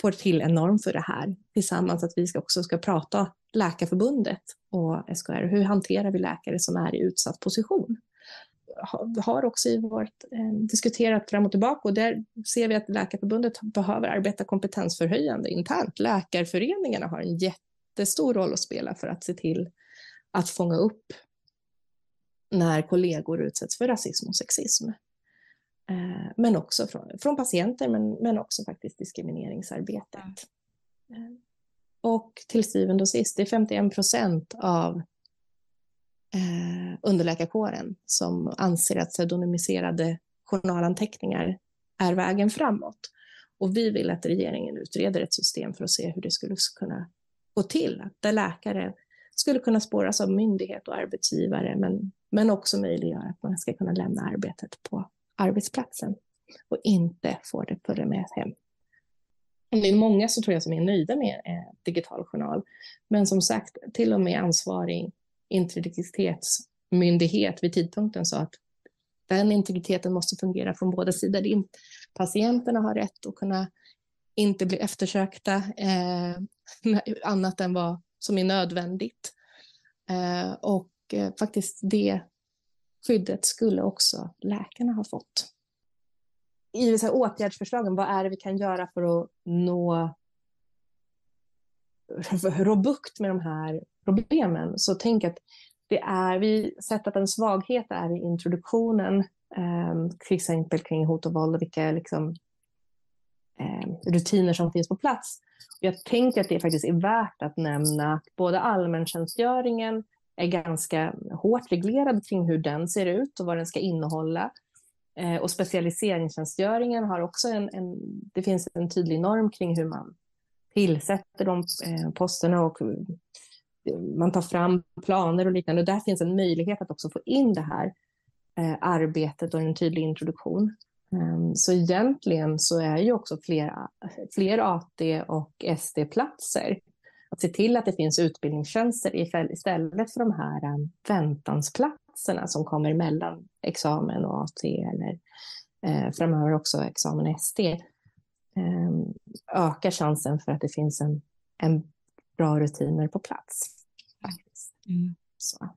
får 0.00 0.12
till 0.12 0.40
en 0.40 0.54
norm 0.54 0.78
för 0.78 0.92
det 0.92 1.04
här 1.06 1.36
tillsammans, 1.54 2.04
att 2.04 2.12
vi 2.16 2.26
ska 2.26 2.38
också 2.38 2.62
ska 2.62 2.78
prata 2.78 3.32
Läkarförbundet 3.52 4.42
och 4.70 5.16
SKR. 5.16 5.46
Hur 5.46 5.62
hanterar 5.62 6.10
vi 6.10 6.18
läkare 6.18 6.58
som 6.58 6.76
är 6.76 6.94
i 6.94 7.00
utsatt 7.00 7.40
position? 7.40 7.96
har 9.24 9.44
också 9.44 9.68
i 9.68 9.78
vårt 9.78 10.24
eh, 10.32 10.52
diskuterat 10.52 11.30
fram 11.30 11.44
och 11.44 11.50
tillbaka 11.50 11.80
och 11.88 11.94
där 11.94 12.24
ser 12.46 12.68
vi 12.68 12.74
att 12.74 12.88
Läkarförbundet 12.88 13.60
behöver 13.60 14.08
arbeta 14.08 14.44
kompetensförhöjande 14.44 15.50
internt. 15.50 15.98
Läkarföreningarna 15.98 17.06
har 17.06 17.20
en 17.20 17.38
jätte 17.38 17.60
jättestor 17.94 18.34
roll 18.34 18.52
att 18.52 18.60
spela 18.60 18.94
för 18.94 19.06
att 19.06 19.24
se 19.24 19.34
till 19.34 19.70
att 20.30 20.50
fånga 20.50 20.76
upp 20.76 21.12
när 22.50 22.82
kollegor 22.82 23.42
utsätts 23.42 23.78
för 23.78 23.88
rasism 23.88 24.28
och 24.28 24.36
sexism. 24.36 24.88
Eh, 25.90 26.32
men 26.36 26.56
också 26.56 26.86
från, 26.86 27.18
från 27.18 27.36
patienter, 27.36 27.88
men, 27.88 28.12
men 28.12 28.38
också 28.38 28.64
faktiskt 28.64 28.98
diskrimineringsarbetet. 28.98 30.46
Mm. 31.10 31.40
Och 32.00 32.32
till 32.48 32.64
syvende 32.70 33.02
och 33.02 33.08
sist, 33.08 33.36
det 33.36 33.42
är 33.42 33.46
51 33.46 33.94
procent 33.94 34.54
av 34.58 34.96
eh, 36.34 36.98
underläkarkåren 37.02 37.96
som 38.06 38.54
anser 38.58 38.96
att 38.96 39.10
pseudonymiserade 39.10 40.18
journalanteckningar 40.44 41.58
är 41.98 42.14
vägen 42.14 42.50
framåt. 42.50 43.10
Och 43.58 43.76
vi 43.76 43.90
vill 43.90 44.10
att 44.10 44.26
regeringen 44.26 44.76
utreder 44.76 45.20
ett 45.20 45.34
system 45.34 45.74
för 45.74 45.84
att 45.84 45.90
se 45.90 46.12
hur 46.14 46.22
det 46.22 46.30
skulle 46.30 46.56
kunna 46.78 47.10
gå 47.54 47.62
till, 47.62 48.02
där 48.20 48.32
läkare 48.32 48.94
skulle 49.36 49.58
kunna 49.58 49.80
spåras 49.80 50.20
av 50.20 50.30
myndighet 50.30 50.88
och 50.88 50.96
arbetsgivare, 50.96 51.76
men, 51.76 52.12
men 52.30 52.50
också 52.50 52.80
möjliggöra 52.80 53.22
att 53.22 53.42
man 53.42 53.58
ska 53.58 53.72
kunna 53.72 53.92
lämna 53.92 54.22
arbetet 54.22 54.78
på 54.90 55.10
arbetsplatsen 55.36 56.14
och 56.68 56.78
inte 56.84 57.38
få 57.44 57.62
det 57.62 57.78
följa 57.86 58.06
med 58.06 58.24
hem. 58.36 58.54
Det 59.70 59.88
är 59.88 59.96
många 59.96 60.28
så 60.28 60.42
tror 60.42 60.52
jag 60.52 60.62
som 60.62 60.72
är 60.72 60.80
nöjda 60.80 61.16
med 61.16 61.40
eh, 61.44 61.72
digital 61.82 62.24
journal, 62.24 62.62
men 63.08 63.26
som 63.26 63.42
sagt, 63.42 63.76
till 63.94 64.12
och 64.12 64.20
med 64.20 64.42
ansvarig 64.42 65.12
integritetsmyndighet 65.48 67.64
vid 67.64 67.72
tidpunkten 67.72 68.26
sa 68.26 68.38
att 68.38 68.54
den 69.26 69.52
integriteten 69.52 70.12
måste 70.12 70.36
fungera 70.36 70.74
från 70.74 70.90
båda 70.90 71.12
sidor. 71.12 71.64
Patienterna 72.14 72.80
har 72.80 72.94
rätt 72.94 73.26
att 73.26 73.34
kunna 73.34 73.70
inte 74.34 74.66
bli 74.66 74.76
eftersökta 74.76 75.54
eh, 75.76 76.36
annat 77.24 77.60
än 77.60 77.74
vad 77.74 78.02
som 78.18 78.38
är 78.38 78.44
nödvändigt. 78.44 79.32
Eh, 80.10 80.52
och 80.52 80.90
eh, 81.12 81.32
faktiskt 81.38 81.80
det 81.82 82.20
skyddet 83.06 83.44
skulle 83.44 83.82
också 83.82 84.30
läkarna 84.40 84.92
ha 84.92 85.04
fått. 85.04 85.50
I 86.72 86.98
så 86.98 87.06
här, 87.06 87.14
åtgärdsförslagen, 87.14 87.94
vad 87.94 88.08
är 88.08 88.24
det 88.24 88.30
vi 88.30 88.36
kan 88.36 88.56
göra 88.56 88.88
för 88.94 89.20
att 89.20 89.30
nå 89.44 90.14
rå 92.42 92.76
bukt 92.76 93.20
med 93.20 93.30
de 93.30 93.40
här 93.40 93.84
problemen? 94.04 94.78
Så 94.78 94.94
tänk 94.94 95.24
att 95.24 95.38
det 95.86 96.00
är, 96.00 96.38
vi 96.38 96.74
sett 96.82 97.06
att 97.06 97.16
en 97.16 97.28
svaghet 97.28 97.86
är 97.90 98.16
i 98.16 98.20
introduktionen, 98.20 99.18
eh, 99.56 100.08
till 100.18 100.34
exempel 100.34 100.78
kring 100.78 101.06
hot 101.06 101.26
och 101.26 101.32
våld 101.32 101.54
och 101.54 101.62
vilka 101.62 101.92
liksom, 101.92 102.34
Eh, 103.60 104.12
rutiner 104.12 104.52
som 104.52 104.72
finns 104.72 104.88
på 104.88 104.96
plats. 104.96 105.40
Jag 105.80 106.04
tänker 106.04 106.40
att 106.40 106.48
det 106.48 106.60
faktiskt 106.60 106.84
är 106.84 106.92
värt 106.92 107.42
att 107.42 107.56
nämna 107.56 108.14
att 108.14 108.36
både 108.36 108.60
allmäntjänstgöringen 108.60 110.04
är 110.36 110.46
ganska 110.46 111.14
hårt 111.32 111.72
reglerad 111.72 112.26
kring 112.26 112.48
hur 112.48 112.58
den 112.58 112.88
ser 112.88 113.06
ut 113.06 113.40
och 113.40 113.46
vad 113.46 113.56
den 113.56 113.66
ska 113.66 113.80
innehålla. 113.80 114.50
Eh, 115.16 115.36
och 115.36 115.50
specialiseringstjänstgöringen 115.50 117.04
har 117.04 117.20
också 117.20 117.48
en, 117.48 117.70
en, 117.72 117.96
det 118.34 118.42
finns 118.42 118.68
en 118.74 118.90
tydlig 118.90 119.20
norm 119.20 119.50
kring 119.50 119.76
hur 119.76 119.84
man 119.84 120.14
tillsätter 120.74 121.44
de 121.44 121.58
eh, 121.58 122.10
posterna 122.10 122.62
och 122.62 122.82
eh, 122.82 123.98
man 123.98 124.32
tar 124.32 124.42
fram 124.42 124.82
planer 125.04 125.46
och 125.46 125.52
liknande. 125.52 125.82
Och 125.82 125.86
där 125.86 126.00
finns 126.00 126.20
en 126.20 126.36
möjlighet 126.36 126.82
att 126.82 126.90
också 126.90 127.10
få 127.10 127.20
in 127.26 127.52
det 127.52 127.60
här 127.60 127.92
eh, 128.58 128.76
arbetet 128.80 129.54
och 129.54 129.60
en 129.60 129.74
tydlig 129.74 130.02
introduktion. 130.02 130.76
Um, 131.14 131.56
så 131.56 131.72
egentligen 131.72 132.58
så 132.58 132.80
är 132.80 132.98
ju 132.98 133.12
också 133.12 133.38
fler, 133.42 133.72
fler 134.34 134.58
AT 134.58 135.24
och 135.28 135.64
SD-platser 135.78 136.80
att 137.30 137.40
se 137.40 137.48
till 137.48 137.76
att 137.76 137.84
det 137.84 137.92
finns 137.92 138.18
utbildningstjänster 138.18 139.16
istället 139.52 140.12
för 140.12 140.20
de 140.20 140.32
här 140.32 140.74
um, 140.74 140.92
väntansplatserna 141.08 142.46
som 142.46 142.64
kommer 142.64 142.94
mellan 142.94 143.48
examen 143.62 144.24
och 144.24 144.42
AT 144.42 144.64
eller 144.64 145.18
eh, 145.82 146.12
framöver 146.12 146.52
också 146.52 146.82
examen 146.82 147.38
SD 147.38 147.60
eh, 147.60 148.90
ökar 149.54 149.90
chansen 149.90 150.38
för 150.38 150.52
att 150.52 150.60
det 150.60 150.74
finns 150.74 151.00
en, 151.00 151.22
en 151.58 151.92
bra 152.36 152.60
rutiner 152.60 153.08
på 153.08 153.18
plats. 153.18 153.76
Faktiskt. 154.22 154.74
Mm. 154.86 155.14
Så. 155.38 155.68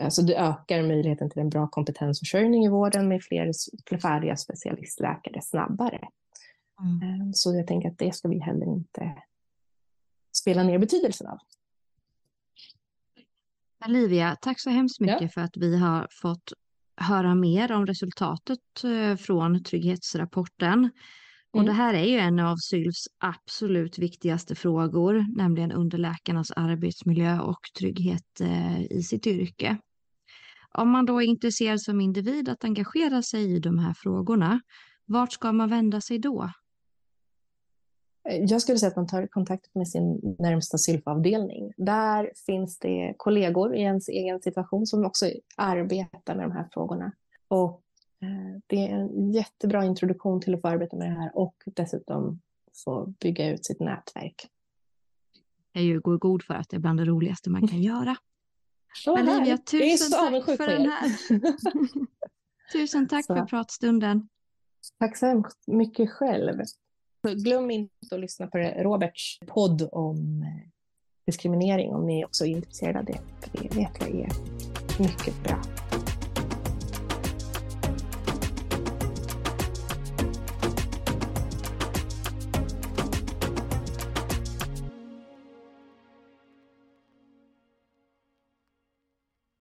Alltså 0.00 0.22
det 0.22 0.36
ökar 0.36 0.82
möjligheten 0.82 1.30
till 1.30 1.40
en 1.40 1.48
bra 1.48 1.68
kompetensförsörjning 1.68 2.64
i 2.64 2.68
vården 2.68 3.08
med 3.08 3.22
fler 3.22 3.52
färdiga 3.98 4.36
specialistläkare 4.36 5.42
snabbare. 5.42 6.08
Mm. 6.80 7.32
Så 7.32 7.54
jag 7.54 7.66
tänker 7.66 7.88
att 7.88 7.98
det 7.98 8.14
ska 8.14 8.28
vi 8.28 8.38
heller 8.38 8.66
inte 8.66 9.22
spela 10.32 10.62
ner 10.62 10.78
betydelsen 10.78 11.26
av. 11.26 11.38
Olivia, 13.86 14.36
tack 14.40 14.60
så 14.60 14.70
hemskt 14.70 15.00
mycket 15.00 15.22
ja. 15.22 15.28
för 15.28 15.40
att 15.40 15.56
vi 15.56 15.78
har 15.78 16.08
fått 16.10 16.52
höra 16.96 17.34
mer 17.34 17.72
om 17.72 17.86
resultatet 17.86 18.84
eh, 18.84 19.16
från 19.16 19.64
trygghetsrapporten. 19.64 20.90
Mm. 21.54 21.60
Och 21.60 21.66
det 21.66 21.72
här 21.72 21.94
är 21.94 22.04
ju 22.04 22.18
en 22.18 22.38
av 22.38 22.56
SYLFs 22.56 23.08
absolut 23.18 23.98
viktigaste 23.98 24.54
frågor, 24.54 25.36
nämligen 25.36 25.72
underläkarnas 25.72 26.50
arbetsmiljö 26.50 27.40
och 27.40 27.60
trygghet 27.78 28.40
eh, 28.40 28.82
i 28.82 29.02
sitt 29.02 29.26
yrke. 29.26 29.76
Om 30.74 30.90
man 30.90 31.06
då 31.06 31.22
är 31.22 31.26
intresserad 31.26 31.80
som 31.80 32.00
individ 32.00 32.48
att 32.48 32.64
engagera 32.64 33.22
sig 33.22 33.54
i 33.54 33.58
de 33.58 33.78
här 33.78 33.94
frågorna, 33.96 34.60
vart 35.04 35.32
ska 35.32 35.52
man 35.52 35.70
vända 35.70 36.00
sig 36.00 36.18
då? 36.18 36.50
Jag 38.24 38.62
skulle 38.62 38.78
säga 38.78 38.90
att 38.90 38.96
man 38.96 39.06
tar 39.06 39.26
kontakt 39.26 39.74
med 39.74 39.88
sin 39.88 40.36
närmsta 40.38 40.78
sylfavdelning. 40.78 41.72
Där 41.76 42.32
finns 42.46 42.78
det 42.78 43.14
kollegor 43.16 43.74
i 43.74 43.80
ens 43.80 44.08
egen 44.08 44.40
situation 44.40 44.86
som 44.86 45.04
också 45.04 45.26
arbetar 45.56 46.34
med 46.34 46.44
de 46.44 46.52
här 46.52 46.68
frågorna. 46.72 47.12
Och 47.48 47.81
det 48.66 48.88
är 48.88 48.94
en 48.94 49.32
jättebra 49.32 49.84
introduktion 49.84 50.40
till 50.40 50.54
att 50.54 50.60
få 50.60 50.68
arbeta 50.68 50.96
med 50.96 51.10
det 51.10 51.14
här 51.14 51.30
och 51.34 51.62
dessutom 51.64 52.40
få 52.84 53.14
bygga 53.20 53.50
ut 53.50 53.64
sitt 53.66 53.80
nätverk. 53.80 54.48
Jag 55.72 55.84
ju 55.84 56.00
går 56.00 56.18
god 56.18 56.42
för 56.42 56.54
att 56.54 56.68
det 56.68 56.76
är 56.76 56.80
bland 56.80 56.98
det 56.98 57.04
roligaste 57.04 57.50
man 57.50 57.68
kan 57.68 57.82
göra. 57.82 58.16
Oh, 59.06 59.12
Olivia, 59.12 59.58
tusen 59.70 60.10
tack 60.10 60.44
för 60.44 60.66
den 60.66 60.90
här. 60.90 61.12
tusen 62.72 63.08
tack 63.08 63.24
så. 63.24 63.34
för 63.34 63.44
pratstunden. 63.44 64.28
Tack 64.98 65.16
så 65.16 65.44
mycket 65.66 66.10
själv. 66.10 66.60
Glöm 67.22 67.70
inte 67.70 68.14
att 68.14 68.20
lyssna 68.20 68.46
på 68.46 68.58
Roberts 68.58 69.38
podd 69.46 69.88
om 69.92 70.42
eh, 70.42 70.70
diskriminering 71.26 71.94
om 71.94 72.06
ni 72.06 72.24
också 72.24 72.44
är 72.44 72.48
intresserade 72.48 72.98
av 72.98 73.04
det. 73.04 73.20
Det 73.52 73.76
vet 73.76 73.90
jag 74.00 74.08
är 74.08 74.32
mycket 75.02 75.44
bra. 75.44 75.71